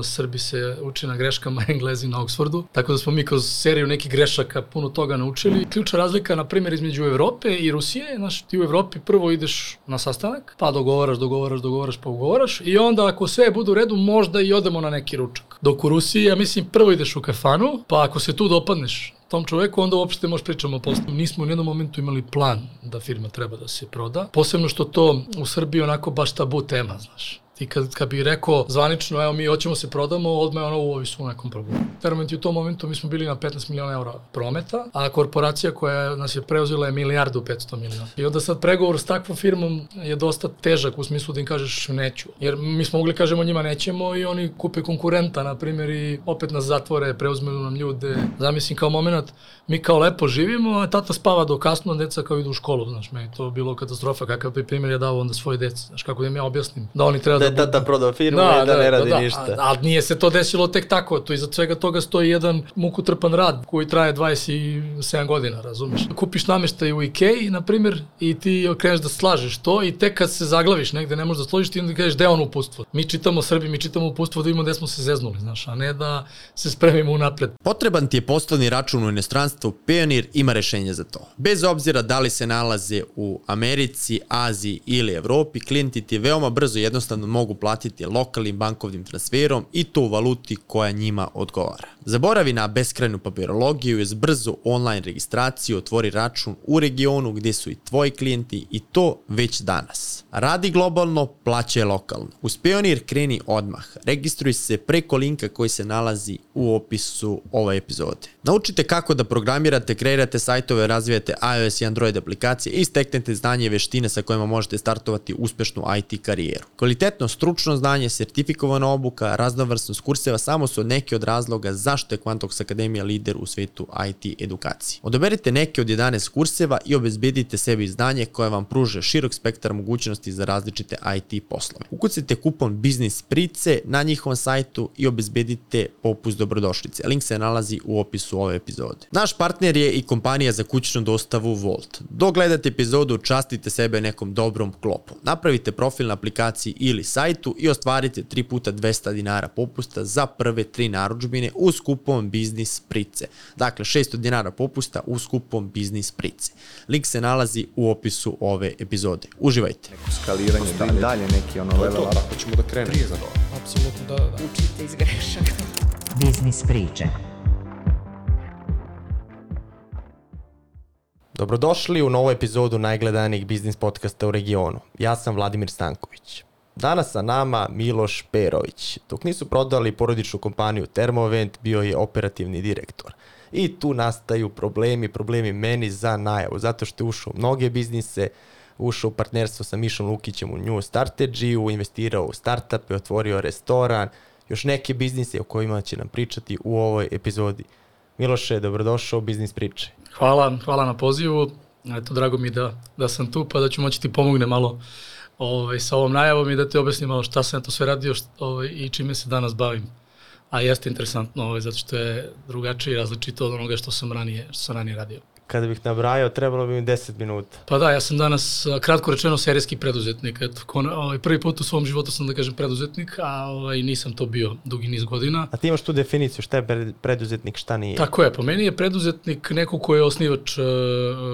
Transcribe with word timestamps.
obično 0.00 0.02
Srbi 0.02 0.38
se 0.38 0.76
uči 0.82 1.06
na 1.06 1.16
greškama, 1.16 1.64
Englezi 1.68 2.08
na 2.08 2.18
Oxfordu, 2.18 2.64
tako 2.72 2.92
da 2.92 2.98
smo 2.98 3.12
mi 3.12 3.24
kroz 3.24 3.44
seriju 3.44 3.86
nekih 3.86 4.10
grešaka 4.10 4.62
puno 4.62 4.88
toga 4.88 5.16
naučili. 5.16 5.66
Ključna 5.70 5.98
razlika, 5.98 6.34
na 6.34 6.44
primjer, 6.44 6.72
između 6.72 7.04
Evrope 7.04 7.48
i 7.48 7.70
Rusije, 7.70 8.16
znaš, 8.16 8.42
ti 8.42 8.58
u 8.58 8.62
Evropi 8.62 8.98
prvo 9.00 9.30
ideš 9.30 9.78
na 9.86 9.98
sastanak, 9.98 10.56
pa 10.58 10.70
dogovaraš, 10.70 11.18
dogovaraš, 11.18 11.60
dogovaraš, 11.60 11.96
pa 11.96 12.10
ugovaraš 12.10 12.60
i 12.64 12.78
onda 12.78 13.06
ako 13.06 13.28
sve 13.28 13.50
bude 13.50 13.70
u 13.70 13.74
redu, 13.74 13.96
možda 13.96 14.40
i 14.40 14.52
odemo 14.52 14.80
na 14.80 14.90
neki 14.90 15.16
ručak. 15.16 15.58
Dok 15.62 15.84
u 15.84 15.88
Rusiji, 15.88 16.24
ja 16.24 16.36
mislim, 16.36 16.64
prvo 16.64 16.92
ideš 16.92 17.16
u 17.16 17.22
kafanu, 17.22 17.84
pa 17.88 18.04
ako 18.04 18.20
se 18.20 18.36
tu 18.36 18.48
dopadneš 18.48 19.14
tom 19.30 19.44
čoveku, 19.44 19.82
onda 19.82 19.96
uopšte 19.96 20.28
možeš 20.28 20.44
pričamo 20.44 20.76
o 20.76 20.80
poslu. 20.80 21.14
Nismo 21.14 21.44
u 21.44 21.48
jednom 21.48 21.66
momentu 21.66 22.00
imali 22.00 22.22
plan 22.22 22.68
da 22.82 23.00
firma 23.00 23.28
treba 23.28 23.56
da 23.56 23.68
se 23.68 23.86
proda. 23.86 24.28
Posebno 24.32 24.68
što 24.68 24.84
to 24.84 25.22
u 25.38 25.46
Srbiji 25.46 25.82
onako 25.82 26.10
baš 26.10 26.32
tabu 26.32 26.62
tema, 26.62 26.98
znaš. 26.98 27.40
I 27.60 27.66
kad, 27.66 27.94
kad 27.94 28.08
bi 28.08 28.22
rekao 28.22 28.64
zvanično, 28.68 29.22
evo 29.22 29.32
mi 29.32 29.46
hoćemo 29.46 29.74
se 29.74 29.90
prodamo, 29.90 30.30
odmah 30.30 30.64
ono 30.64 30.78
u 30.78 30.92
ovi 30.92 31.06
su 31.06 31.24
u 31.24 31.28
nekom 31.28 31.50
problemu. 31.50 31.78
Termenti 32.02 32.34
u 32.34 32.40
tom 32.40 32.54
momentu 32.54 32.88
mi 32.88 32.94
smo 32.94 33.10
bili 33.10 33.26
na 33.26 33.36
15 33.36 33.70
miliona 33.70 33.92
eura 33.92 34.12
prometa, 34.32 34.86
a 34.92 35.08
korporacija 35.08 35.74
koja 35.74 36.16
nas 36.16 36.36
je 36.36 36.42
preuzela 36.42 36.86
je 36.86 36.92
milijardu 36.92 37.40
500 37.40 37.76
miliona. 37.76 38.08
I 38.16 38.26
onda 38.26 38.40
sad 38.40 38.60
pregovor 38.60 38.98
s 38.98 39.04
takvom 39.04 39.36
firmom 39.36 39.88
je 39.94 40.16
dosta 40.16 40.48
težak 40.60 40.98
u 40.98 41.04
smislu 41.04 41.34
da 41.34 41.40
im 41.40 41.46
kažeš 41.46 41.88
neću. 41.88 42.28
Jer 42.40 42.56
mi 42.56 42.84
smo 42.84 42.98
mogli 42.98 43.14
kažemo 43.14 43.44
njima 43.44 43.62
nećemo 43.62 44.16
i 44.16 44.24
oni 44.24 44.52
kupe 44.58 44.82
konkurenta, 44.82 45.42
na 45.42 45.54
primjer, 45.54 45.90
i 45.90 46.20
opet 46.26 46.50
nas 46.50 46.64
zatvore, 46.64 47.14
preuzme 47.14 47.52
nam 47.52 47.76
ljude. 47.76 48.16
Zamislim 48.38 48.76
kao 48.76 48.90
moment, 48.90 49.32
mi 49.66 49.82
kao 49.82 49.98
lepo 49.98 50.28
živimo, 50.28 50.78
a 50.78 50.86
tata 50.86 51.12
spava 51.12 51.44
do 51.44 51.58
kasno, 51.58 51.94
deca 51.94 52.22
kao 52.22 52.38
idu 52.38 52.50
u 52.50 52.52
školu, 52.52 52.88
znaš, 52.88 53.12
meni 53.12 53.30
to 53.36 53.50
bilo 53.50 53.76
katastrofa, 53.76 54.26
kakav 54.26 54.50
bi 54.50 54.66
primjer 54.66 54.92
je 54.92 54.98
dao 54.98 55.18
onda 55.18 55.34
svoje 55.34 55.58
dece, 55.58 55.86
znaš, 55.86 56.02
kako 56.02 56.22
da 56.22 56.28
im 56.28 56.36
ja 56.36 56.44
objasnim, 56.44 56.88
da 56.94 57.04
oni 57.04 57.18
treba 57.18 57.38
da 57.38 57.49
je 57.50 57.56
tata 57.56 57.80
prodao 57.80 58.12
firmu 58.12 58.38
da, 58.38 58.60
i 58.62 58.66
da, 58.66 58.72
da 58.72 58.82
ne 58.82 58.90
radi 58.90 59.10
da, 59.10 59.16
da. 59.16 59.20
ništa. 59.22 59.54
Ali 59.58 59.78
nije 59.82 60.02
se 60.02 60.18
to 60.18 60.30
desilo 60.30 60.66
tek 60.66 60.88
tako, 60.88 61.18
to 61.18 61.32
iza 61.32 61.46
svega 61.52 61.74
toga 61.74 62.00
stoji 62.00 62.30
jedan 62.30 62.62
mukotrpan 62.74 63.34
rad 63.34 63.66
koji 63.66 63.88
traje 63.88 64.14
27 64.14 65.26
godina, 65.26 65.60
razumeš? 65.60 66.00
Kupiš 66.16 66.46
nameštaj 66.46 66.92
u 66.92 67.02
Ikei, 67.02 67.50
na 67.50 67.60
primjer, 67.60 68.02
i 68.20 68.34
ti 68.34 68.68
kreneš 68.78 69.00
da 69.00 69.08
slažeš 69.08 69.58
to 69.58 69.82
i 69.82 69.92
tek 69.92 70.18
kad 70.18 70.32
se 70.32 70.44
zaglaviš 70.44 70.92
negde, 70.92 71.16
ne 71.16 71.24
možeš 71.24 71.44
da 71.44 71.48
složiš, 71.48 71.70
ti 71.70 71.80
onda 71.80 71.94
kažeš 71.94 72.14
gde 72.14 72.24
je 72.24 72.28
ono 72.28 72.44
upustvo. 72.44 72.84
Mi 72.92 73.04
čitamo 73.04 73.42
Srbi, 73.42 73.68
mi 73.68 73.80
čitamo 73.80 74.06
upustvo 74.06 74.42
da 74.42 74.46
vidimo 74.46 74.62
gde 74.62 74.74
smo 74.74 74.86
se 74.86 75.02
zeznuli, 75.02 75.40
znaš, 75.40 75.68
a 75.68 75.74
ne 75.74 75.92
da 75.92 76.26
se 76.54 76.70
spremimo 76.70 77.12
unapred. 77.12 77.50
Potreban 77.62 78.06
ti 78.06 78.16
je 78.16 78.26
poslovni 78.26 78.70
račun 78.70 79.04
u 79.04 79.08
inostranstvu, 79.08 79.72
Pionir 79.86 80.26
ima 80.34 80.52
rešenje 80.52 80.94
za 80.94 81.04
to. 81.04 81.28
Bez 81.36 81.64
obzira 81.64 82.02
da 82.02 82.18
li 82.18 82.30
se 82.30 82.46
nalaze 82.46 83.02
u 83.16 83.40
Americi, 83.46 84.20
Aziji 84.28 84.80
ili 84.86 85.12
Evropi, 85.12 85.60
klijenti 85.60 86.02
ti 86.02 86.18
veoma 86.18 86.50
brzo 86.50 86.78
i 86.78 86.82
jednostavno 86.82 87.26
mogu 87.40 87.54
platiti 87.54 88.06
lokalnim 88.06 88.56
bankovnim 88.58 89.04
transferom 89.04 89.64
i 89.72 89.84
to 89.84 90.00
u 90.00 90.08
valuti 90.08 90.56
koja 90.66 90.90
njima 90.90 91.28
odgovara. 91.34 91.88
Zaboravi 92.04 92.52
na 92.52 92.68
beskrajnu 92.68 93.18
papirologiju 93.18 94.00
i 94.00 94.14
brzo 94.14 94.56
online 94.64 95.00
registraciju 95.00 95.78
otvori 95.78 96.10
račun 96.10 96.54
u 96.66 96.80
regionu 96.80 97.32
gde 97.32 97.52
su 97.52 97.70
i 97.70 97.76
tvoji 97.84 98.10
klijenti 98.10 98.66
i 98.70 98.80
to 98.80 99.20
već 99.28 99.60
danas. 99.60 100.19
Radi 100.32 100.70
globalno, 100.70 101.26
plaćaj 101.26 101.84
lokalno. 101.84 102.28
Uz 102.42 102.56
Pionir 102.56 103.06
kreni 103.06 103.40
odmah. 103.46 103.84
Registruj 104.04 104.52
se 104.52 104.76
preko 104.76 105.16
linka 105.16 105.48
koji 105.48 105.68
se 105.68 105.84
nalazi 105.84 106.38
u 106.54 106.74
opisu 106.74 107.40
ove 107.52 107.76
epizode. 107.76 108.28
Naučite 108.42 108.82
kako 108.82 109.14
da 109.14 109.24
programirate, 109.24 109.94
kreirate 109.94 110.38
sajtove, 110.38 110.86
razvijate 110.86 111.34
iOS 111.58 111.80
i 111.80 111.86
Android 111.86 112.16
aplikacije 112.16 112.72
i 112.72 112.84
steknete 112.84 113.34
znanje 113.34 113.66
i 113.66 113.68
veštine 113.68 114.08
sa 114.08 114.22
kojima 114.22 114.46
možete 114.46 114.78
startovati 114.78 115.34
uspešnu 115.38 115.84
IT 115.98 116.22
karijeru. 116.22 116.64
Kvalitetno 116.76 117.28
stručno 117.28 117.76
znanje, 117.76 118.08
sertifikovana 118.08 118.88
obuka, 118.88 119.36
raznovrsnost 119.36 120.00
kurseva 120.00 120.38
samo 120.38 120.66
su 120.66 120.84
neke 120.84 121.16
od 121.16 121.24
razloga 121.24 121.72
zašto 121.72 122.14
je 122.14 122.18
Quantox 122.18 122.62
Akademija 122.62 123.04
lider 123.04 123.36
u 123.36 123.46
svetu 123.46 123.86
IT 124.08 124.42
edukacije. 124.42 125.00
Odaberite 125.02 125.52
neke 125.52 125.80
od 125.80 125.86
11 125.86 126.28
kurseva 126.28 126.78
i 126.84 126.94
obezbedite 126.94 127.58
sebi 127.58 127.88
znanje 127.88 128.26
koje 128.26 128.50
vam 128.50 128.64
pruže 128.64 129.02
širok 129.02 129.34
spektar 129.34 129.72
mogućnosti 129.72 130.19
za 130.26 130.44
različite 130.44 130.96
IT 131.16 131.44
poslove. 131.48 131.86
Ukucite 131.90 132.34
kupon 132.34 132.80
Biznis 132.80 133.22
Price 133.22 133.80
na 133.84 134.02
njihovom 134.02 134.36
sajtu 134.36 134.90
i 134.96 135.06
obezbedite 135.06 135.86
popust 136.02 136.38
dobrodošlice. 136.38 137.02
Link 137.06 137.22
se 137.22 137.38
nalazi 137.38 137.80
u 137.84 138.00
opisu 138.00 138.40
ove 138.40 138.56
epizode. 138.56 139.06
Naš 139.10 139.36
partner 139.38 139.76
je 139.76 139.92
i 139.92 140.02
kompanija 140.02 140.52
za 140.52 140.64
kućnu 140.64 141.00
dostavu 141.00 141.54
Volt. 141.54 142.02
Dok 142.10 142.34
gledate 142.34 142.68
epizodu, 142.68 143.18
častite 143.18 143.70
sebe 143.70 144.00
nekom 144.00 144.34
dobrom 144.34 144.72
klopom. 144.80 145.18
Napravite 145.22 145.72
profil 145.72 146.06
na 146.06 146.14
aplikaciji 146.14 146.74
ili 146.76 147.04
sajtu 147.04 147.54
i 147.58 147.68
ostvarite 147.68 148.22
3 148.22 148.42
puta 148.42 148.72
200 148.72 149.12
dinara 149.12 149.48
popusta 149.48 150.04
za 150.04 150.26
prve 150.26 150.64
3 150.64 150.88
naručbine 150.88 151.50
uz 151.54 151.80
kupon 151.80 152.30
Biznis 152.30 152.80
Price. 152.88 153.26
Dakle, 153.56 153.84
600 153.84 154.16
dinara 154.16 154.50
popusta 154.50 155.00
uz 155.06 155.26
kupon 155.26 155.70
Biznis 155.70 156.10
Price. 156.10 156.52
Link 156.88 157.06
se 157.06 157.20
nalazi 157.20 157.66
u 157.76 157.90
opisu 157.90 158.36
ove 158.40 158.74
epizode. 158.78 159.28
Uživajte. 159.38 159.90
Skaliranje, 160.10 160.72
da 160.78 160.84
i 160.84 161.00
dalje 161.00 161.22
neki 161.22 161.60
ono 161.60 161.82
level 161.82 162.02
up. 162.02 162.16
Ako 162.26 162.34
ćemo 162.34 162.54
da 162.56 162.62
krenemo. 162.62 162.94
Apsolutno, 163.62 164.06
da, 164.08 164.16
da. 164.16 164.34
Učite 164.34 164.84
iz 164.84 164.94
grešaka. 164.94 165.52
Biznis 166.24 166.62
priče. 166.62 167.04
Dobrodošli 171.34 172.02
u 172.02 172.10
novu 172.10 172.30
epizodu 172.30 172.78
najgledanijih 172.78 173.46
biznis 173.46 173.76
podcasta 173.76 174.28
u 174.28 174.30
regionu. 174.30 174.80
Ja 174.98 175.16
sam 175.16 175.34
Vladimir 175.34 175.70
Stanković. 175.70 176.44
Danas 176.76 177.12
sa 177.12 177.22
nama 177.22 177.68
Miloš 177.70 178.24
Perović. 178.30 178.98
Dok 179.08 179.24
nisu 179.24 179.46
prodali 179.46 179.92
porodičnu 179.92 180.38
kompaniju 180.38 180.86
Termovent, 180.86 181.58
bio 181.62 181.82
je 181.82 181.96
operativni 181.96 182.62
direktor. 182.62 183.12
I 183.52 183.80
tu 183.80 183.94
nastaju 183.94 184.48
problemi, 184.48 185.08
problemi 185.08 185.52
meni 185.52 185.90
za 185.90 186.16
najavu, 186.16 186.58
zato 186.58 186.84
što 186.84 187.04
je 187.04 187.08
ušao 187.08 187.32
u 187.36 187.38
mnoge 187.38 187.70
biznise, 187.70 188.28
ušao 188.80 189.08
u 189.08 189.12
partnerstvo 189.12 189.64
sa 189.64 189.76
Mišom 189.76 190.06
Lukićem 190.06 190.50
u 190.50 190.58
New 190.58 190.80
Strategy, 190.82 191.72
investirao 191.72 192.24
u 192.24 192.32
startupe, 192.32 192.94
otvorio 192.94 193.40
restoran, 193.40 194.08
još 194.48 194.64
neke 194.64 194.94
biznise 194.94 195.40
o 195.40 195.44
kojima 195.44 195.80
će 195.80 195.96
nam 195.96 196.08
pričati 196.08 196.58
u 196.64 196.78
ovoj 196.78 197.08
epizodi. 197.12 197.64
Miloše, 198.18 198.60
dobrodošao 198.60 199.18
u 199.18 199.22
Biznis 199.22 199.52
priče. 199.52 199.90
Hvala, 200.12 200.58
hvala 200.64 200.84
na 200.84 200.96
pozivu. 200.96 201.50
Eto, 201.84 202.14
drago 202.14 202.38
mi 202.38 202.50
da, 202.50 202.82
da 202.96 203.08
sam 203.08 203.32
tu, 203.32 203.48
pa 203.48 203.60
da 203.60 203.68
ću 203.68 203.80
moći 203.80 204.00
ti 204.00 204.12
pomogne 204.12 204.46
malo 204.46 204.80
ovaj, 205.38 205.80
sa 205.80 205.96
ovom 205.96 206.12
najavom 206.12 206.50
i 206.50 206.56
da 206.56 206.68
ti 206.68 206.78
objasnim 206.78 207.08
malo 207.08 207.22
šta 207.22 207.42
sam 207.42 207.62
to 207.62 207.70
sve 207.70 207.86
radio 207.86 208.14
šta, 208.14 208.28
ovaj, 208.38 208.66
i 208.66 208.88
čime 208.88 209.14
se 209.14 209.28
danas 209.28 209.54
bavim. 209.54 209.86
A 210.50 210.60
jeste 210.60 210.88
interesantno, 210.88 211.44
ovaj, 211.44 211.60
zato 211.60 211.76
što 211.76 211.96
je 211.96 212.32
drugačije 212.48 212.94
i 212.94 212.96
različito 212.96 213.46
od 213.46 213.52
onoga 213.52 213.76
što 213.76 213.90
sam 213.90 214.12
ranije, 214.12 214.46
što 214.50 214.62
sam 214.62 214.76
ranije 214.76 214.96
radio 214.96 215.20
kada 215.50 215.66
bih 215.66 215.80
nabrajao, 215.84 216.28
trebalo 216.28 216.66
bi 216.66 216.72
mi 216.72 216.82
10 216.82 217.18
minuta. 217.18 217.58
Pa 217.68 217.78
da, 217.78 217.90
ja 217.90 218.00
sam 218.00 218.18
danas, 218.18 218.66
kratko 218.80 219.10
rečeno, 219.10 219.38
serijski 219.38 219.76
preduzetnik. 219.76 220.38
Eto, 220.40 220.62
kon, 220.66 220.88
ovaj, 220.88 221.18
prvi 221.18 221.40
put 221.40 221.60
u 221.60 221.64
svom 221.64 221.86
životu 221.86 222.10
sam, 222.10 222.26
da 222.26 222.34
kažem, 222.34 222.54
preduzetnik, 222.54 223.18
a 223.18 223.46
ovaj, 223.46 223.82
nisam 223.82 224.12
to 224.12 224.26
bio 224.26 224.56
dugi 224.64 224.88
niz 224.88 225.04
godina. 225.04 225.48
A 225.50 225.56
ti 225.56 225.68
imaš 225.68 225.82
tu 225.82 225.92
definiciju, 225.92 226.42
šta 226.42 226.56
je 226.56 226.92
preduzetnik, 227.02 227.56
šta 227.56 227.76
nije? 227.76 227.96
Tako 227.96 228.22
je, 228.22 228.32
po 228.32 228.42
meni 228.42 228.64
je 228.64 228.76
preduzetnik 228.76 229.50
neko 229.50 229.78
ko 229.78 229.96
je 229.96 230.02
osnivač 230.02 230.58
uh, 230.58 230.64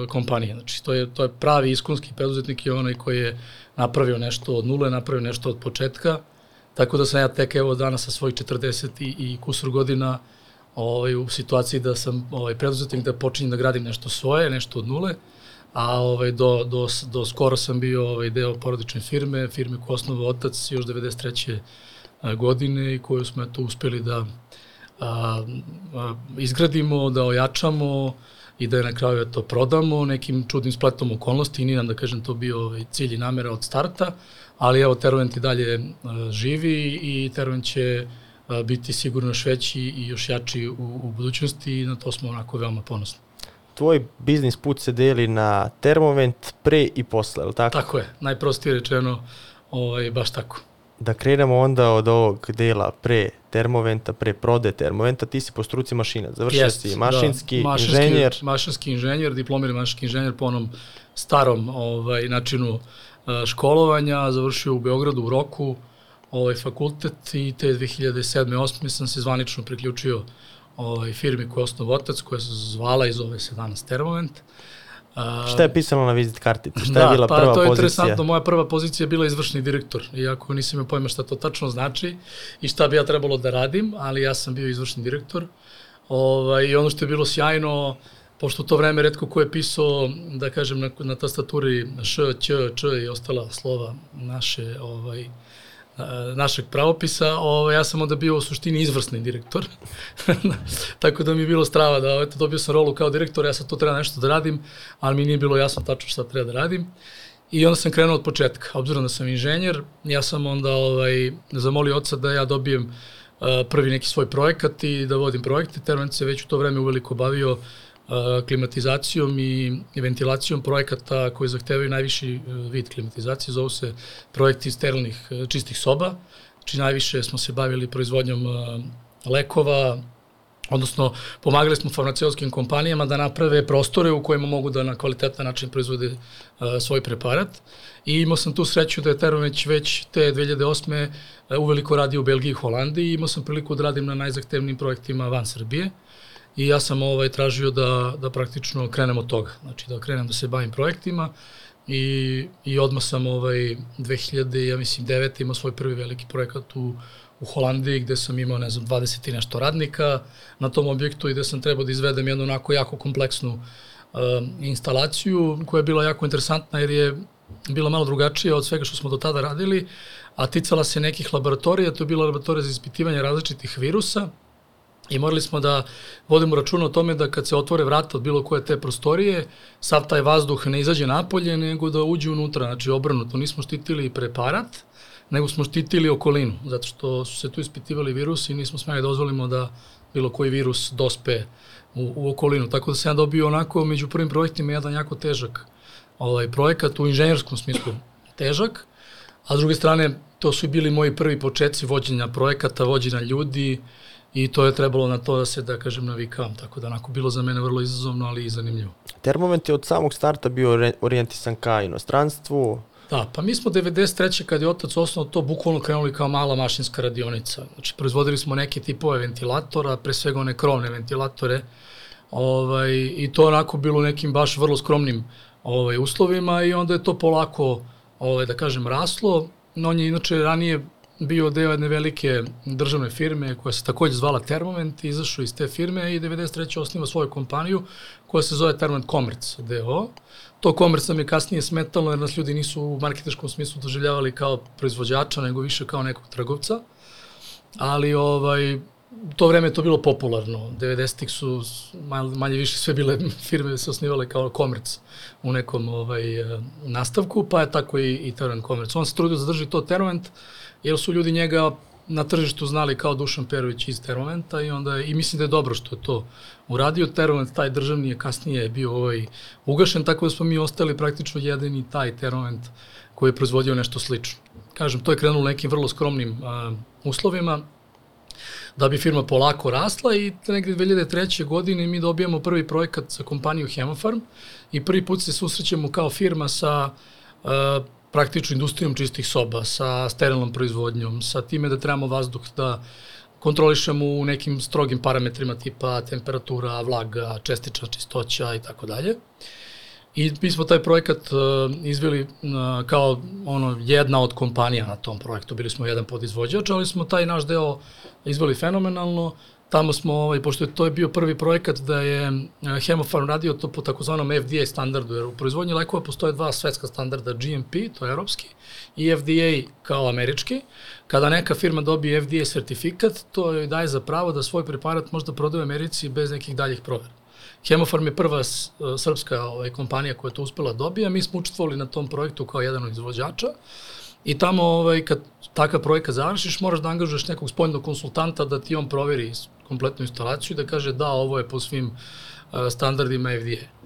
kompanije. 0.07 0.53
Znači, 0.53 0.83
to 0.83 0.93
je, 0.93 1.13
to 1.13 1.23
je 1.23 1.29
pravi 1.39 1.71
iskonski 1.71 2.13
preduzetnik 2.15 2.65
je 2.65 2.73
onaj 2.73 2.93
koji 2.93 3.19
je 3.19 3.39
napravio 3.75 4.17
nešto 4.17 4.55
od 4.55 4.65
nule, 4.65 4.89
napravio 4.89 5.27
nešto 5.27 5.49
od 5.49 5.59
početka. 5.59 6.19
Tako 6.73 6.97
da 6.97 7.05
sam 7.05 7.19
ja 7.19 7.27
tek 7.27 7.55
evo 7.55 7.75
danas 7.75 8.05
sa 8.05 8.11
svojih 8.11 8.35
40 8.35 8.87
i, 8.99 9.15
i 9.19 9.37
kusur 9.41 9.69
godina 9.69 10.09
uh, 10.09 10.36
ovaj, 10.77 11.15
u 11.15 11.27
situaciji 11.27 11.79
da 11.79 11.95
sam 11.95 12.27
ovaj, 12.31 12.55
preduzetnik 12.55 13.03
da 13.03 13.13
počinjem 13.13 13.51
da 13.51 13.57
gradim 13.57 13.83
nešto 13.83 14.09
svoje, 14.09 14.49
nešto 14.49 14.79
od 14.79 14.87
nule, 14.87 15.15
a 15.73 16.01
ovaj, 16.01 16.31
do, 16.31 16.63
do, 16.63 16.87
do 17.11 17.25
skoro 17.25 17.57
sam 17.57 17.79
bio 17.79 18.09
ovaj, 18.09 18.29
deo 18.29 18.53
porodične 18.53 19.01
firme, 19.01 19.47
firme 19.47 19.77
koju 19.77 19.95
osnovao 19.95 20.27
otac 20.27 20.71
još 20.71 20.85
93. 20.85 21.59
godine 22.37 22.95
i 22.95 22.99
koju 22.99 23.25
smo 23.25 23.43
eto, 23.43 23.61
uspeli 23.61 24.01
da 24.01 24.25
a, 24.99 25.43
a, 25.95 26.15
izgradimo, 26.37 27.09
da 27.09 27.23
ojačamo 27.23 28.13
i 28.59 28.67
da 28.67 28.77
je 28.77 28.83
na 28.83 28.93
kraju 28.93 29.25
to 29.25 29.41
prodamo 29.41 30.05
nekim 30.05 30.45
čudnim 30.47 30.71
spletom 30.71 31.11
okolnosti 31.11 31.61
i 31.61 31.65
nije 31.65 31.77
nam 31.77 31.87
da 31.87 31.93
kažem 31.93 32.23
to 32.23 32.33
bio 32.33 32.65
ovaj, 32.65 32.85
cilj 32.91 33.13
i 33.13 33.17
namera 33.17 33.51
od 33.51 33.63
starta, 33.63 34.11
ali 34.57 34.81
evo 34.81 34.95
Terovent 34.95 35.37
i 35.37 35.39
dalje 35.39 35.79
a, 36.03 36.31
živi 36.31 36.99
i 37.01 37.31
Terovent 37.35 37.65
će 37.65 38.07
biti 38.63 38.93
sigurno 38.93 39.29
još 39.29 39.45
veći 39.45 39.81
i 39.81 40.07
još 40.07 40.29
jači 40.29 40.67
u, 40.67 40.99
u 41.03 41.11
budućnosti 41.11 41.81
i 41.81 41.85
na 41.85 41.95
to 41.95 42.11
smo 42.11 42.29
onako 42.29 42.57
veoma 42.57 42.81
ponosni. 42.81 43.19
Tvoj 43.73 44.05
biznis 44.19 44.57
put 44.57 44.79
se 44.79 44.91
deli 44.91 45.27
na 45.27 45.69
termovent 45.69 46.53
pre 46.63 46.87
i 46.95 47.03
posle, 47.03 47.43
je 47.43 47.47
li 47.47 47.53
tako? 47.53 47.77
Tako 47.77 47.97
je, 47.97 48.09
najprostije 48.19 48.73
rečeno, 48.73 49.23
ovaj, 49.71 50.11
baš 50.11 50.31
tako. 50.31 50.61
Da 50.99 51.13
krenemo 51.13 51.57
onda 51.57 51.91
od 51.91 52.07
ovog 52.07 52.51
dela 52.51 52.91
pre 53.01 53.29
termoventa, 53.49 54.13
pre 54.13 54.33
prode 54.33 54.71
termoventa, 54.71 55.25
ti 55.25 55.39
si 55.39 55.51
po 55.51 55.63
struci 55.63 55.95
mašina, 55.95 56.29
završio 56.33 56.63
Jest, 56.63 56.81
si 56.81 56.95
mašinski, 56.95 57.57
da, 57.57 57.69
mašinski 57.69 58.03
inženjer. 58.03 58.37
Mašinski 58.41 58.91
inženjer, 58.91 59.33
diplomirani 59.33 59.79
mašinski 59.79 60.05
inženjer 60.05 60.33
po 60.37 60.45
onom 60.45 60.69
starom 61.15 61.69
ovaj, 61.69 62.29
načinu 62.29 62.79
školovanja, 63.45 64.31
završio 64.31 64.73
u 64.73 64.79
Beogradu 64.79 65.23
u 65.23 65.29
Roku, 65.29 65.75
ovaj 66.31 66.55
fakultet 66.55 67.33
i 67.33 67.53
te 67.57 67.67
2007. 67.67 68.45
8. 68.45 68.89
sam 68.89 69.07
se 69.07 69.21
zvanično 69.21 69.63
priključio 69.63 70.23
ovaj, 70.77 71.13
firmi 71.13 71.49
koja 71.49 71.61
je 71.61 71.63
osnov 71.63 71.91
otac, 71.91 72.21
koja 72.21 72.39
se 72.39 72.53
zvala 72.53 73.07
i 73.07 73.13
zove 73.13 73.39
se 73.39 73.55
danas 73.55 73.83
Termoment. 73.83 74.31
Uh, 75.15 75.53
Šta 75.53 75.63
je 75.63 75.73
pisalo 75.73 76.05
na 76.05 76.11
vizit 76.11 76.39
kartici? 76.39 76.79
Šta 76.79 76.93
da, 76.93 76.99
je 76.99 77.09
bila 77.11 77.27
pa, 77.27 77.35
prva 77.35 77.53
pozicija? 77.53 77.65
to 77.65 77.71
je 77.71 77.75
interesantno. 77.75 78.23
Moja 78.23 78.43
prva 78.43 78.67
pozicija 78.67 79.05
je 79.05 79.07
bila 79.07 79.25
izvršni 79.25 79.61
direktor, 79.61 80.03
iako 80.13 80.53
nisam 80.53 80.77
imao 80.77 80.87
pojma 80.87 81.09
šta 81.09 81.23
to 81.23 81.35
tačno 81.35 81.69
znači 81.69 82.15
i 82.61 82.67
šta 82.67 82.87
bi 82.87 82.95
ja 82.95 83.05
trebalo 83.05 83.37
da 83.37 83.49
radim, 83.49 83.93
ali 83.97 84.21
ja 84.21 84.33
sam 84.33 84.53
bio 84.53 84.67
izvršni 84.67 85.03
direktor. 85.03 85.47
Ovaj, 86.09 86.65
I 86.65 86.75
ono 86.75 86.89
što 86.89 87.05
je 87.05 87.09
bilo 87.09 87.25
sjajno, 87.25 87.97
pošto 88.39 88.63
to 88.63 88.77
vreme 88.77 89.01
redko 89.01 89.25
ko 89.25 89.41
je 89.41 89.51
pisao, 89.51 90.09
da 90.35 90.49
kažem, 90.49 90.79
na, 90.79 90.89
na 90.99 91.15
tastaturi 91.15 91.87
š, 92.03 92.33
ć, 92.39 92.51
č 92.75 92.87
i 93.03 93.09
ostala 93.09 93.49
slova 93.51 93.95
naše 94.13 94.75
ovaj, 94.81 95.29
našeg 96.35 96.65
pravopisa, 96.71 97.35
ovaj, 97.35 97.75
ja 97.75 97.83
sam 97.83 98.01
onda 98.01 98.15
bio 98.15 98.37
u 98.37 98.41
suštini 98.41 98.81
izvrsni 98.81 99.19
direktor. 99.19 99.65
Tako 100.99 101.23
da 101.23 101.33
mi 101.33 101.41
je 101.41 101.47
bilo 101.47 101.65
strava 101.65 101.99
da 101.99 102.07
eto, 102.07 102.37
dobio 102.39 102.59
sam 102.59 102.73
rolu 102.73 102.95
kao 102.95 103.09
direktor, 103.09 103.45
ja 103.45 103.53
sad 103.53 103.69
to 103.69 103.75
treba 103.75 103.97
nešto 103.97 104.21
da 104.21 104.27
radim, 104.27 104.63
ali 104.99 105.15
mi 105.15 105.25
nije 105.25 105.37
bilo 105.37 105.57
jasno 105.57 105.83
tačno 105.83 106.09
šta 106.09 106.23
treba 106.23 106.51
da 106.51 106.59
radim. 106.59 106.87
I 107.51 107.65
onda 107.65 107.75
sam 107.75 107.91
krenuo 107.91 108.15
od 108.15 108.23
početka. 108.23 108.69
Obzirom 108.73 109.03
da 109.03 109.09
sam 109.09 109.27
inženjer, 109.27 109.81
ja 110.03 110.21
sam 110.21 110.45
onda 110.45 110.71
ovaj, 110.71 111.31
zamolio 111.51 111.97
oca 111.97 112.15
da 112.15 112.31
ja 112.31 112.45
dobijem 112.45 112.83
uh, 112.83 113.47
prvi 113.69 113.89
neki 113.89 114.07
svoj 114.07 114.29
projekat 114.29 114.83
i 114.83 115.05
da 115.05 115.15
vodim 115.15 115.41
projekte. 115.41 115.79
Terment 115.79 116.13
se 116.13 116.25
već 116.25 116.43
u 116.43 116.47
to 116.47 116.57
vreme 116.57 116.79
uveliko 116.79 117.15
bavio 117.15 117.51
uh, 117.51 117.59
klimatizacijom 118.47 119.39
i, 119.39 119.79
ventilacijom 119.95 120.61
projekata 120.61 121.29
koji 121.29 121.49
zahtevaju 121.49 121.89
najviši 121.89 122.35
e, 122.35 122.39
vid 122.53 122.89
klimatizacije, 122.89 123.53
zovu 123.53 123.69
se 123.69 123.93
projekti 124.31 124.71
sterilnih 124.71 125.27
e, 125.31 125.45
čistih 125.47 125.77
soba, 125.77 126.15
znači 126.53 126.77
najviše 126.77 127.23
smo 127.23 127.37
se 127.37 127.53
bavili 127.53 127.87
proizvodnjom 127.87 128.45
e, 128.45 128.49
lekova, 129.29 130.03
odnosno 130.69 131.13
pomagali 131.41 131.75
smo 131.75 131.89
farmaceutskim 131.89 132.51
kompanijama 132.51 133.05
da 133.05 133.17
naprave 133.17 133.67
prostore 133.67 134.11
u 134.11 134.23
kojima 134.23 134.47
mogu 134.47 134.69
da 134.69 134.83
na 134.83 134.95
kvalitetan 134.95 135.45
način 135.45 135.69
proizvode 135.69 136.17
svoj 136.79 137.01
preparat. 137.03 137.61
I 138.05 138.21
imao 138.21 138.37
sam 138.37 138.53
tu 138.53 138.65
sreću 138.65 139.01
da 139.01 139.09
je 139.09 139.17
Teromeć 139.17 139.65
već 139.65 140.05
te 140.05 140.33
2008. 140.33 141.07
uveliko 141.59 141.95
radio 141.95 142.19
u 142.19 142.23
Belgiji 142.23 142.49
i 142.49 142.53
Holandiji 142.53 143.09
i 143.09 143.13
imao 143.13 143.27
sam 143.27 143.43
priliku 143.43 143.75
da 143.75 143.83
radim 143.83 144.05
na 144.05 144.15
najzahtevnijim 144.15 144.77
projektima 144.77 145.27
van 145.27 145.45
Srbije 145.45 145.89
i 146.57 146.67
ja 146.67 146.79
sam 146.79 147.01
ovaj 147.01 147.29
tražio 147.29 147.71
da, 147.71 148.13
da 148.21 148.29
praktično 148.29 148.89
krenem 148.89 149.17
od 149.17 149.27
toga, 149.27 149.51
znači 149.63 149.85
da 149.89 149.99
krenem 149.99 150.27
da 150.27 150.33
se 150.33 150.47
bavim 150.47 150.71
projektima 150.71 151.29
i, 151.87 152.47
i 152.65 152.79
odmah 152.79 153.03
sam 153.03 153.27
ovaj 153.27 153.75
2000, 153.97 154.67
ja 154.69 154.77
mislim 154.77 155.07
9. 155.07 155.41
imao 155.41 155.55
svoj 155.55 155.71
prvi 155.71 155.95
veliki 155.95 156.25
projekat 156.29 156.75
u, 156.75 156.93
u 157.39 157.45
Holandiji 157.45 157.99
gde 157.99 158.15
sam 158.15 158.39
imao, 158.39 158.57
ne 158.57 158.69
znam, 158.69 158.87
20 158.87 159.29
i 159.29 159.31
nešto 159.31 159.59
radnika 159.59 160.21
na 160.59 160.69
tom 160.69 160.87
objektu 160.87 161.29
i 161.29 161.33
gde 161.33 161.43
sam 161.43 161.61
trebao 161.61 161.85
da 161.85 161.91
izvedem 161.91 162.27
jednu 162.27 162.43
onako 162.43 162.73
jako 162.73 162.97
kompleksnu 162.97 163.53
uh, 163.53 164.19
instalaciju 164.61 165.59
koja 165.65 165.79
je 165.79 165.83
bila 165.83 166.03
jako 166.03 166.25
interesantna 166.25 166.79
jer 166.79 166.89
je 166.89 167.17
bila 167.69 167.89
malo 167.89 168.05
drugačija 168.05 168.55
od 168.55 168.65
svega 168.65 168.85
što 168.85 168.95
smo 168.95 169.09
do 169.09 169.17
tada 169.17 169.41
radili, 169.41 169.87
a 170.35 170.47
ticala 170.47 170.83
se 170.83 170.99
nekih 170.99 171.33
laboratorija, 171.33 171.93
to 171.93 172.03
je 172.03 172.07
bila 172.07 172.25
laboratorija 172.25 172.63
za 172.63 172.69
ispitivanje 172.69 173.21
različitih 173.21 173.77
virusa, 173.77 174.29
I 175.09 175.19
morali 175.19 175.41
smo 175.41 175.59
da 175.59 175.83
vodimo 176.27 176.55
računa 176.55 176.85
o 176.85 176.89
tome 176.89 177.15
da 177.15 177.31
kad 177.31 177.47
se 177.47 177.55
otvore 177.55 177.83
vrata 177.83 178.17
od 178.17 178.23
bilo 178.23 178.43
koje 178.43 178.65
te 178.65 178.81
prostorije, 178.81 179.47
sav 179.81 180.07
taj 180.07 180.21
vazduh 180.21 180.67
ne 180.67 180.79
izađe 180.79 181.07
napolje, 181.07 181.57
nego 181.57 181.89
da 181.89 182.03
uđe 182.03 182.29
unutra, 182.29 182.65
znači 182.65 182.91
obrnuto. 182.91 183.37
Nismo 183.37 183.63
štitili 183.63 184.09
preparat, 184.09 184.77
nego 185.29 185.47
smo 185.47 185.63
štitili 185.63 186.09
okolinu, 186.09 186.53
zato 186.65 186.87
što 186.87 187.25
su 187.25 187.39
se 187.39 187.51
tu 187.51 187.61
ispitivali 187.61 188.13
virusi 188.13 188.51
i 188.51 188.55
nismo 188.55 188.79
smeli 188.79 189.01
da 189.01 189.07
dozvolimo 189.07 189.47
da 189.47 189.71
bilo 190.13 190.29
koji 190.29 190.49
virus 190.49 190.91
dospe 190.91 191.43
u, 191.95 192.13
u 192.15 192.29
okolinu. 192.29 192.69
Tako 192.69 192.91
da 192.91 192.95
sam 192.95 193.09
ja 193.09 193.13
dobio 193.13 193.47
onako 193.47 193.85
među 193.85 194.09
prvim 194.09 194.29
projektima 194.29 194.71
jedan 194.71 194.93
jako 194.93 195.15
težak 195.15 195.65
ovaj, 196.19 196.51
projekat 196.51 196.99
u 196.99 197.07
inženjerskom 197.07 197.57
smislu 197.57 197.93
težak, 198.35 198.87
a 199.47 199.57
s 199.57 199.59
druge 199.59 199.75
strane 199.75 200.19
to 200.39 200.51
su 200.51 200.67
bili 200.67 200.91
moji 200.91 201.15
prvi 201.15 201.39
početci 201.39 201.85
vođenja 201.85 202.27
projekata, 202.27 202.83
vođenja 202.83 203.21
ljudi, 203.21 203.81
i 204.33 204.47
to 204.47 204.65
je 204.65 204.75
trebalo 204.75 205.07
na 205.07 205.17
to 205.17 205.37
da 205.37 205.45
se, 205.45 205.61
da 205.61 205.79
kažem, 205.79 206.05
navikavam, 206.05 206.55
tako 206.55 206.79
da 206.79 206.87
onako 206.87 207.11
bilo 207.11 207.29
za 207.29 207.41
mene 207.41 207.61
vrlo 207.61 207.81
izazovno, 207.81 208.25
ali 208.25 208.45
i 208.45 208.49
zanimljivo. 208.49 208.91
Termoment 209.21 209.69
je 209.69 209.75
od 209.75 209.85
samog 209.85 210.13
starta 210.13 210.49
bio 210.49 210.91
orijentisan 211.01 211.55
ka 211.55 211.81
inostranstvu, 211.81 212.81
Da, 213.09 213.25
pa 213.33 213.41
mi 213.41 213.55
smo 213.55 213.71
93. 213.71 214.43
kad 214.43 214.61
je 214.61 214.69
otac 214.69 214.97
osnovno 214.97 215.31
to 215.31 215.41
bukvalno 215.41 215.79
krenuli 215.79 216.13
kao 216.13 216.27
mala 216.27 216.55
mašinska 216.55 217.01
radionica. 217.01 217.65
Znači, 217.73 217.93
proizvodili 217.97 218.37
smo 218.37 218.55
neke 218.55 218.79
tipove 218.79 219.19
ventilatora, 219.19 219.97
pre 219.97 220.13
svega 220.13 220.39
one 220.39 220.57
krovne 220.57 220.89
ventilatore, 220.89 221.61
ovaj, 222.31 222.91
i 223.17 223.29
to 223.33 223.47
onako 223.47 223.77
bilo 223.77 224.01
nekim 224.01 224.33
baš 224.33 224.57
vrlo 224.57 224.77
skromnim 224.77 225.23
ovaj, 225.63 225.97
uslovima 225.97 226.63
i 226.63 226.73
onda 226.73 226.93
je 226.93 227.03
to 227.03 227.17
polako, 227.19 227.81
ovaj, 228.19 228.45
da 228.45 228.53
kažem, 228.53 228.87
raslo. 228.87 229.49
No, 229.75 229.89
on 229.89 229.99
je 229.99 230.07
inače 230.07 230.37
ranije 230.37 230.85
bio 231.19 231.49
deo 231.49 231.71
jedne 231.71 231.87
velike 231.87 232.43
državne 232.65 233.09
firme 233.09 233.55
koja 233.55 233.73
se 233.73 233.83
takođe 233.83 234.13
zvala 234.13 234.39
Termoment, 234.39 235.03
izašao 235.03 235.43
iz 235.43 235.55
te 235.55 235.67
firme 235.67 236.15
i 236.15 236.19
93. 236.19 236.79
osniva 236.79 237.07
svoju 237.07 237.29
kompaniju 237.29 237.83
koja 238.27 238.41
se 238.41 238.55
zove 238.55 238.77
Termoment 238.77 239.09
Commerce 239.11 239.63
DO. 239.63 240.09
To 240.59 240.75
Commerce 240.77 241.13
nam 241.13 241.19
je 241.19 241.27
kasnije 241.27 241.61
smetalo 241.61 242.11
jer 242.11 242.19
nas 242.19 242.37
ljudi 242.37 242.53
nisu 242.53 242.81
u 242.81 242.99
marketeškom 243.01 243.49
smislu 243.49 243.81
doživljavali 243.81 244.31
kao 244.31 244.57
proizvođača, 244.77 245.41
nego 245.41 245.61
više 245.61 245.85
kao 245.85 246.03
nekog 246.03 246.23
trgovca. 246.29 246.79
Ali 247.77 248.13
ovaj, 248.13 248.79
to 249.35 249.47
vreme 249.47 249.67
je 249.67 249.73
to 249.73 249.81
bilo 249.81 250.01
popularno. 250.01 250.71
90-ih 250.79 251.31
su 251.31 251.63
manje 252.35 252.57
više 252.57 252.77
sve 252.77 252.93
bile 252.93 253.17
firme 253.49 253.77
se 253.77 253.89
osnivale 253.89 254.29
kao 254.29 254.51
Commerce 254.57 254.99
u 255.43 255.53
nekom 255.53 255.89
ovaj, 255.89 256.23
nastavku, 256.83 257.43
pa 257.49 257.61
je 257.61 257.71
tako 257.71 257.99
i, 257.99 258.13
i 258.15 258.31
Termoment 258.31 258.67
Commerce. 258.67 258.97
On 258.97 259.05
se 259.05 259.15
trudio 259.15 259.37
da 259.37 259.43
zadrži 259.43 259.65
to 259.65 259.81
Termoment, 259.81 260.29
jer 260.87 260.97
su 260.97 261.13
ljudi 261.13 261.31
njega 261.31 261.71
na 262.07 262.23
tržištu 262.23 262.65
znali 262.65 262.97
kao 262.97 263.15
Dušan 263.15 263.45
Perović 263.45 263.87
iz 263.87 264.01
Termomenta 264.01 264.61
i 264.61 264.71
onda 264.71 264.99
i 264.99 265.13
mislim 265.13 265.37
da 265.37 265.43
je 265.43 265.47
dobro 265.47 265.75
što 265.75 265.95
je 265.95 266.01
to 266.01 266.27
uradio. 266.67 267.07
Termoment, 267.07 267.53
taj 267.53 267.69
državni 267.69 268.09
je 268.09 268.17
kasnije 268.17 268.69
bio 268.69 268.91
ovaj 268.91 269.25
ugašen, 269.65 270.03
tako 270.03 270.25
da 270.25 270.29
smo 270.29 270.45
mi 270.45 270.57
ostali 270.57 270.97
praktično 270.97 271.41
jedini 271.41 271.83
taj 271.91 272.15
Termoment 272.17 272.69
koji 273.15 273.29
je 273.29 273.35
proizvodio 273.35 273.75
nešto 273.75 273.99
slično. 273.99 274.39
Kažem, 274.73 275.01
to 275.03 275.11
je 275.11 275.17
krenulo 275.17 275.43
nekim 275.43 275.71
vrlo 275.71 275.87
skromnim 275.87 276.37
a, 276.43 276.71
uslovima, 277.03 277.59
da 278.77 278.89
bi 278.89 278.97
firma 278.97 279.23
polako 279.23 279.71
rasla 279.71 280.15
i 280.15 280.33
negde 280.47 280.75
2003. 280.75 281.45
godine 281.45 281.87
mi 281.87 281.99
dobijamo 281.99 282.39
prvi 282.39 282.67
projekat 282.67 283.11
za 283.11 283.23
kompaniju 283.23 283.67
Hemofarm 283.67 284.19
i 284.71 284.85
prvi 284.85 285.05
put 285.05 285.21
se 285.21 285.33
susrećemo 285.33 285.91
kao 285.91 286.09
firma 286.09 286.47
sa 286.47 286.89
praktično 288.17 288.53
industrijom 288.55 288.95
čistih 288.97 289.27
soba, 289.27 289.59
sa 289.63 290.09
sterilnom 290.09 290.49
proizvodnjom, 290.53 291.21
sa 291.21 291.41
time 291.41 291.69
da 291.69 291.77
trebamo 291.77 292.07
vazduh 292.07 292.47
da 292.57 292.81
kontrolišemo 293.39 294.05
u 294.05 294.25
nekim 294.25 294.55
strogim 294.61 295.01
parametrima 295.01 295.55
tipa 295.55 296.01
temperatura, 296.01 296.81
vlaga, 296.81 297.37
čestična 297.43 297.87
čistoća 297.87 298.55
i 298.55 298.61
tako 298.61 298.85
dalje. 298.85 299.15
I 300.15 300.31
mi 300.41 300.51
smo 300.51 300.63
taj 300.63 300.81
projekat 300.83 301.31
uh, 301.31 301.75
izveli 301.83 302.21
uh, 302.21 302.87
kao 302.87 303.21
ono 303.45 303.77
jedna 303.81 304.21
od 304.21 304.33
kompanija 304.33 304.87
na 304.87 304.95
tom 304.95 305.19
projektu. 305.19 305.55
Bili 305.55 305.69
smo 305.69 305.85
jedan 305.85 306.05
podizvođač, 306.05 306.69
ali 306.69 306.85
smo 306.85 307.05
taj 307.05 307.25
naš 307.25 307.45
deo 307.47 307.79
izveli 308.25 308.55
fenomenalno. 308.55 309.35
Tamo 309.69 309.93
smo, 309.93 310.13
ovaj, 310.13 310.41
pošto 310.41 310.63
je 310.63 310.75
to 310.75 310.85
je 310.85 310.91
bio 310.91 311.09
prvi 311.09 311.37
projekat 311.37 311.79
da 311.79 312.01
je 312.01 312.27
eh, 312.27 312.79
Hemofarm 312.79 313.27
radio 313.27 313.53
to 313.53 313.67
po 313.67 313.81
takozvanom 313.81 314.31
FDA 314.41 314.65
standardu, 314.65 315.15
jer 315.15 315.25
u 315.25 315.31
proizvodnji 315.31 315.73
lekova 315.73 316.03
postoje 316.03 316.33
dva 316.33 316.51
svetska 316.51 316.87
standarda, 316.87 317.33
GMP, 317.33 317.75
to 317.99 318.05
je 318.05 318.11
evropski, 318.11 318.47
i 318.95 319.15
FDA 319.15 319.71
kao 319.83 320.09
američki. 320.09 320.61
Kada 321.07 321.29
neka 321.29 321.55
firma 321.55 321.81
dobije 321.81 322.21
FDA 322.21 322.45
sertifikat, 322.45 323.25
to 323.31 323.51
joj 323.53 323.67
daje 323.67 323.87
za 323.87 324.01
pravo 324.01 324.31
da 324.31 324.43
svoj 324.43 324.65
preparat 324.65 325.11
možda 325.11 325.33
prodaje 325.33 325.61
u 325.61 325.63
Americi 325.63 326.09
bez 326.09 326.31
nekih 326.31 326.55
daljih 326.55 326.81
provera. 326.81 327.13
Hemofarm 327.67 328.05
je 328.05 328.15
prva 328.15 328.39
eh, 328.39 328.43
srpska 328.97 329.43
ovaj, 329.43 329.69
kompanija 329.69 330.13
koja 330.13 330.31
to 330.31 330.43
uspela 330.43 330.71
da 330.71 330.77
dobija, 330.77 331.09
mi 331.09 331.21
smo 331.21 331.39
učestvovali 331.39 331.77
na 331.77 331.85
tom 331.85 332.07
projektu 332.07 332.45
kao 332.45 332.61
jedan 332.61 332.83
od 332.83 332.91
izvođača. 332.91 333.47
I 334.25 334.37
tamo, 334.37 334.63
ovaj, 334.63 335.05
kad 335.05 335.19
takav 335.53 335.81
projekat 335.81 336.15
završiš, 336.15 336.59
moraš 336.59 336.79
da 336.79 336.89
angažuješ 336.89 337.27
nekog 337.27 337.49
spoljnog 337.49 337.83
konsultanta 337.83 338.45
da 338.45 338.61
ti 338.61 338.75
on 338.75 338.89
proveri 338.89 339.31
kompletnu 339.67 340.03
instalaciju 340.03 340.55
i 340.55 340.57
da 340.57 340.67
kaže 340.67 340.93
da, 340.93 341.07
ovo 341.07 341.37
je 341.37 341.47
po 341.47 341.59
svim 341.59 341.91
standardima 342.69 343.29
FDA. 343.29 343.77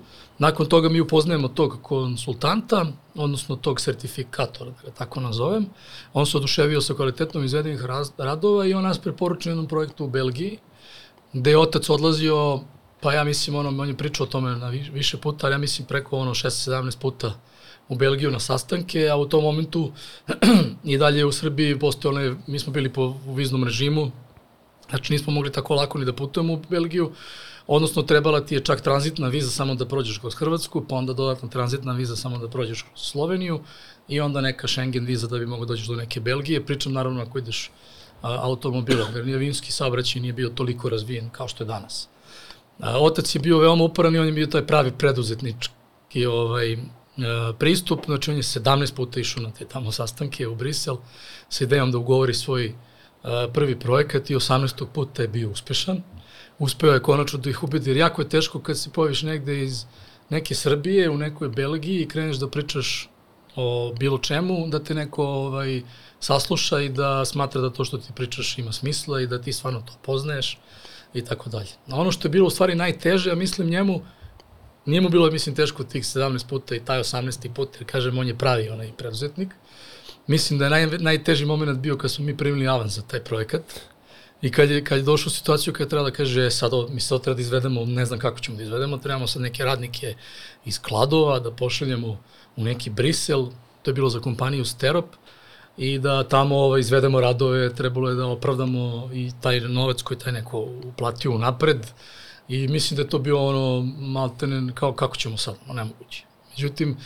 Nakon 0.41 0.65
toga 0.65 0.89
mi 0.89 1.01
upoznajemo 1.01 1.47
tog 1.47 1.77
konsultanta, 1.81 2.85
odnosno 3.15 3.55
tog 3.55 3.81
sertifikatora, 3.81 4.71
da 4.71 4.89
ga 4.89 4.91
tako 4.91 5.19
nazovem. 5.19 5.65
On 6.13 6.25
se 6.25 6.37
oduševio 6.37 6.81
sa 6.81 6.93
kvalitetom 6.93 7.43
izvedenih 7.43 7.81
radova 8.17 8.65
i 8.65 8.73
on 8.73 8.83
nas 8.83 8.99
preporučio 8.99 9.49
jednom 9.49 9.67
projektu 9.67 10.05
u 10.05 10.09
Belgiji, 10.09 10.57
gde 11.33 11.51
je 11.51 11.57
otac 11.57 11.89
odlazio, 11.89 12.59
pa 13.01 13.13
ja 13.13 13.23
mislim, 13.23 13.55
ono, 13.55 13.81
on 13.81 13.87
je 13.87 13.97
pričao 13.97 14.23
o 14.23 14.29
tome 14.29 14.55
na 14.55 14.69
više 14.69 15.17
puta, 15.17 15.47
ali 15.47 15.53
ja 15.53 15.57
mislim 15.57 15.87
preko 15.87 16.17
ono 16.17 16.31
6-17 16.31 16.97
puta 17.01 17.33
u 17.89 17.95
Belgiju 17.95 18.31
na 18.31 18.39
sastanke, 18.39 19.09
a 19.09 19.15
u 19.17 19.25
tom 19.25 19.43
momentu 19.43 19.91
i 20.83 20.97
dalje 20.97 21.25
u 21.25 21.31
Srbiji 21.31 21.79
postojale, 21.79 22.35
mi 22.47 22.59
smo 22.59 22.73
bili 22.73 22.93
po 22.93 23.15
viznom 23.27 23.63
režimu, 23.63 24.11
znači 24.91 25.13
nismo 25.13 25.33
mogli 25.33 25.51
tako 25.51 25.75
lako 25.75 25.99
ni 25.99 26.05
da 26.05 26.13
putujemo 26.13 26.53
u 26.53 26.61
Belgiju, 26.69 27.11
odnosno 27.67 28.01
trebala 28.01 28.41
ti 28.45 28.55
je 28.55 28.63
čak 28.63 28.81
tranzitna 28.81 29.27
viza 29.27 29.49
samo 29.49 29.75
da 29.75 29.85
prođeš 29.85 30.17
kroz 30.17 30.35
Hrvatsku, 30.35 30.85
pa 30.89 30.95
onda 30.95 31.13
dodatna 31.13 31.49
tranzitna 31.49 31.93
viza 31.93 32.15
samo 32.15 32.37
da 32.37 32.49
prođeš 32.49 32.81
kroz 32.81 32.99
Sloveniju 32.99 33.59
i 34.07 34.19
onda 34.19 34.41
neka 34.41 34.67
Schengen 34.67 35.05
viza 35.05 35.27
da 35.27 35.39
bi 35.39 35.45
mogao 35.45 35.65
dođeš 35.65 35.87
do 35.87 35.95
neke 35.95 36.19
Belgije. 36.19 36.65
Pričam 36.65 36.93
naravno 36.93 37.21
ako 37.21 37.39
ideš 37.39 37.71
automobilom, 38.21 39.07
jer 39.15 39.37
vinski 39.37 39.71
saobraćaj 39.71 40.21
nije 40.21 40.33
bio 40.33 40.49
toliko 40.49 40.89
razvijen 40.89 41.29
kao 41.29 41.47
što 41.47 41.63
je 41.63 41.67
danas. 41.67 42.07
Otac 42.79 43.35
je 43.35 43.39
bio 43.39 43.59
veoma 43.59 43.83
uporan 43.83 44.15
i 44.15 44.19
on 44.19 44.25
je 44.25 44.31
bio 44.31 44.47
taj 44.47 44.67
pravi 44.67 44.91
preduzetnički 44.91 46.25
ovaj, 46.25 46.77
a, 47.17 47.53
pristup, 47.59 48.05
znači 48.05 48.31
on 48.31 48.37
je 48.37 48.43
17 48.43 48.95
puta 48.95 49.19
išao 49.19 49.43
na 49.43 49.51
te 49.51 49.65
tamo 49.65 49.91
sastanke 49.91 50.47
u 50.47 50.55
Brisel 50.55 50.97
sa 51.49 51.63
idejom 51.63 51.91
da 51.91 51.97
ugovori 51.97 52.33
svoj 52.33 52.67
a, 52.67 52.90
prvi 53.53 53.79
projekat 53.79 54.29
i 54.29 54.35
18. 54.35 54.85
puta 54.93 55.21
je 55.21 55.27
bio 55.27 55.49
uspešan. 55.49 56.01
Uspeo 56.59 56.93
je 56.93 57.01
konačno 57.01 57.39
da 57.39 57.49
ih 57.49 57.63
ubedi, 57.63 57.89
jer 57.89 57.97
jako 57.97 58.21
je 58.21 58.29
teško 58.29 58.59
kad 58.59 58.79
se 58.79 58.89
pojaviš 58.89 59.21
negde 59.21 59.63
iz 59.63 59.85
neke 60.29 60.55
Srbije 60.55 61.09
u 61.09 61.17
nekoj 61.17 61.49
Belgiji 61.49 62.01
i 62.01 62.07
kreneš 62.07 62.37
da 62.37 62.47
pričaš 62.47 63.09
o 63.55 63.93
bilo 63.99 64.17
čemu, 64.17 64.67
da 64.67 64.79
te 64.83 64.93
neko 64.93 65.25
ovaj, 65.25 65.81
sasluša 66.19 66.79
i 66.79 66.89
da 66.89 67.25
smatra 67.25 67.61
da 67.61 67.69
to 67.69 67.85
što 67.85 67.97
ti 67.97 68.13
pričaš 68.15 68.57
ima 68.57 68.71
smisla 68.71 69.21
i 69.21 69.27
da 69.27 69.41
ti 69.41 69.53
stvarno 69.53 69.81
to 69.81 69.93
poznaješ 70.01 70.57
i 71.13 71.21
tako 71.25 71.49
dalje. 71.49 71.69
Ono 71.91 72.11
što 72.11 72.27
je 72.27 72.31
bilo 72.31 72.47
u 72.47 72.49
stvari 72.49 72.75
najteže, 72.75 73.29
ja 73.29 73.35
mislim 73.35 73.69
njemu, 73.69 74.01
nije 74.85 75.01
mu 75.01 75.09
bilo, 75.09 75.31
mislim, 75.31 75.55
teško 75.55 75.83
tih 75.83 76.03
17 76.03 76.47
puta 76.47 76.75
i 76.75 76.85
taj 76.85 76.99
18. 76.99 77.53
put, 77.53 77.75
jer 77.79 77.91
kažem, 77.91 78.17
on 78.17 78.27
je 78.27 78.37
pravi 78.37 78.69
onaj 78.69 78.91
preduzetnik. 78.97 79.49
Mislim 80.31 80.59
da 80.59 80.65
je 80.65 80.69
naj, 80.69 80.87
najteži 80.99 81.45
moment 81.45 81.79
bio 81.79 81.97
kad 81.97 82.11
smo 82.11 82.25
mi 82.25 82.37
primili 82.37 82.67
avans 82.67 82.93
za 82.93 83.01
taj 83.01 83.19
projekat 83.23 83.63
i 84.41 84.51
kad 84.51 84.71
je, 84.71 84.83
kad 84.83 84.97
je 84.97 85.03
došao 85.03 85.27
u 85.27 85.33
situaciju 85.33 85.73
kada 85.73 85.89
treba 85.89 86.09
da 86.09 86.15
kaže, 86.15 86.45
e, 86.45 86.51
sad 86.51 86.73
ovo, 86.73 86.87
mi 86.89 87.01
sad 87.01 87.21
treba 87.21 87.35
da 87.35 87.41
izvedemo, 87.41 87.85
ne 87.85 88.05
znam 88.05 88.19
kako 88.19 88.39
ćemo 88.39 88.57
da 88.57 88.63
izvedemo, 88.63 88.97
trebamo 88.97 89.27
sad 89.27 89.41
neke 89.41 89.63
radnike 89.63 90.15
iz 90.65 90.81
Kladova 90.81 91.39
da 91.39 91.51
pošaljemo 91.51 92.17
u 92.55 92.63
neki 92.63 92.89
Brisel, 92.89 93.45
to 93.81 93.91
je 93.91 93.93
bilo 93.93 94.09
za 94.09 94.19
kompaniju 94.19 94.65
Sterop, 94.65 95.05
i 95.77 95.99
da 95.99 96.23
tamo 96.23 96.55
ovaj, 96.55 96.79
izvedemo 96.79 97.21
radove, 97.21 97.75
trebalo 97.75 98.09
je 98.09 98.15
da 98.15 98.27
opravdamo 98.27 99.09
i 99.13 99.31
taj 99.41 99.59
novac 99.59 100.01
koji 100.01 100.19
taj 100.19 100.33
neko 100.33 100.59
uplatio 100.83 101.37
napred 101.37 101.87
i 102.47 102.67
mislim 102.67 102.95
da 102.95 103.01
je 103.01 103.09
to 103.09 103.19
bio 103.19 103.45
ono 103.47 103.81
maltene 103.99 104.71
kao 104.75 104.93
kako 104.93 105.15
ćemo 105.15 105.37
sad, 105.37 105.55
nemoguće. 105.67 106.23
Međutim, 106.51 106.97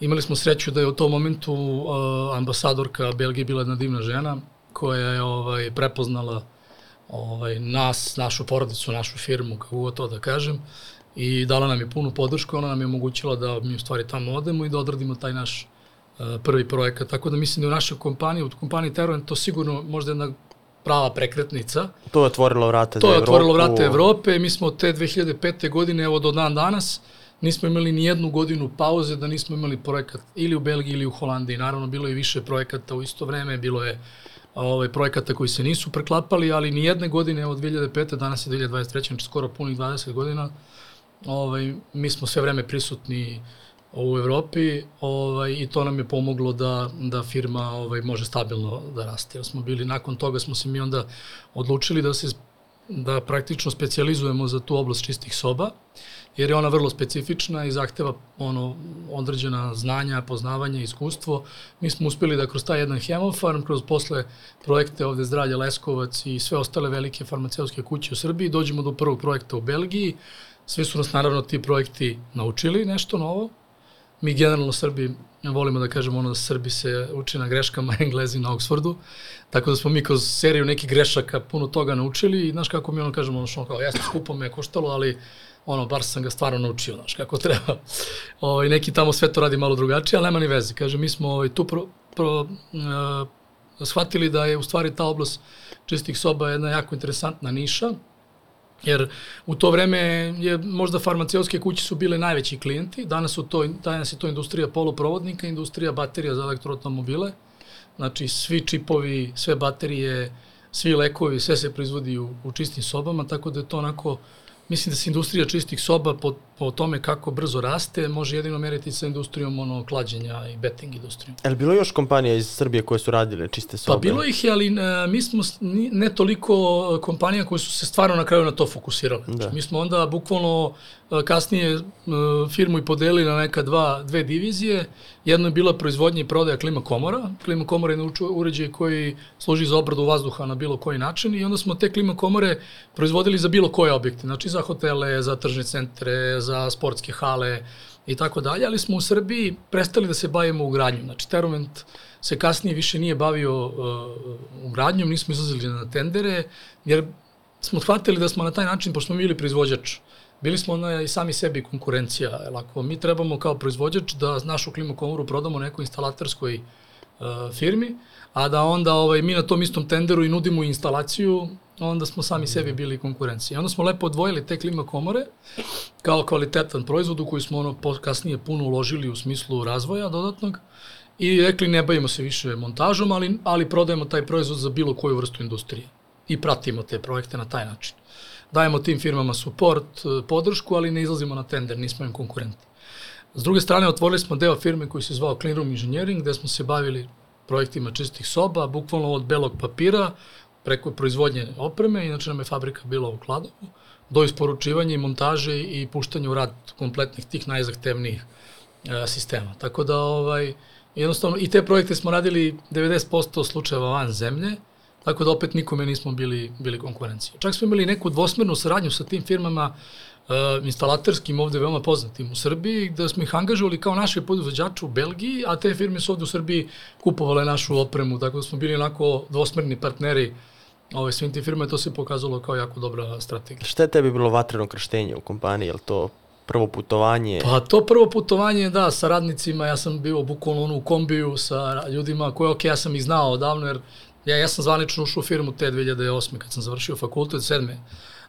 imali 0.00 0.22
smo 0.22 0.36
sreću 0.36 0.70
da 0.70 0.80
je 0.80 0.86
u 0.86 0.92
tom 0.92 1.10
momentu 1.10 1.52
uh, 1.54 2.36
ambasadorka 2.36 3.12
Belgije 3.12 3.44
bila 3.44 3.60
jedna 3.60 3.74
divna 3.74 4.02
žena 4.02 4.36
koja 4.72 5.08
je 5.08 5.22
ovaj, 5.22 5.70
prepoznala 5.70 6.42
ovaj, 7.08 7.58
nas, 7.60 8.16
našu 8.16 8.46
porodicu, 8.46 8.92
našu 8.92 9.18
firmu, 9.18 9.58
kako 9.58 9.76
god 9.76 9.94
to 9.94 10.08
da 10.08 10.18
kažem, 10.20 10.62
i 11.16 11.46
dala 11.46 11.66
nam 11.66 11.80
je 11.80 11.90
punu 11.90 12.10
podršku, 12.10 12.56
ona 12.56 12.68
nam 12.68 12.80
je 12.80 12.86
omogućila 12.86 13.36
da 13.36 13.60
mi 13.60 13.74
u 13.74 13.78
stvari 13.78 14.06
tamo 14.08 14.32
odemo 14.32 14.64
i 14.64 14.68
da 14.68 14.78
odradimo 14.78 15.14
taj 15.14 15.32
naš 15.32 15.68
uh, 16.18 16.26
prvi 16.42 16.68
projekat. 16.68 17.08
Tako 17.08 17.30
da 17.30 17.36
mislim 17.36 17.62
da 17.62 17.68
u 17.68 17.70
našoj 17.70 17.98
kompaniji, 17.98 18.42
u 18.42 18.50
kompaniji 18.60 18.94
Teroen, 18.94 19.20
to 19.20 19.36
sigurno 19.36 19.82
možda 19.82 20.10
jedna 20.10 20.32
prava 20.84 21.10
prekretnica. 21.10 21.88
To 22.10 22.20
je 22.20 22.26
otvorilo 22.26 22.68
vrate 22.68 23.00
To 23.00 23.06
za 23.06 23.12
je 23.12 23.16
Evropu. 23.16 23.32
otvorilo 23.32 23.52
vrate 23.52 23.82
Evrope. 23.82 24.38
Mi 24.38 24.50
smo 24.50 24.70
te 24.70 24.92
2005. 24.92 25.70
godine, 25.70 26.04
evo 26.04 26.18
do 26.18 26.32
dan 26.32 26.54
danas, 26.54 27.00
nismo 27.40 27.68
imali 27.68 27.92
ni 27.92 28.04
jednu 28.04 28.30
godinu 28.30 28.70
pauze 28.76 29.16
da 29.16 29.26
nismo 29.26 29.56
imali 29.56 29.76
projekat 29.76 30.20
ili 30.34 30.56
u 30.56 30.60
Belgiji 30.60 30.92
ili 30.92 31.06
u 31.06 31.10
Holandiji. 31.10 31.56
Naravno, 31.56 31.86
bilo 31.86 32.08
je 32.08 32.14
više 32.14 32.42
projekata 32.42 32.94
u 32.94 33.02
isto 33.02 33.24
vreme, 33.24 33.58
bilo 33.58 33.84
je 33.84 34.00
ovaj, 34.54 34.92
projekata 34.92 35.34
koji 35.34 35.48
se 35.48 35.62
nisu 35.62 35.92
preklapali, 35.92 36.52
ali 36.52 36.70
ni 36.70 36.84
jedne 36.84 37.08
godine, 37.08 37.42
evo 37.42 37.54
2005. 37.54 38.16
danas 38.16 38.46
je 38.46 38.50
2023. 38.50 39.08
znači 39.08 39.24
skoro 39.24 39.48
punih 39.48 39.78
20 39.78 40.12
godina, 40.12 40.50
ovaj, 41.26 41.74
mi 41.92 42.10
smo 42.10 42.26
sve 42.26 42.42
vreme 42.42 42.68
prisutni 42.68 43.40
u 43.92 44.18
Evropi 44.18 44.82
ovaj, 45.00 45.52
i 45.52 45.66
to 45.66 45.84
nam 45.84 45.98
je 45.98 46.08
pomoglo 46.08 46.52
da, 46.52 46.90
da 47.00 47.22
firma 47.22 47.70
ovaj, 47.70 48.00
može 48.00 48.24
stabilno 48.24 48.82
da 48.94 49.04
raste. 49.04 49.44
Smo 49.44 49.62
bili, 49.62 49.84
nakon 49.84 50.16
toga 50.16 50.38
smo 50.38 50.54
se 50.54 50.68
mi 50.68 50.80
onda 50.80 51.06
odlučili 51.54 52.02
da 52.02 52.14
se 52.14 52.28
da 52.88 53.20
praktično 53.20 53.70
specijalizujemo 53.70 54.48
za 54.48 54.60
tu 54.60 54.76
oblast 54.76 55.04
čistih 55.04 55.36
soba, 55.36 55.70
jer 56.36 56.50
je 56.50 56.56
ona 56.56 56.68
vrlo 56.68 56.90
specifična 56.90 57.64
i 57.64 57.72
zahteva 57.72 58.14
ono 58.38 58.76
određena 59.12 59.74
znanja, 59.74 60.22
poznavanje, 60.22 60.82
iskustvo. 60.82 61.44
Mi 61.80 61.90
smo 61.90 62.08
uspeli 62.08 62.36
da 62.36 62.46
kroz 62.46 62.64
taj 62.64 62.78
jedan 62.78 62.98
hemofarm, 62.98 63.62
kroz 63.62 63.82
posle 63.82 64.24
projekte 64.64 65.06
ovde 65.06 65.24
Zdravlje 65.24 65.56
Leskovac 65.56 66.26
i 66.26 66.38
sve 66.38 66.58
ostale 66.58 66.90
velike 66.90 67.24
farmaceutske 67.24 67.82
kuće 67.82 68.12
u 68.12 68.16
Srbiji, 68.16 68.48
dođemo 68.48 68.82
do 68.82 68.92
prvog 68.92 69.20
projekta 69.20 69.56
u 69.56 69.60
Belgiji. 69.60 70.16
Svi 70.66 70.84
su 70.84 70.98
nas 70.98 71.12
naravno 71.12 71.42
ti 71.42 71.62
projekti 71.62 72.18
naučili 72.34 72.84
nešto 72.84 73.18
novo. 73.18 73.48
Mi 74.20 74.34
generalno 74.34 74.72
Srbi 74.72 75.14
volimo 75.52 75.80
da 75.80 75.88
kažemo 75.88 76.18
ono 76.18 76.28
da 76.28 76.34
Srbi 76.34 76.70
se 76.70 77.08
uče 77.14 77.38
na 77.38 77.48
greškama, 77.48 77.96
Englezi 78.00 78.38
na 78.38 78.50
Oxfordu, 78.50 78.94
tako 79.50 79.70
da 79.70 79.76
smo 79.76 79.90
mi 79.90 80.02
kroz 80.02 80.24
seriju 80.24 80.64
nekih 80.64 80.90
grešaka 80.90 81.40
puno 81.40 81.66
toga 81.66 81.94
naučili 81.94 82.48
i 82.48 82.52
znaš 82.52 82.68
kako 82.68 82.92
mi 82.92 83.00
ono 83.00 83.12
kažemo, 83.12 83.38
ono 83.38 83.46
što 83.46 83.64
kao, 83.64 83.80
jasno, 83.80 84.00
skupo 84.02 84.34
me 84.34 84.46
je 84.46 84.50
koštalo, 84.50 84.88
ali 84.88 85.18
ono, 85.66 85.86
bar 85.86 86.02
sam 86.02 86.22
ga 86.22 86.30
stvarno 86.30 86.58
naučio, 86.58 86.94
znaš, 86.94 87.14
kako 87.14 87.38
treba. 87.44 87.78
Ovaj, 88.40 88.68
neki 88.68 88.92
tamo 88.92 89.12
sve 89.12 89.32
to 89.32 89.40
radi 89.40 89.56
malo 89.56 89.76
drugačije, 89.76 90.18
ali 90.18 90.24
nema 90.24 90.38
ni 90.38 90.46
veze. 90.46 90.74
Kaže, 90.74 90.98
mi 90.98 91.08
smo 91.08 91.28
ovaj, 91.28 91.48
tu 91.48 91.64
pro, 91.64 91.86
pro, 92.14 92.40
uh, 92.40 93.28
shvatili 93.86 94.30
da 94.30 94.44
je 94.44 94.56
u 94.56 94.62
stvari 94.62 94.94
ta 94.94 95.04
oblast 95.04 95.40
čistih 95.86 96.18
soba 96.18 96.50
jedna 96.50 96.70
jako 96.70 96.94
interesantna 96.94 97.50
niša, 97.50 97.90
Jer 98.84 99.08
u 99.46 99.54
to 99.54 99.70
vreme 99.70 99.98
je 100.38 100.58
možda 100.58 100.98
farmaceutske 100.98 101.60
kuće 101.60 101.84
su 101.84 101.94
bile 101.94 102.18
najveći 102.18 102.58
klijenti, 102.58 103.04
danas, 103.04 103.32
su 103.32 103.42
to, 103.42 103.66
danas 103.66 104.12
je 104.12 104.18
to 104.18 104.28
industrija 104.28 104.68
poluprovodnika, 104.68 105.46
industrija 105.46 105.92
baterija 105.92 106.34
za 106.34 106.42
elektroautomobile, 106.42 107.32
znači 107.96 108.28
svi 108.28 108.60
čipovi, 108.60 109.32
sve 109.34 109.56
baterije, 109.56 110.32
svi 110.72 110.94
lekovi, 110.94 111.40
sve 111.40 111.56
se 111.56 111.72
proizvodi 111.72 112.18
u, 112.18 112.34
u 112.44 112.52
čistim 112.52 112.82
sobama, 112.82 113.26
tako 113.26 113.50
da 113.50 113.60
je 113.60 113.68
to 113.68 113.78
onako 113.78 114.18
Mislim 114.68 114.90
da 114.90 114.96
se 114.96 115.10
industrija 115.10 115.46
čistih 115.46 115.80
soba 115.80 116.14
po, 116.14 116.34
po 116.58 116.70
tome 116.70 117.02
kako 117.02 117.30
brzo 117.30 117.60
raste 117.60 118.08
može 118.08 118.36
jedino 118.36 118.58
meriti 118.58 118.92
sa 118.92 119.06
industrijom 119.06 119.58
ono, 119.58 119.84
klađenja 119.84 120.48
i 120.54 120.56
betting 120.56 120.94
industrijom. 120.94 121.36
Je 121.44 121.50
li 121.50 121.56
bilo 121.56 121.72
još 121.72 121.90
kompanija 121.90 122.34
iz 122.34 122.48
Srbije 122.48 122.82
koje 122.82 122.98
su 122.98 123.10
radile 123.10 123.48
čiste 123.48 123.76
sobe? 123.76 123.96
Pa 123.96 124.00
bilo 124.00 124.24
ih 124.24 124.44
je, 124.44 124.50
ali 124.50 124.66
e, 124.66 125.06
mi 125.06 125.22
smo 125.22 125.42
ne 125.92 126.14
toliko 126.14 126.98
kompanija 127.02 127.44
koje 127.44 127.58
su 127.58 127.70
se 127.70 127.86
stvarno 127.86 128.16
na 128.16 128.24
kraju 128.24 128.44
na 128.44 128.50
to 128.50 128.66
fokusirale. 128.66 129.22
Da. 129.26 129.32
Znači, 129.32 129.54
mi 129.54 129.62
smo 129.62 129.78
onda 129.78 130.06
bukvalno 130.06 130.72
e, 131.10 131.24
kasnije 131.24 131.74
e, 131.74 131.80
firmu 132.50 132.78
i 132.78 132.84
podelili 132.84 133.24
na 133.24 133.36
neka 133.36 133.62
dva, 133.62 134.02
dve 134.02 134.24
divizije. 134.24 134.88
Jedno 135.24 135.48
je 135.48 135.52
bila 135.52 135.78
proizvodnja 135.78 136.20
i 136.20 136.28
prodaja 136.28 136.56
klima 136.56 136.80
komora. 136.80 137.30
Klima 137.44 137.66
komora 137.66 137.94
je 137.94 138.10
uređaj 138.30 138.72
koji 138.72 139.16
služi 139.38 139.66
za 139.66 139.76
obradu 139.76 140.04
vazduha 140.04 140.46
na 140.46 140.54
bilo 140.54 140.76
koji 140.76 140.98
način 140.98 141.34
i 141.34 141.44
onda 141.44 141.56
smo 141.56 141.74
te 141.74 141.92
klima 141.92 142.16
komore 142.16 142.60
proizvodili 142.94 143.38
za 143.38 143.48
bilo 143.48 143.68
koje 143.68 143.92
objekte. 143.92 144.20
Znači 144.20 144.48
za 144.48 144.60
hotele, 144.60 145.22
za 145.22 145.36
tržne 145.36 145.62
centre, 145.62 146.40
za 146.46 146.70
sportske 146.70 147.12
hale 147.12 147.60
i 148.06 148.16
tako 148.16 148.40
dalje, 148.40 148.66
ali 148.66 148.78
smo 148.78 148.96
u 148.96 149.00
Srbiji 149.00 149.54
prestali 149.70 150.06
da 150.06 150.14
se 150.14 150.28
bavimo 150.28 150.64
ugradnjom. 150.64 151.04
Znači 151.04 151.28
Terovent 151.28 151.84
se 152.20 152.38
kasnije 152.38 152.74
više 152.74 152.98
nije 152.98 153.14
bavio 153.14 153.66
uh, 153.66 153.72
ugradnjom, 154.64 155.08
nismo 155.08 155.32
izlazili 155.32 155.68
na 155.68 155.90
tendere, 155.90 156.44
jer 156.84 157.04
smo 157.60 157.80
shvatili 157.80 158.20
da 158.20 158.28
smo 158.28 158.44
na 158.44 158.50
taj 158.50 158.64
način, 158.64 158.92
pošto 158.92 159.06
smo 159.06 159.16
bili 159.16 159.36
proizvođač, 159.36 159.98
bili 160.40 160.58
smo 160.58 160.74
onda 160.74 161.00
i 161.02 161.08
sami 161.08 161.32
sebi 161.32 161.62
konkurencija. 161.62 162.30
Jer 162.44 162.56
ako 162.56 162.82
mi 162.82 163.00
trebamo 163.00 163.38
kao 163.38 163.58
proizvođač 163.58 164.14
da 164.14 164.38
našu 164.44 164.72
klimu 164.72 164.96
komoru 164.96 165.26
prodamo 165.26 165.58
nekoj 165.58 165.82
instalatorskoj 165.82 166.60
uh, 166.60 167.26
firmi, 167.54 167.96
a 168.36 168.48
da 168.48 168.62
onda 168.62 168.94
ovaj, 168.94 169.22
mi 169.22 169.34
na 169.34 169.42
tom 169.42 169.62
istom 169.62 169.88
tenderu 169.88 170.24
i 170.24 170.28
nudimo 170.28 170.62
instalaciju, 170.62 171.48
onda 171.80 172.06
smo 172.06 172.22
sami 172.22 172.46
sebi 172.46 172.72
bili 172.72 172.98
konkurencija. 172.98 173.60
Onda 173.60 173.68
smo 173.68 173.84
lepo 173.84 174.06
odvojili 174.06 174.46
te 174.46 174.58
klima 174.58 174.86
komore 174.86 175.26
kao 176.02 176.22
kvalitetan 176.22 176.84
proizvod 176.84 177.20
u 177.20 177.26
koji 177.26 177.42
smo 177.42 177.58
ono 177.58 177.76
kasnije 178.00 178.38
puno 178.38 178.64
uložili 178.64 179.08
u 179.08 179.16
smislu 179.16 179.64
razvoja 179.64 180.08
dodatnog 180.08 180.58
i 181.18 181.40
rekli 181.42 181.68
ne 181.68 181.82
bavimo 181.82 182.08
se 182.08 182.22
više 182.22 182.56
montažom, 182.56 183.12
ali, 183.12 183.38
ali 183.44 183.68
prodajemo 183.68 184.04
taj 184.04 184.26
proizvod 184.26 184.58
za 184.58 184.70
bilo 184.70 184.94
koju 184.94 185.16
vrstu 185.16 185.42
industrije 185.42 185.88
i 186.28 186.40
pratimo 186.40 186.82
te 186.82 187.02
projekte 187.02 187.38
na 187.38 187.44
taj 187.44 187.64
način. 187.64 187.96
Dajemo 188.52 188.78
tim 188.78 189.00
firmama 189.00 189.34
suport, 189.34 190.04
eh, 190.04 190.26
podršku, 190.28 190.74
ali 190.74 190.90
ne 190.90 191.02
izlazimo 191.02 191.34
na 191.34 191.42
tender, 191.42 191.78
nismo 191.78 192.06
im 192.06 192.12
konkurenti. 192.12 192.66
S 193.34 193.42
druge 193.42 193.60
strane, 193.60 193.88
otvorili 193.88 194.18
smo 194.18 194.36
deo 194.36 194.56
firme 194.56 194.88
koji 194.88 195.02
se 195.02 195.14
zvao 195.14 195.38
Clean 195.40 195.56
Room 195.56 195.68
Engineering, 195.68 196.20
gde 196.20 196.34
smo 196.34 196.48
se 196.48 196.64
bavili 196.64 197.08
projektima 197.48 197.90
čistih 197.90 198.26
soba, 198.26 198.66
bukvalno 198.66 199.12
od 199.12 199.24
belog 199.24 199.52
papira, 199.60 200.10
preko 200.64 200.90
proizvodnje 200.90 201.46
opreme, 201.58 202.06
inače 202.06 202.30
nam 202.30 202.38
je 202.38 202.44
fabrika 202.44 202.80
bila 202.84 203.08
u 203.08 203.18
Kladovu, 203.18 203.68
do 204.10 204.24
isporučivanja 204.24 204.94
i 204.94 204.98
montaže 204.98 205.60
i 205.60 205.86
puštanja 205.92 206.30
u 206.30 206.34
rad 206.34 206.52
kompletnih 206.78 207.26
tih 207.26 207.48
najzahtevnijih 207.48 208.24
e, 208.84 209.06
sistema. 209.06 209.54
Tako 209.58 209.84
da, 209.84 209.98
ovaj, 209.98 210.54
jednostavno, 210.94 211.36
i 211.40 211.48
te 211.50 211.64
projekte 211.66 211.94
smo 211.94 212.10
radili 212.10 212.58
90% 212.70 213.44
slučajeva 213.44 213.90
van 213.90 214.12
zemlje, 214.12 214.56
tako 215.04 215.24
da 215.24 215.30
opet 215.30 215.54
nikome 215.54 215.86
nismo 215.86 216.12
bili, 216.12 216.52
bili 216.58 216.78
konkurencija. 216.78 217.38
Čak 217.38 217.54
smo 217.54 217.66
imali 217.66 217.86
neku 217.86 218.10
dvosmernu 218.10 218.54
saradnju 218.54 218.90
sa 218.90 219.04
tim 219.04 219.22
firmama 219.22 219.74
instalaterskim 220.62 221.40
ovde 221.40 221.58
veoma 221.58 221.82
poznatim 221.82 222.32
u 222.32 222.36
Srbiji, 222.36 222.90
da 222.90 223.08
smo 223.08 223.22
ih 223.22 223.34
angažovali 223.34 223.80
kao 223.80 223.94
naše 223.94 224.20
podizvođače 224.20 224.84
u 224.84 224.88
Belgiji, 224.88 225.44
a 225.46 225.56
te 225.56 225.74
firme 225.74 226.00
su 226.00 226.12
ovde 226.12 226.24
u 226.24 226.26
Srbiji 226.26 226.68
kupovale 227.00 227.44
našu 227.44 227.78
opremu, 227.78 228.18
tako 228.18 228.36
da 228.36 228.42
smo 228.42 228.58
bili 228.58 228.74
onako 228.74 229.24
dvosmerni 229.28 229.76
partneri 229.76 230.34
ove, 230.94 231.12
svim 231.12 231.32
tim 231.32 231.44
firme, 231.44 231.68
to 231.68 231.78
se 231.78 231.94
pokazalo 231.94 232.40
kao 232.40 232.56
jako 232.56 232.80
dobra 232.80 233.20
strategija. 233.20 233.64
Šta 233.64 233.82
je 233.82 233.90
tebi 233.90 234.10
bilo 234.10 234.30
vatreno 234.30 234.66
krštenje 234.66 235.16
u 235.16 235.20
kompaniji? 235.20 235.66
Je 235.66 235.72
li 235.72 235.78
to 235.84 236.08
prvo 236.46 236.66
putovanje? 236.66 237.40
Pa 237.44 237.60
to 237.60 237.86
prvo 237.86 238.10
putovanje, 238.10 238.70
da, 238.70 238.90
sa 238.90 239.08
radnicima, 239.08 239.66
ja 239.66 239.76
sam 239.76 240.02
bio 240.02 240.22
bukvalno 240.22 240.62
ono 240.64 240.76
u 240.76 240.80
kombiju 240.80 241.36
sa 241.36 241.88
ljudima 241.88 242.34
koje, 242.34 242.50
ok, 242.50 242.64
ja 242.64 242.76
sam 242.76 242.94
ih 242.94 243.02
znao 243.02 243.30
odavno, 243.30 243.66
jer 243.66 243.80
ja, 244.24 244.36
ja 244.36 244.48
sam 244.48 244.62
zvanično 244.62 245.02
ušao 245.02 245.20
u 245.20 245.24
firmu 245.24 245.52
te 245.52 245.70
2008. 245.70 246.38
kad 246.38 246.52
sam 246.52 246.62
završio 246.62 246.96
fakultet, 246.96 247.42
sedme. 247.42 247.78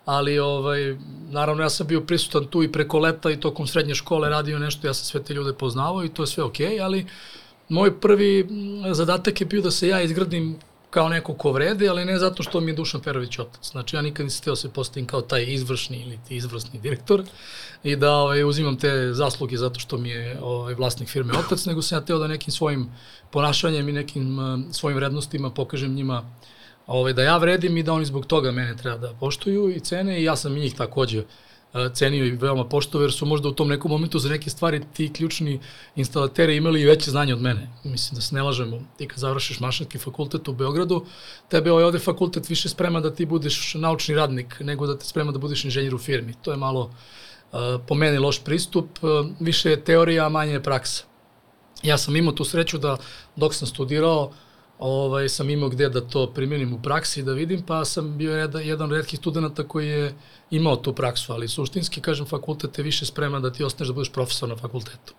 Ali, 0.08 0.40
ovaj, 0.40 0.96
naravno, 1.30 1.64
ja 1.64 1.70
sam 1.70 1.88
bio 1.88 2.02
prisutan 2.02 2.46
tu 2.46 2.64
i 2.64 2.72
preko 2.72 3.00
leta 3.00 3.32
i 3.32 3.40
tokom 3.40 3.68
srednje 3.68 3.96
škole 3.96 4.30
radio 4.30 4.60
nešto, 4.60 4.88
ja 4.88 4.94
sam 4.94 5.06
sve 5.06 5.24
te 5.24 5.34
ljude 5.34 5.54
poznavao 5.54 6.06
i 6.06 6.10
to 6.10 6.24
je 6.24 6.28
sve 6.28 6.44
ok, 6.44 6.56
ali 6.82 7.06
moj 7.70 8.00
prvi 8.00 8.48
zadatak 8.92 9.42
je 9.42 9.48
bio 9.48 9.62
da 9.62 9.72
se 9.72 9.88
ja 9.88 10.02
izgradim 10.02 10.56
kao 10.90 11.10
neko 11.10 11.34
ko 11.34 11.52
vrede, 11.52 11.90
ali 11.90 12.06
ne 12.06 12.20
zato 12.20 12.44
što 12.44 12.60
mi 12.60 12.72
je 12.72 12.76
Dušan 12.76 13.02
Perović 13.02 13.40
otac. 13.40 13.72
Znači, 13.72 13.96
ja 13.96 14.02
nikad 14.02 14.24
nisam 14.24 14.44
teo 14.44 14.56
se 14.56 14.70
postavim 14.70 15.08
kao 15.08 15.22
taj 15.22 15.46
izvršni 15.54 16.02
ili 16.02 16.20
ti 16.28 16.36
izvršni 16.36 16.80
direktor 16.80 17.24
i 17.84 17.96
da 17.96 18.16
ovaj, 18.16 18.44
uzimam 18.44 18.78
te 18.78 19.14
zasluge 19.14 19.58
zato 19.58 19.80
što 19.80 19.98
mi 19.98 20.10
je 20.10 20.40
ovaj, 20.42 20.74
vlasnik 20.74 21.10
firme 21.10 21.34
otac, 21.38 21.66
nego 21.66 21.82
sam 21.82 21.98
ja 21.98 22.06
teo 22.06 22.20
da 22.20 22.28
nekim 22.28 22.52
svojim 22.54 22.88
ponašanjem 23.32 23.90
i 23.90 23.92
nekim 23.92 24.40
uh, 24.40 24.60
svojim 24.72 24.98
vrednostima 24.98 25.50
pokažem 25.50 25.94
njima 25.94 26.24
ovaj, 26.88 27.14
da 27.14 27.24
ja 27.24 27.38
vredim 27.38 27.78
i 27.78 27.84
da 27.84 27.94
oni 27.94 28.06
zbog 28.06 28.26
toga 28.26 28.52
mene 28.52 28.78
treba 28.78 28.98
da 28.98 29.14
poštuju 29.20 29.70
i 29.70 29.80
cene 29.80 30.22
i 30.22 30.24
ja 30.24 30.36
sam 30.36 30.54
njih 30.54 30.76
takođe 30.76 31.24
cenio 31.94 32.26
i 32.26 32.32
veoma 32.32 32.66
poštovao, 32.66 33.04
jer 33.04 33.12
su 33.12 33.26
možda 33.26 33.50
u 33.50 33.54
tom 33.54 33.68
nekom 33.68 33.92
momentu 33.92 34.20
za 34.20 34.30
neke 34.30 34.50
stvari 34.50 34.82
ti 34.94 35.14
ključni 35.14 35.60
instalateri 35.96 36.56
imali 36.56 36.82
i 36.82 36.86
veće 36.86 37.12
znanje 37.12 37.34
od 37.34 37.42
mene. 37.42 37.70
Mislim 37.84 38.16
da 38.16 38.22
se 38.22 38.36
ne 38.36 38.44
lažemo. 38.44 38.80
Ti 38.98 39.08
kad 39.08 39.20
završiš 39.20 39.60
mašinski 39.60 39.98
fakultet 39.98 40.48
u 40.48 40.54
Beogradu, 40.54 41.06
tebe 41.50 41.72
ovaj 41.72 41.84
ovde 41.84 42.00
fakultet 42.00 42.50
više 42.50 42.70
sprema 42.70 43.00
da 43.00 43.14
ti 43.14 43.26
budeš 43.26 43.74
naučni 43.74 44.16
radnik 44.16 44.60
nego 44.60 44.88
da 44.88 44.98
te 44.98 45.06
sprema 45.06 45.32
da 45.32 45.40
budeš 45.40 45.66
inženjer 45.66 45.96
u 45.96 45.98
firmi. 45.98 46.34
To 46.42 46.52
je 46.52 46.58
malo 46.58 46.92
po 47.88 47.96
meni 47.96 48.18
loš 48.18 48.44
pristup, 48.44 48.88
više 49.40 49.70
je 49.70 49.84
teorija, 49.84 50.30
manje 50.30 50.52
je 50.52 50.64
praksa. 50.64 51.04
Ja 51.84 51.98
sam 51.98 52.16
imao 52.16 52.34
tu 52.34 52.44
sreću 52.44 52.78
da 52.78 52.98
dok 53.36 53.54
sam 53.54 53.68
studirao, 53.68 54.32
ovaj, 54.80 55.30
sam 55.30 55.50
imao 55.50 55.70
gde 55.70 55.90
da 55.90 56.02
to 56.02 56.28
primjenim 56.34 56.74
u 56.74 56.82
praksi 56.82 57.24
da 57.24 57.34
vidim, 57.34 57.62
pa 57.62 57.86
sam 57.86 58.18
bio 58.18 58.38
jedan, 58.38 58.62
jedan 58.68 58.92
od 58.92 58.98
redkih 58.98 59.20
studenta 59.20 59.64
koji 59.64 59.88
je 59.88 60.14
imao 60.52 60.76
tu 60.76 60.94
praksu, 60.94 61.34
ali 61.34 61.48
suštinski, 61.48 62.02
kažem, 62.02 62.26
fakultet 62.26 62.72
te 62.72 62.84
više 62.84 63.06
sprema 63.06 63.40
da 63.40 63.52
ti 63.52 63.64
ostaneš 63.64 63.88
da 63.88 63.94
budeš 63.94 64.12
profesor 64.12 64.50
na 64.50 64.56
fakultetu. 64.56 65.14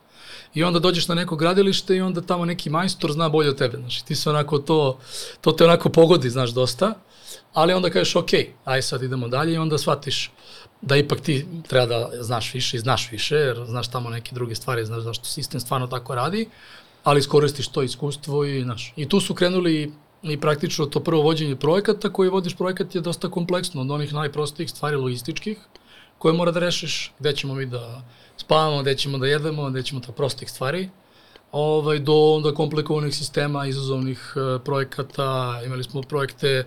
I 0.55 0.65
onda 0.65 0.79
dođeš 0.79 1.09
na 1.09 1.15
neko 1.15 1.37
gradilište 1.37 1.97
i 1.97 2.01
onda 2.01 2.21
tamo 2.21 2.45
neki 2.45 2.71
majstor 2.71 3.13
zna 3.13 3.29
bolje 3.29 3.51
od 3.51 3.59
tebe, 3.59 3.77
znači 3.77 4.05
ti 4.05 4.15
se 4.15 4.31
onako 4.31 4.59
to, 4.59 4.99
to 5.41 5.53
te 5.53 5.65
onako 5.65 5.89
pogodi, 5.89 6.31
znaš, 6.31 6.51
dosta, 6.51 6.95
ali 7.53 7.73
onda 7.73 7.91
kažeš, 7.91 8.17
ok, 8.17 8.31
aj 8.65 8.83
sad 8.83 9.03
idemo 9.03 9.29
dalje 9.29 9.55
i 9.55 9.59
onda 9.59 9.79
shvatiš 9.79 10.31
da 10.83 10.97
ipak 10.97 11.21
ti 11.21 11.47
treba 11.69 11.87
da 11.87 12.11
znaš 12.23 12.55
više 12.55 12.77
i 12.77 12.81
znaš 12.81 13.09
više, 13.13 13.37
jer 13.37 13.65
znaš 13.67 13.89
tamo 13.91 14.11
neke 14.11 14.35
druge 14.35 14.55
stvari, 14.55 14.85
znaš 14.85 15.03
zašto 15.03 15.25
sistem 15.25 15.61
stvarno 15.61 15.87
tako 15.87 16.15
radi, 16.15 16.49
ali 17.05 17.19
iskoristiš 17.21 17.69
to 17.69 17.83
iskustvo 17.83 18.45
i, 18.45 18.63
znaš, 18.63 18.93
i 18.97 19.09
tu 19.09 19.21
su 19.21 19.35
krenuli 19.35 19.93
i 20.23 20.41
praktično 20.41 20.87
to 20.87 21.01
prvo 21.01 21.23
vođenje 21.23 21.57
projekata, 21.57 22.13
koji 22.13 22.31
vodiš 22.31 22.57
projekat 22.57 22.95
je 22.95 23.01
dosta 23.01 23.31
kompleksno, 23.31 23.81
od 23.81 23.91
onih 23.91 24.13
najprostijih 24.13 24.71
stvari 24.71 24.97
logističkih, 24.97 25.59
koje 26.19 26.35
mora 26.35 26.53
da 26.53 26.61
rešiš, 26.61 27.13
gde 27.19 27.33
ćemo 27.33 27.55
mi 27.55 27.67
da 27.67 28.03
spavamo, 28.37 28.83
gde 28.83 28.95
ćemo 28.95 29.19
da 29.19 29.27
jedemo, 29.27 29.71
gde 29.71 29.83
ćemo 29.83 30.01
da 30.01 30.13
prostih 30.13 30.51
stvari, 30.51 30.89
ovaj, 31.53 31.99
do 31.99 32.15
onda 32.15 32.55
komplikovanih 32.55 33.15
sistema, 33.15 33.67
izazovnih 33.67 34.35
uh, 34.37 34.61
projekata, 34.65 35.61
imali 35.67 35.85
smo 35.85 36.03
projekte 36.03 36.67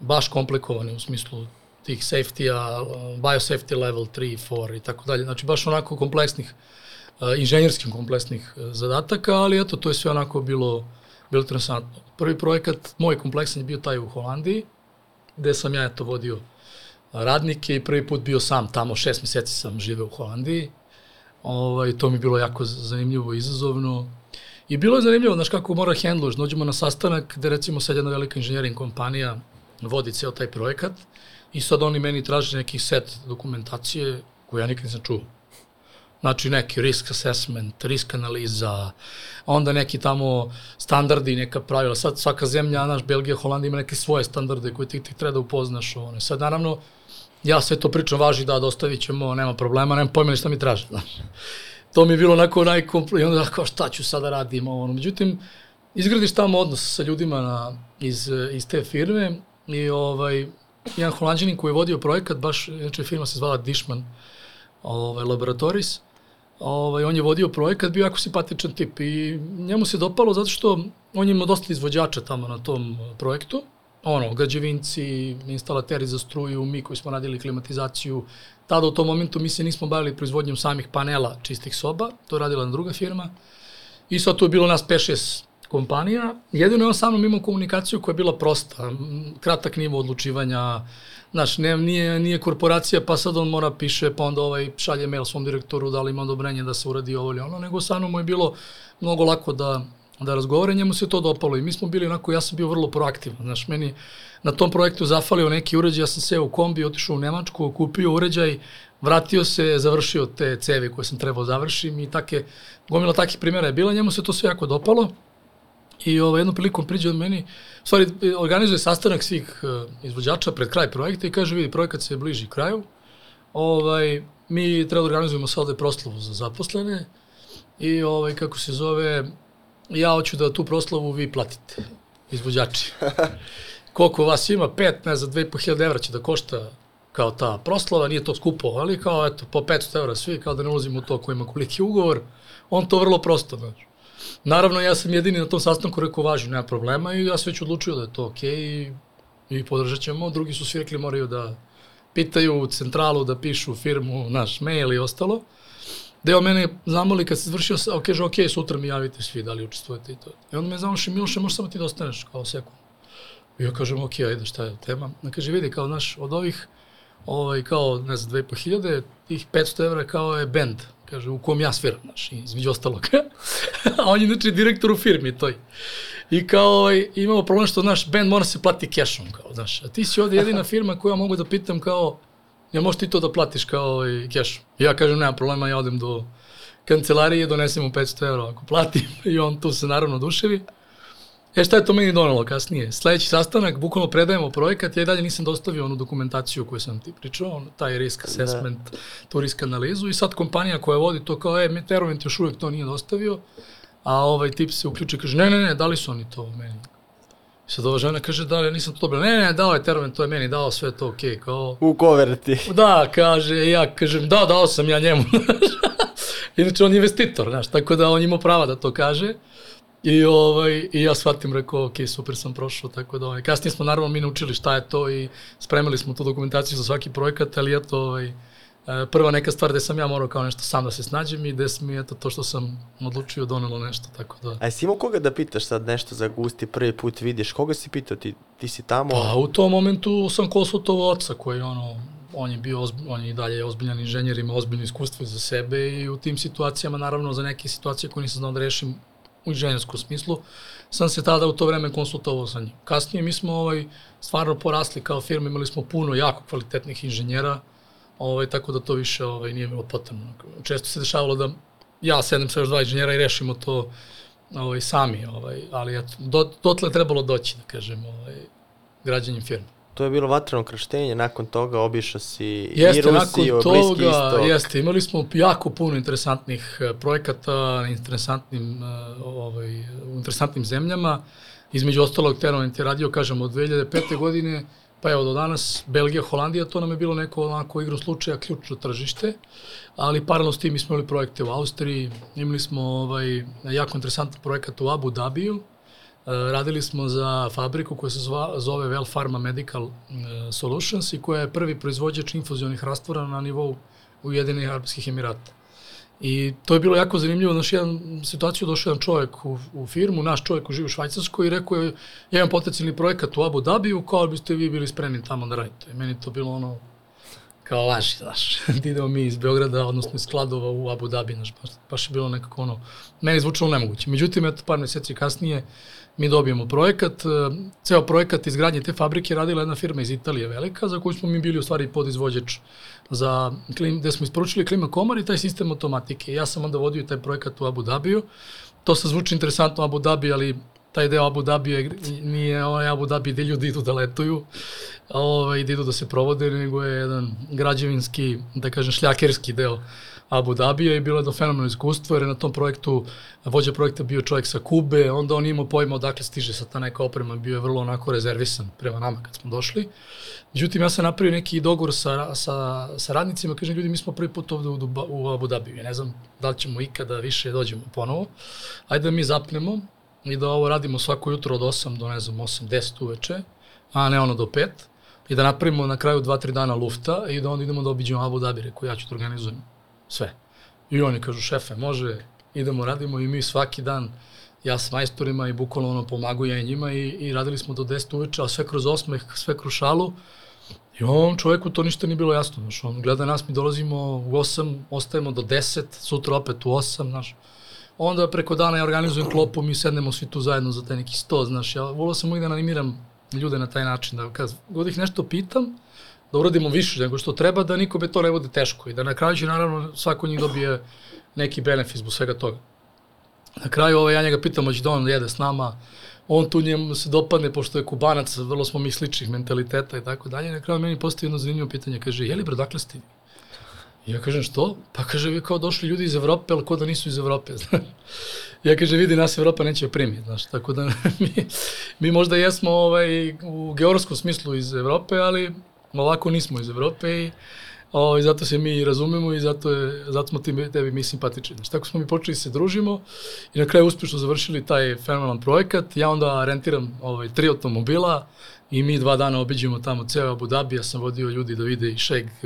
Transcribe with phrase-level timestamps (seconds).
[0.00, 1.46] baš komplikovane u smislu
[1.82, 2.84] tih safety-a,
[3.22, 6.54] biosafety level 3, 4 i tako dalje, znači baš onako kompleksnih
[7.38, 10.88] inženjerskih kompleksnih e, zadataka, ali eto, to je sve onako bilo,
[11.30, 12.00] bilo interesantno.
[12.18, 14.64] Prvi projekat, moj kompleksan je bio taj u Holandiji,
[15.36, 16.38] gde sam ja eto vodio
[17.12, 20.70] radnike i prvi put bio sam tamo, šest meseci sam živeo u Holandiji.
[21.42, 24.10] Ovaj, to mi je bilo jako zanimljivo i izazovno.
[24.68, 28.10] I bilo je zanimljivo, znaš kako mora handluš, dođemo na sastanak gde recimo sad jedna
[28.10, 29.36] velika inženjering kompanija
[29.82, 30.92] vodi ceo taj projekat
[31.52, 35.35] i sad oni meni traže neki set dokumentacije koju ja nikad nisam čuo.
[36.26, 38.90] Znači neki risk assessment, risk analiza,
[39.46, 41.94] onda neki tamo standardi, neka pravila.
[41.94, 45.38] Sad svaka zemlja, naš Belgija, Holandija ima neke svoje standarde koje ti, ti treba da
[45.38, 45.96] upoznaš.
[45.96, 46.20] One.
[46.20, 46.78] Sad naravno,
[47.42, 50.86] ja sve to pričam, važi da dostavit ćemo, nema problema, nema pojma šta mi traže.
[50.88, 51.04] Znaš.
[51.94, 54.92] To mi je bilo onako najkompli, onda kao šta ću sada da radim, ono.
[54.92, 55.38] Međutim,
[55.94, 60.46] izgradiš tamo odnos sa ljudima na, iz, iz te firme i ovaj,
[60.96, 64.04] jedan holandjanin koji je vodio projekat, baš, znači firma se zvala Dishman,
[64.82, 66.05] ovaj, Laboratories,
[66.58, 70.84] ovaj, on je vodio projekat, bio jako simpatičan tip i njemu se dopalo zato što
[71.14, 73.62] on je imao dosta izvođača tamo na tom projektu,
[74.04, 78.24] ono, građevinci, instalateri za struju, mi koji smo radili klimatizaciju,
[78.66, 82.40] tada u tom momentu mi se nismo bavili proizvodnjom samih panela čistih soba, to je
[82.40, 83.30] radila druga firma,
[84.10, 88.00] i sad tu je bilo nas 5-6 kompanija, jedino je on sa mnom imao komunikaciju
[88.00, 88.92] koja je bila prosta,
[89.40, 90.80] kratak nivo odlučivanja,
[91.36, 95.24] Znaš, ne, nije, nije korporacija, pa sad on mora piše, pa onda ovaj šalje mail
[95.24, 98.14] svom direktoru da li ima odobrenje da se uradi ovo ili ono, nego sa mnom
[98.14, 98.54] je bilo
[99.00, 99.84] mnogo lako da,
[100.20, 102.90] da razgovore, njemu se to dopalo i mi smo bili onako, ja sam bio vrlo
[102.90, 103.94] proaktivan, znaš, meni
[104.42, 108.12] na tom projektu zafalio neki uređaj, ja sam seo u kombi, otišao u Nemačku, kupio
[108.12, 108.58] uređaj,
[109.00, 112.44] vratio se, završio te cevi koje sam trebao završim i take,
[112.88, 115.10] gomila takih primjera je bila, njemu se to sve jako dopalo
[116.04, 117.46] I ovaj, jednom prilikom priđe od meni,
[117.84, 118.06] stvari
[118.38, 122.82] organizuje sastanak svih uh, izvođača pred kraj projekta i kaže, vidi, projekat se bliži kraju,
[123.52, 127.06] ovaj, mi treba da organizujemo sad ovde proslavu za zaposlene
[127.78, 129.24] i ovaj, kako se zove,
[129.88, 131.84] ja hoću da tu proslavu vi platite,
[132.30, 132.92] izvođači.
[133.92, 134.74] Koliko vas ima?
[134.74, 136.70] Pet, ne za 2500 evra će da košta
[137.12, 140.62] kao ta proslava, nije to skupo, ali kao eto, po 500 evra svi, kao da
[140.62, 142.20] ne ulazimo u to ko ima koliki ugovor,
[142.70, 143.86] on to vrlo prosto, znači.
[144.44, 147.62] Naravno, ja sam jedini na tom sastanku rekao važi, nema problema i ja sam već
[147.62, 148.92] odlučio da je to okej okay
[149.50, 150.30] i, i podržat ćemo.
[150.30, 151.54] Drugi su svi rekli moraju da
[152.14, 155.42] pitaju u centralu, da pišu firmu, naš mail i ostalo.
[156.22, 159.64] deo mene zamoli kad se završio, sa- kaže, ok, sutra mi javite svi da li
[159.64, 160.30] učestvujete i to.
[160.52, 162.76] I onda me zamoši, Miloše, možeš samo ti da ostaneš kao sekund.
[163.58, 165.10] I ja kažem, ok, ajde, šta je tema?
[165.22, 166.68] A kaže, vidi, kao, naš, od ovih,
[167.26, 171.72] ovaj, kao, ne znam, 2500, tih 500 evra kao je band, kaže, u kom ja
[171.72, 173.06] sviram, znaš, i između ostalog.
[173.98, 175.54] a on je, znači, direktor u firmi toj.
[176.30, 179.88] I kao, ovaj, imamo problem što naš band mora se plati cashom, kao, znaš, a
[179.88, 182.18] ti si ovde jedina firma koja mogu da pitam kao,
[182.72, 184.60] ja možeš ti to da platiš kao ovaj, cash.
[184.78, 186.24] I ja kažem, nema problema, ja odem do
[186.84, 190.60] kancelarije, donesem mu 500 evra ako platim i on tu se naravno duševi.
[191.56, 192.92] E šta je to meni donalo kasnije?
[192.92, 197.12] Sledeći sastanak, bukvalno predajemo projekat, ja i dalje nisam dostavio onu dokumentaciju koju sam ti
[197.20, 198.98] pričao, on, taj risk assessment, da.
[199.28, 202.70] tu risk analizu i sad kompanija koja vodi to kao, e, Meteorment još uvijek to
[202.70, 203.38] nije dostavio,
[204.04, 206.80] a ovaj tip se uključi i kaže, ne, ne, ne, dali su oni to meni.
[207.68, 210.16] I sad ova žena kaže, da, ja nisam to dobila, ne, ne, dao je Terovent,
[210.16, 212.58] to je meni dao, sve to okej, okay, kao, U koverti.
[212.72, 215.24] Da, kaže, ja kažem, da, dao sam ja njemu.
[216.56, 219.34] Inače, on je investitor, znaš, tako da on ima prava da to kaže.
[220.06, 223.84] I, ovaj, I ja shvatim, rekao, ok, super sam prošao, tako da ovaj, kasnije smo
[223.84, 227.76] naravno mi naučili šta je to i spremili smo tu dokumentaciju za svaki projekat, ali
[227.76, 228.32] eto, ovaj, e,
[229.12, 231.66] prva neka stvar gde sam ja morao kao nešto sam da se snađem i gde
[231.80, 234.56] mi eto to što sam odlučio donelo nešto, tako da...
[234.60, 237.88] A jesi imao koga da pitaš sad nešto za gusti, prvi put vidiš, koga si
[237.88, 239.10] pitao, ti, ti si tamo?
[239.10, 242.00] Pa u tom momentu sam konsultovao oca koji ono,
[242.34, 245.88] on je bio, ozb, on je i dalje ozbiljan inženjer, ima ozbiljno iskustvo za sebe
[245.88, 248.94] i u tim situacijama, naravno za neke situacije koje nisam znao da rešim
[249.46, 250.38] u inženjerskom smislu,
[250.90, 252.72] sam se tada u to vreme konsultovao sa njim.
[252.84, 253.84] Kasnije mi smo ovaj,
[254.20, 257.60] stvarno porasli kao firma, imali smo puno jako kvalitetnih inženjera,
[258.18, 260.26] ovaj, tako da to više ovaj, nije bilo potrebno.
[260.62, 261.50] Često se dešavalo da
[262.00, 263.90] ja sedem sa još dva inženjera i rešimo to
[264.54, 268.34] ovaj, sami, ovaj, ali eto, do, dotle trebalo doći, da kažem, ovaj,
[269.04, 269.75] građanjem firme.
[269.96, 274.10] To je bilo vatreno krštenje, nakon toga obišao si Jeste, i Rusiju, nakon Bliski toga,
[274.10, 274.48] istok.
[274.48, 278.86] jeste, imali smo jako puno interesantnih eh, projekata, interesantnim, eh,
[279.24, 281.22] ovaj, u interesantnim zemljama.
[281.72, 284.16] Između ostalog, Terovent je radio, kažem, od 2005.
[284.16, 284.66] godine,
[285.00, 288.76] pa evo do danas, Belgija, Holandija, to nam je bilo neko onako igro slučaja ključno
[288.76, 289.32] tržište,
[289.96, 294.42] ali paralelno s tim mi smo imali projekte u Austriji, imali smo ovaj, jako interesantan
[294.42, 295.75] projekat u Abu Dhabiju, E,
[296.26, 299.90] radili smo za fabriku koja se zva, zove Well Pharma Medical e,
[300.52, 303.76] Solutions i koja je prvi proizvođač infuzionih rastvora na nivou
[304.22, 305.52] Ujedinih Arabskih Emirata.
[306.20, 310.22] I to je bilo jako zanimljivo, znaš, jedan situaciju došao jedan čovjek u, u firmu,
[310.22, 311.92] naš čovjek koji živi u Švajcarskoj i rekao je,
[312.30, 315.90] ja imam potencijalni projekat u Abu Dhabiju, kao biste vi bili spremni tamo da radite.
[315.90, 316.78] I meni to bilo ono,
[317.62, 321.54] kao važi, znaš, da idemo mi iz Beograda, odnosno iz Skladova u Abu Dhabi, znaš,
[321.62, 322.80] baš, baš je bilo nekako ono,
[323.20, 324.10] meni zvučalo nemoguće.
[324.10, 325.64] Međutim, eto, par meseci kasnije,
[326.16, 327.28] mi dobijemo projekat, e,
[327.82, 331.40] ceo projekat izgradnje te fabrike radila jedna firma iz Italije velika, za koju smo mi
[331.40, 332.58] bili u stvari podizvođač
[333.10, 336.32] za klim, gde smo isporučili klima komar i taj sistem automatike.
[336.32, 338.22] Ja sam onda vodio taj projekat u Abu Dhabiju.
[338.84, 340.56] To se zvuči interesantno Abu Dhabi, ali
[340.92, 341.90] taj deo Abu Dhabi je,
[342.22, 344.44] nije ovaj Abu Dhabi gde ljudi idu da letuju,
[345.08, 349.78] ovaj, idu da se provode, nego je jedan građevinski, da kažem, šljakerski deo
[350.28, 353.04] Abu Dhabija i bilo je do fenomenalno iskustvo, jer je na tom projektu,
[353.44, 357.02] vođa projekta bio čovjek sa Kube, onda on imao pojma odakle stiže sa ta neka
[357.02, 359.88] oprema, bio je vrlo onako rezervisan prema nama kad smo došli.
[360.54, 364.28] Međutim, ja sam napravio neki dogovor sa, sa, sa radnicima, kažem, ljudi, mi smo prvi
[364.28, 367.52] put ovde u, Duba, u Abu Dhabiju, ja ne znam da li ćemo ikada više
[367.52, 368.26] dođemo ponovo,
[368.88, 369.80] ajde da mi zapnemo
[370.24, 373.42] i da ovo radimo svako jutro od 8 do, ne znam, 8, 10 uveče,
[373.92, 374.68] a ne ono do 5,
[375.28, 378.38] i da napravimo na kraju 2-3 dana lufta i da onda idemo da obiđemo Abu
[378.38, 379.75] Dhabi, rekao ja ću da organizujem
[380.08, 380.34] sve.
[380.90, 382.18] I oni kažu, šefe, može,
[382.54, 384.10] idemo, radimo i mi svaki dan,
[384.64, 387.84] ja s majstorima i bukvalno ono pomagu ja i njima i, i radili smo do
[387.84, 390.12] 10 uveče, a sve kroz osmeh, sve kroz šalu.
[391.00, 394.32] I on čoveku to ništa nije bilo jasno, znaš, on gleda nas, mi dolazimo u
[394.32, 397.36] 8, ostajemo do 10, sutra opet u 8, znaš.
[397.98, 401.44] Onda preko dana ja organizujem klopu, mi sednemo svi tu zajedno za taj neki sto,
[401.44, 404.98] znaš, ja volao sam uvijek da animiram ljude na taj način, da kad god ih
[404.98, 405.78] nešto pitam,
[406.32, 409.14] da uradimo više nego što treba, da nikome to ne bude teško i da na
[409.14, 410.82] kraju će naravno svako njih dobije
[411.34, 412.58] neki benefit zbog svega toga.
[413.56, 415.76] Na kraju ovaj, ja njega pitam, hoće da on jede s nama,
[416.28, 420.28] on tu njemu se dopadne, pošto je kubanac, vrlo smo mi sličnih mentaliteta i tako
[420.28, 420.52] dalje.
[420.52, 423.04] Na kraju meni postoji jedno zanimljivo pitanje, kaže, je li bro, dakle ste vi?
[424.12, 424.76] Ja kažem, što?
[424.92, 427.82] Pa kaže, vi kao došli ljudi iz Evrope, ali ko da nisu iz Evrope, znaš.
[428.64, 430.84] Ja kaže, vidi, nas Evropa neće primiti, znaš, tako da
[431.20, 431.46] mi,
[431.98, 435.54] mi možda jesmo ovaj, u geografskom smislu iz Evrope, ali
[436.02, 437.30] ovako nismo iz Evrope i
[437.92, 441.56] o, i zato se mi razumemo i zato, je, zato smo ti, tebi mi simpatični.
[441.56, 443.00] Znači, tako smo mi počeli da se družimo
[443.54, 445.96] i na kraju uspešno završili taj fenomenalan projekat.
[445.96, 448.26] Ja onda rentiram ovaj, tri automobila,
[448.70, 451.90] I mi dva dana obiđemo tamo ceo Abu Dhabi, ja sam vodio ljudi da vide
[451.90, 451.96] i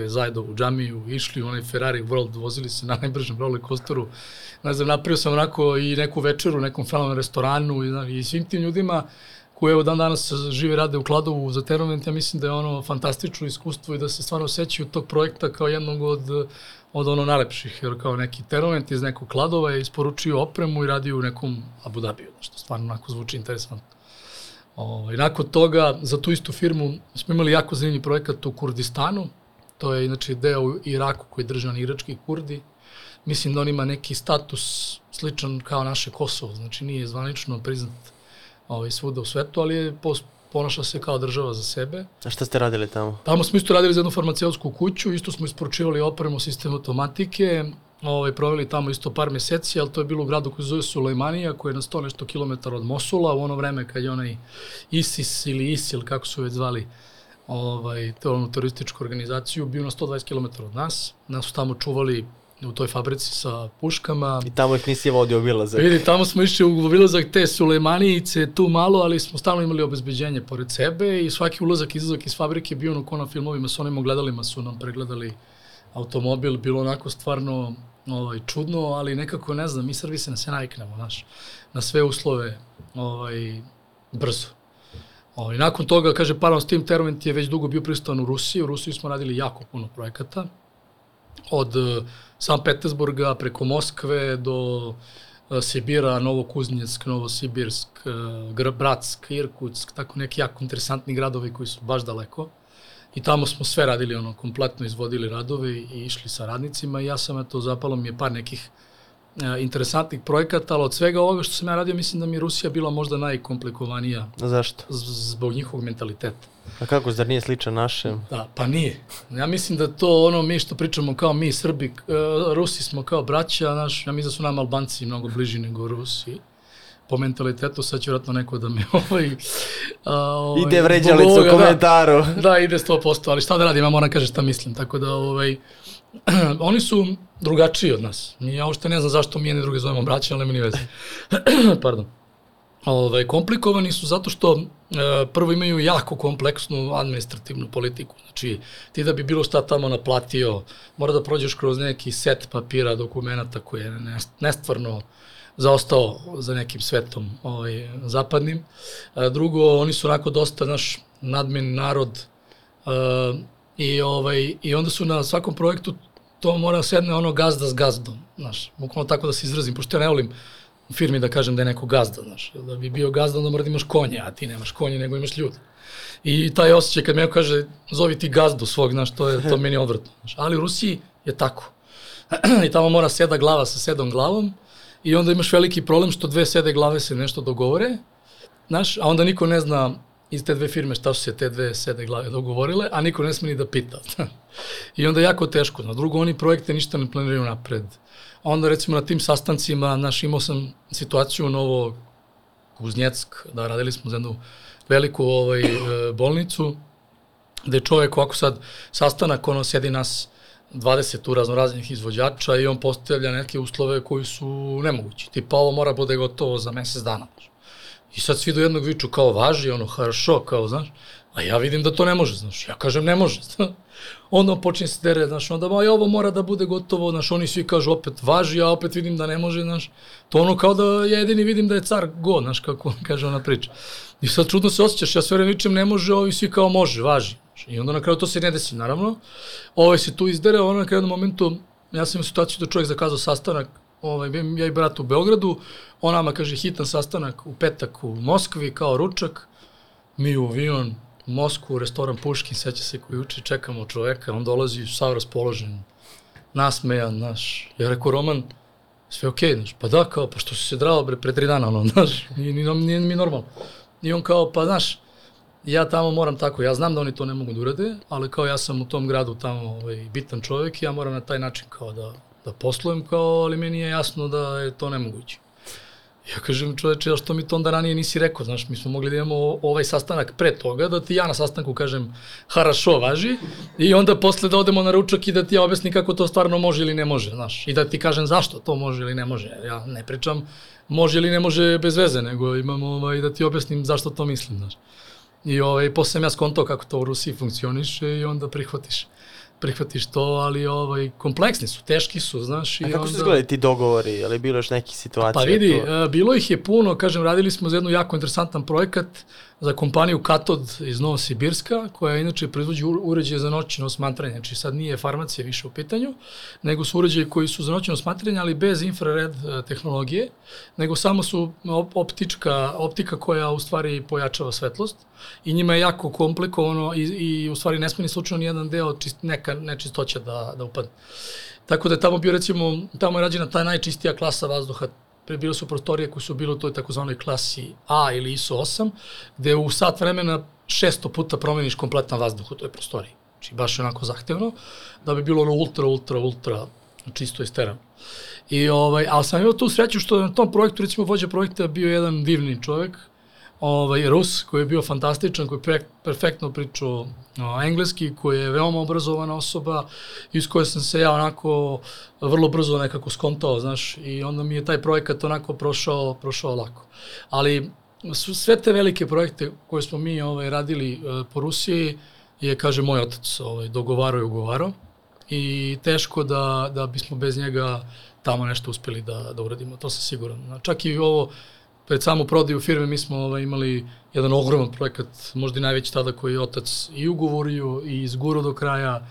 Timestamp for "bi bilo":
149.12-149.44, 345.14-345.42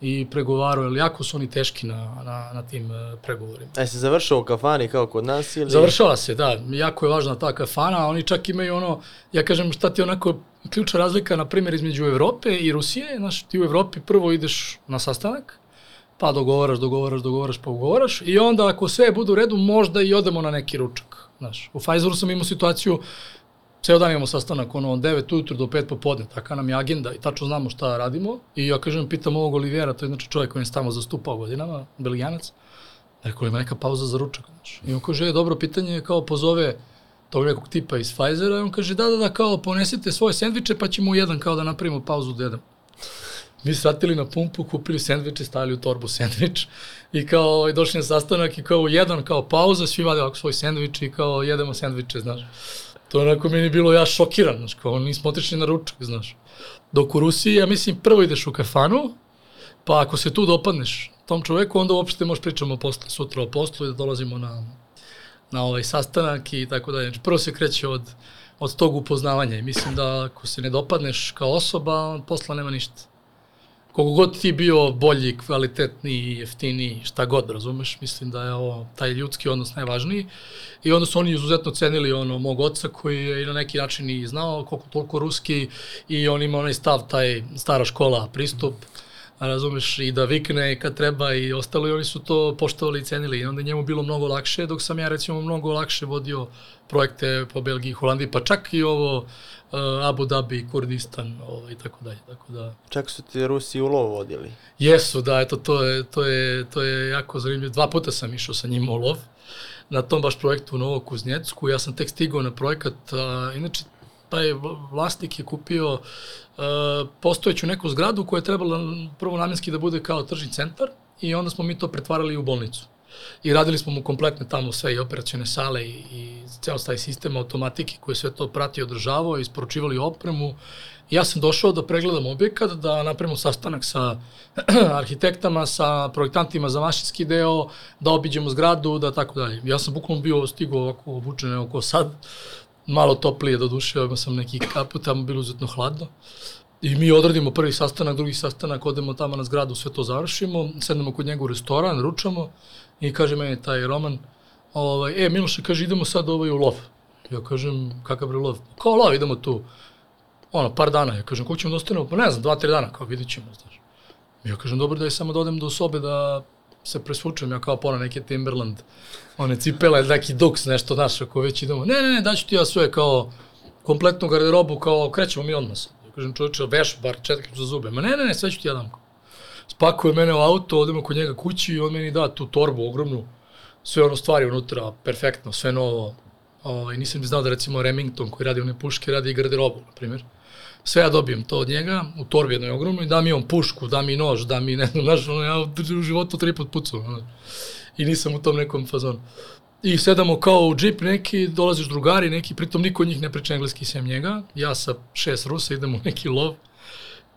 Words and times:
i 0.00 0.26
pregovarao, 0.30 0.84
ali 0.84 0.98
jako 0.98 1.24
su 1.24 1.36
oni 1.36 1.50
teški 1.50 1.86
na, 1.86 2.22
na, 2.24 2.50
na 2.54 2.62
tim 2.62 2.90
uh, 2.90 3.18
pregovorima. 3.22 3.70
A 3.76 3.86
se 3.86 3.98
završao 3.98 4.40
u 4.40 4.44
kafani 4.44 4.88
kao 4.88 5.06
kod 5.06 5.24
nas 5.24 5.56
ili? 5.56 5.70
Završava 5.70 6.16
se, 6.16 6.34
da. 6.34 6.56
Jako 6.70 7.06
je 7.06 7.12
važna 7.12 7.34
ta 7.34 7.54
kafana, 7.54 8.06
oni 8.08 8.22
čak 8.22 8.48
imaju 8.48 8.76
ono, 8.76 9.00
ja 9.32 9.44
kažem 9.44 9.72
šta 9.72 9.90
ti 9.90 10.02
onako 10.02 10.36
ključna 10.70 11.00
razlika, 11.00 11.36
na 11.36 11.44
primjer, 11.44 11.74
između 11.74 12.04
Evrope 12.04 12.56
i 12.56 12.72
Rusije. 12.72 13.16
Znaš, 13.16 13.42
ti 13.42 13.60
u 13.60 13.64
Evropi 13.64 14.00
prvo 14.00 14.32
ideš 14.32 14.78
na 14.88 14.98
sastanak, 14.98 15.58
pa 16.18 16.32
dogovaraš, 16.32 16.78
dogovaraš, 16.78 17.20
dogovaraš, 17.20 17.58
pa 17.58 17.70
ugovaraš 17.70 18.22
i 18.24 18.38
onda 18.38 18.66
ako 18.68 18.88
sve 18.88 19.12
bude 19.12 19.32
u 19.32 19.34
redu, 19.34 19.56
možda 19.56 20.02
i 20.02 20.14
odemo 20.14 20.42
na 20.42 20.50
neki 20.50 20.76
ručak. 20.76 21.31
Znaš, 21.42 21.70
u 21.72 21.78
Pfizeru 21.78 22.14
sam 22.14 22.30
imao 22.30 22.44
situaciju, 22.44 22.98
ceo 23.82 23.98
dan 23.98 24.10
imamo 24.10 24.26
sastanak, 24.26 24.74
ono, 24.74 24.92
od 24.92 25.00
9 25.00 25.34
ujutru 25.34 25.56
do 25.56 25.66
5 25.66 25.86
popodne, 25.88 26.26
taka 26.34 26.54
nam 26.54 26.68
je 26.68 26.74
agenda 26.74 27.12
i 27.12 27.18
tačno 27.18 27.46
znamo 27.46 27.70
šta 27.70 27.96
radimo. 27.96 28.38
I 28.56 28.66
ja 28.66 28.78
kažem, 28.78 29.08
pitam 29.08 29.36
ovog 29.36 29.54
Olivera, 29.54 29.92
to 29.92 30.04
je 30.04 30.08
znači 30.08 30.28
čovjek 30.30 30.52
koji 30.52 30.62
je 30.62 30.72
tamo 30.72 30.90
zastupao 30.90 31.36
godinama, 31.36 31.86
belgijanac, 31.98 32.52
rekao 33.22 33.48
ima 33.48 33.58
neka 33.58 33.74
pauza 33.74 34.06
za 34.06 34.18
ručak. 34.18 34.44
Znači. 34.46 34.80
I 34.86 34.94
on 34.94 35.00
kaže, 35.00 35.28
e, 35.28 35.32
dobro 35.32 35.58
pitanje 35.58 35.92
je 35.92 36.04
kao 36.04 36.26
pozove 36.26 36.76
tog 37.30 37.44
nekog 37.44 37.68
tipa 37.68 37.98
iz 37.98 38.14
Pfizera 38.14 38.56
i 38.58 38.60
on 38.60 38.70
kaže, 38.70 38.94
da, 38.94 39.04
da, 39.10 39.16
da, 39.16 39.32
kao 39.32 39.58
ponesite 39.58 40.12
svoje 40.12 40.34
sendviče 40.34 40.78
pa 40.78 40.88
ćemo 40.88 41.10
u 41.10 41.14
jedan 41.14 41.38
kao 41.38 41.56
da 41.56 41.62
napravimo 41.62 42.04
pauzu 42.04 42.32
da 42.32 42.44
jedemo. 42.44 42.62
Mi 43.64 43.74
sratili 43.74 44.14
na 44.16 44.24
pumpu, 44.24 44.64
kupili 44.64 44.98
sendviče, 44.98 45.44
stavili 45.44 45.74
u 45.74 45.80
torbu 45.80 46.08
sendvič 46.08 46.66
i 47.12 47.26
kao 47.26 47.48
ovaj, 47.48 47.72
došli 47.72 47.98
na 47.98 48.04
sastanak 48.04 48.58
i 48.58 48.62
kao 48.62 48.78
u 48.78 48.88
jedan 48.88 49.24
kao 49.24 49.48
pauza, 49.48 49.86
svi 49.86 50.04
vade 50.04 50.20
ovako 50.20 50.36
svoj 50.36 50.52
sendvič 50.52 51.02
i 51.02 51.12
kao 51.12 51.42
jedemo 51.42 51.74
sendviče, 51.74 52.20
znaš. 52.20 52.40
To 53.08 53.20
je 53.20 53.30
onako 53.30 53.48
meni 53.48 53.70
bilo 53.70 53.92
ja 53.92 54.06
šokiran, 54.06 54.58
znaš, 54.58 54.74
kao 54.74 54.98
nismo 54.98 55.30
otišli 55.30 55.58
na 55.58 55.66
ručak, 55.66 55.96
znaš. 56.00 56.36
Dok 56.92 57.14
u 57.14 57.20
Rusiji, 57.20 57.54
ja 57.54 57.66
mislim, 57.66 57.96
prvo 57.96 58.22
ideš 58.22 58.46
u 58.46 58.52
kafanu, 58.52 59.14
pa 59.84 60.00
ako 60.00 60.16
se 60.16 60.34
tu 60.34 60.46
dopadneš 60.46 61.12
tom 61.26 61.42
čoveku, 61.42 61.78
onda 61.78 61.94
uopšte 61.94 62.24
možeš 62.24 62.42
pričamo 62.42 62.76
posle, 62.76 63.10
sutra 63.10 63.42
o 63.42 63.50
poslu 63.50 63.86
i 63.86 63.88
da 63.88 63.94
dolazimo 63.94 64.38
na, 64.38 64.66
na 65.50 65.64
ovaj 65.64 65.84
sastanak 65.84 66.52
i 66.52 66.66
tako 66.68 66.92
dalje. 66.92 67.04
Znači, 67.04 67.20
prvo 67.20 67.38
se 67.38 67.54
kreće 67.54 67.88
od, 67.88 68.10
od 68.58 68.76
tog 68.76 68.96
upoznavanja 68.96 69.56
i 69.58 69.62
mislim 69.62 69.94
da 69.94 70.24
ako 70.24 70.46
se 70.46 70.62
ne 70.62 70.70
dopadneš 70.70 71.30
kao 71.30 71.52
osoba, 71.52 72.20
posla 72.26 72.54
nema 72.54 72.70
ništa. 72.70 73.11
Koliko 73.92 74.14
god 74.14 74.40
ti 74.40 74.52
bio 74.52 74.90
bolji, 74.90 75.36
kvalitetniji, 75.38 76.38
jeftiniji, 76.38 77.00
šta 77.04 77.24
god, 77.26 77.50
razumeš, 77.50 77.98
mislim 78.00 78.30
da 78.30 78.42
je 78.44 78.52
ovo, 78.52 78.86
taj 78.96 79.10
ljudski 79.10 79.48
odnos 79.48 79.74
najvažniji. 79.74 80.26
I 80.84 80.92
onda 80.92 81.06
su 81.06 81.18
oni 81.18 81.30
izuzetno 81.30 81.70
cenili 81.70 82.12
ono 82.12 82.38
mog 82.38 82.60
oca 82.60 82.88
koji 82.88 83.24
je 83.24 83.46
na 83.46 83.52
neki 83.52 83.78
način 83.78 84.10
i 84.10 84.26
znao 84.26 84.64
koliko 84.64 84.88
toliko 84.88 85.18
ruski 85.18 85.68
i 86.08 86.28
on 86.28 86.42
ima 86.42 86.58
onaj 86.58 86.74
stav, 86.74 87.08
taj 87.08 87.42
stara 87.56 87.84
škola 87.84 88.28
pristup, 88.32 88.74
razumeš, 89.48 89.98
i 89.98 90.12
da 90.12 90.24
vikne 90.24 90.78
kad 90.80 90.96
treba 90.96 91.34
i 91.34 91.52
ostalo 91.52 91.88
i 91.88 91.92
oni 91.92 92.04
su 92.04 92.18
to 92.18 92.56
poštovali 92.58 93.00
i 93.00 93.04
cenili 93.04 93.38
i 93.38 93.44
onda 93.44 93.60
je 93.60 93.64
njemu 93.64 93.82
bilo 93.82 94.02
mnogo 94.02 94.26
lakše, 94.26 94.66
dok 94.66 94.82
sam 94.82 94.98
ja 94.98 95.08
recimo 95.08 95.40
mnogo 95.40 95.72
lakše 95.72 96.06
vodio 96.06 96.46
projekte 96.88 97.46
po 97.52 97.60
Belgiji 97.60 97.90
i 97.90 97.92
Holandiji, 97.94 98.30
pa 98.30 98.40
čak 98.40 98.74
i 98.74 98.82
ovo 98.82 99.18
uh, 99.18 99.26
Abu 100.02 100.24
Dhabi, 100.24 100.66
Kurdistan 100.72 101.40
ovaj, 101.48 101.72
i 101.72 101.76
tako 101.76 102.04
dalje, 102.04 102.18
tako 102.26 102.52
da... 102.52 102.74
Čak 102.88 103.10
su 103.10 103.22
ti 103.22 103.46
Rusi 103.46 103.80
u 103.80 103.86
lov 103.86 104.10
vodili. 104.10 104.52
Jesu, 104.78 105.22
da, 105.22 105.40
eto, 105.40 105.56
to 105.56 105.84
je, 105.84 106.04
to 106.04 106.24
je, 106.24 106.70
to 106.70 106.82
je 106.82 107.08
jako 107.08 107.40
zanimljivo. 107.40 107.72
Dva 107.72 107.90
puta 107.90 108.10
sam 108.10 108.34
išao 108.34 108.54
sa 108.54 108.68
njim 108.68 108.88
u 108.88 108.96
lov, 108.96 109.16
na 109.90 110.02
tom 110.02 110.22
baš 110.22 110.38
projektu 110.38 110.76
u 110.76 110.78
Novokuznjecku. 110.78 111.68
Ja 111.68 111.78
sam 111.78 111.96
tek 111.96 112.08
stigao 112.08 112.42
na 112.42 112.50
projekat, 112.50 113.12
a, 113.12 113.52
inače, 113.56 113.84
taj 114.32 114.52
vlasnik 114.90 115.38
je 115.38 115.44
kupio 115.44 115.92
uh, 115.92 115.98
postojeću 117.20 117.66
neku 117.66 117.88
zgradu 117.88 118.24
koja 118.26 118.38
je 118.38 118.44
trebala 118.44 118.80
prvo 119.18 119.36
namjenski 119.38 119.70
da 119.70 119.78
bude 119.78 120.00
kao 120.02 120.22
tržni 120.22 120.52
centar 120.52 120.88
i 121.20 121.34
onda 121.34 121.50
smo 121.50 121.64
mi 121.64 121.78
to 121.78 121.88
pretvarali 121.88 122.36
u 122.36 122.42
bolnicu. 122.42 122.86
I 123.42 123.52
radili 123.52 123.78
smo 123.78 123.92
mu 123.92 124.02
kompletne 124.02 124.48
tamo 124.48 124.72
sve 124.72 124.94
i 124.94 124.98
operacione 124.98 125.46
sale 125.46 125.84
i, 125.84 126.04
i 126.12 126.42
ceo 126.60 126.78
taj 126.78 126.98
sistem 126.98 127.36
automatike 127.36 127.96
koji 128.00 128.14
sve 128.16 128.30
to 128.30 128.48
pratio, 128.48 128.84
održavao, 128.84 129.38
isporučivali 129.38 129.98
opremu. 129.98 130.54
I 131.10 131.14
ja 131.14 131.24
sam 131.24 131.40
došao 131.40 131.72
da 131.72 131.86
pregledam 131.86 132.26
objekat, 132.26 132.70
da 132.72 133.02
napravimo 133.02 133.36
sastanak 133.36 133.84
sa 133.84 134.16
arhitektama, 135.00 135.66
sa 135.66 136.08
projektantima 136.08 136.68
za 136.68 136.80
mašinski 136.80 137.24
deo, 137.24 137.68
da 138.00 138.10
obiđemo 138.10 138.50
zgradu, 138.50 138.98
da 138.98 139.12
tako 139.12 139.40
dalje. 139.40 139.60
Ja 139.64 139.78
sam 139.78 139.94
bukvalno 139.94 140.22
bio 140.22 140.46
stigao 140.46 140.80
ovako 140.80 141.16
obučen 141.16 141.58
oko 141.58 141.82
sad, 141.82 142.14
malo 142.86 143.14
toplije 143.14 143.58
do 143.58 143.68
duše, 143.68 144.00
imao 144.00 144.16
sam 144.16 144.34
neki 144.36 144.58
kaput, 144.58 145.04
tamo 145.04 145.22
bilo 145.22 145.40
uzetno 145.40 145.66
hladno. 145.66 146.06
I 146.82 146.94
mi 146.94 147.12
odradimo 147.12 147.50
prvi 147.50 147.72
sastanak, 147.72 148.16
drugi 148.16 148.34
sastanak, 148.34 148.86
odemo 148.86 149.14
tamo 149.14 149.36
na 149.36 149.44
zgradu, 149.44 149.74
sve 149.74 149.92
to 149.92 150.02
završimo, 150.02 150.68
sednemo 150.80 151.12
kod 151.12 151.26
njega 151.26 151.44
u 151.44 151.46
restoran, 151.46 152.00
ručamo 152.00 152.50
i 153.00 153.12
kaže 153.12 153.36
meni 153.36 153.62
taj 153.62 153.86
Roman, 153.86 154.18
ovaj, 154.74 155.26
e 155.26 155.28
Miloše, 155.30 155.62
kaže 155.62 155.84
idemo 155.84 156.04
sad 156.04 156.28
ovaj 156.28 156.50
u 156.50 156.56
lov. 156.56 156.74
Ja 157.30 157.40
kažem, 157.40 158.02
kakav 158.04 158.28
bre 158.28 158.38
lov? 158.38 158.58
Kao 158.78 158.96
lov, 158.96 159.14
idemo 159.14 159.34
tu. 159.36 159.62
Ono, 160.52 160.74
par 160.74 160.90
dana. 160.90 161.14
Ja 161.14 161.22
kažem, 161.22 161.46
kako 161.46 161.56
ćemo 161.56 161.70
da 161.70 161.76
ostanemo? 161.76 162.06
Pa 162.08 162.16
ne 162.16 162.30
znam, 162.30 162.42
dva, 162.42 162.56
tri 162.56 162.70
dana, 162.70 162.92
kao 162.92 163.06
vidit 163.06 163.28
ćemo, 163.28 163.46
znaš. 163.62 163.80
Ja 164.44 164.56
kažem, 164.56 164.78
dobro 164.78 164.98
da 164.98 165.04
je 165.04 165.10
samo 165.10 165.32
da 165.32 165.40
odem 165.40 165.58
do 165.58 165.70
sobe 165.70 166.00
da 166.00 166.42
se 166.84 167.04
presvučem, 167.04 167.52
ja 167.52 167.60
kao 167.60 167.76
pona 167.76 167.98
neke 167.98 168.20
Timberland, 168.20 168.76
one 169.38 169.56
cipele, 169.56 170.02
neki 170.02 170.34
duks, 170.34 170.64
nešto, 170.64 170.94
znaš, 170.94 171.20
ako 171.20 171.40
već 171.40 171.62
idemo. 171.62 171.84
Ne, 171.84 171.94
ne, 171.94 172.08
ne, 172.08 172.20
daću 172.20 172.46
ti 172.46 172.54
ja 172.54 172.64
sve 172.64 172.90
kao 172.90 173.32
kompletnu 173.82 174.28
garderobu, 174.28 174.78
kao 174.78 175.10
krećemo 175.10 175.46
mi 175.46 175.54
odmah 175.54 175.76
sad. 175.76 175.92
Ja 176.06 176.12
kažem, 176.14 176.32
čovječe, 176.32 176.64
veš, 176.68 176.98
bar 177.02 177.16
četkicu 177.22 177.56
za 177.56 177.64
zube. 177.64 177.90
Ma 177.90 178.00
ne, 178.00 178.16
ne, 178.16 178.24
ne, 178.24 178.34
sve 178.34 178.50
ću 178.50 178.60
ti 178.60 178.68
ja 178.68 178.74
dam. 178.74 178.90
Spakuje 179.68 180.14
mene 180.14 180.34
u 180.34 180.38
auto, 180.38 180.78
odemo 180.78 181.02
kod 181.02 181.16
njega 181.16 181.36
kući 181.36 181.74
i 181.74 181.80
on 181.80 181.92
meni 181.92 182.10
da 182.10 182.34
tu 182.34 182.46
torbu 182.46 182.88
ogromnu, 182.88 183.24
sve 183.82 184.02
ono 184.02 184.16
stvari 184.16 184.46
unutra, 184.46 184.92
perfektno, 185.04 185.52
sve 185.52 185.72
novo. 185.72 186.14
Ovaj, 186.64 186.96
nisam 186.96 187.20
ni 187.20 187.26
znao 187.26 187.42
da 187.42 187.50
recimo 187.50 187.82
Remington 187.82 188.30
koji 188.30 188.44
radi 188.44 188.60
one 188.60 188.78
puške 188.78 189.12
radi 189.12 189.30
i 189.30 189.34
garderobu, 189.34 189.80
na 189.86 189.92
primjer. 189.92 190.24
Sve 190.84 191.02
ja 191.02 191.08
dobijem 191.08 191.44
to 191.44 191.58
od 191.58 191.68
njega, 191.68 192.04
u 192.18 192.24
torbi 192.24 192.54
jednoj 192.54 192.70
ogromnoj, 192.70 193.06
da 193.06 193.20
mi 193.20 193.32
on 193.32 193.42
pušku, 193.48 193.88
da 193.88 194.02
mi 194.02 194.16
nož, 194.16 194.44
da 194.46 194.60
mi, 194.60 194.76
ne 194.76 194.86
znam, 194.86 195.04
znaš, 195.06 195.28
ono, 195.28 195.42
ja 195.42 195.60
u 195.98 196.02
životu 196.02 196.38
tri 196.38 196.54
put 196.54 196.72
pucao, 196.72 197.00
ono, 197.00 197.26
i 197.96 198.04
nisam 198.04 198.34
u 198.34 198.42
tom 198.42 198.56
nekom 198.56 198.86
fazonu. 198.86 199.20
I 199.82 199.98
sedamo 199.98 200.40
kao 200.40 200.66
u 200.66 200.74
džip 200.76 201.00
neki, 201.00 201.48
dolaziš 201.48 201.88
drugari 201.88 202.30
neki, 202.30 202.54
pritom 202.54 202.82
niko 202.82 203.02
od 203.02 203.08
njih 203.08 203.20
ne 203.20 203.32
priča 203.32 203.54
engleski 203.54 203.84
sem 203.84 204.04
njega. 204.04 204.42
Ja 204.54 204.74
sa 204.74 204.94
šest 205.14 205.46
Rusa 205.46 205.74
idemo 205.74 205.96
u 205.96 206.00
neki 206.04 206.28
lov. 206.28 206.54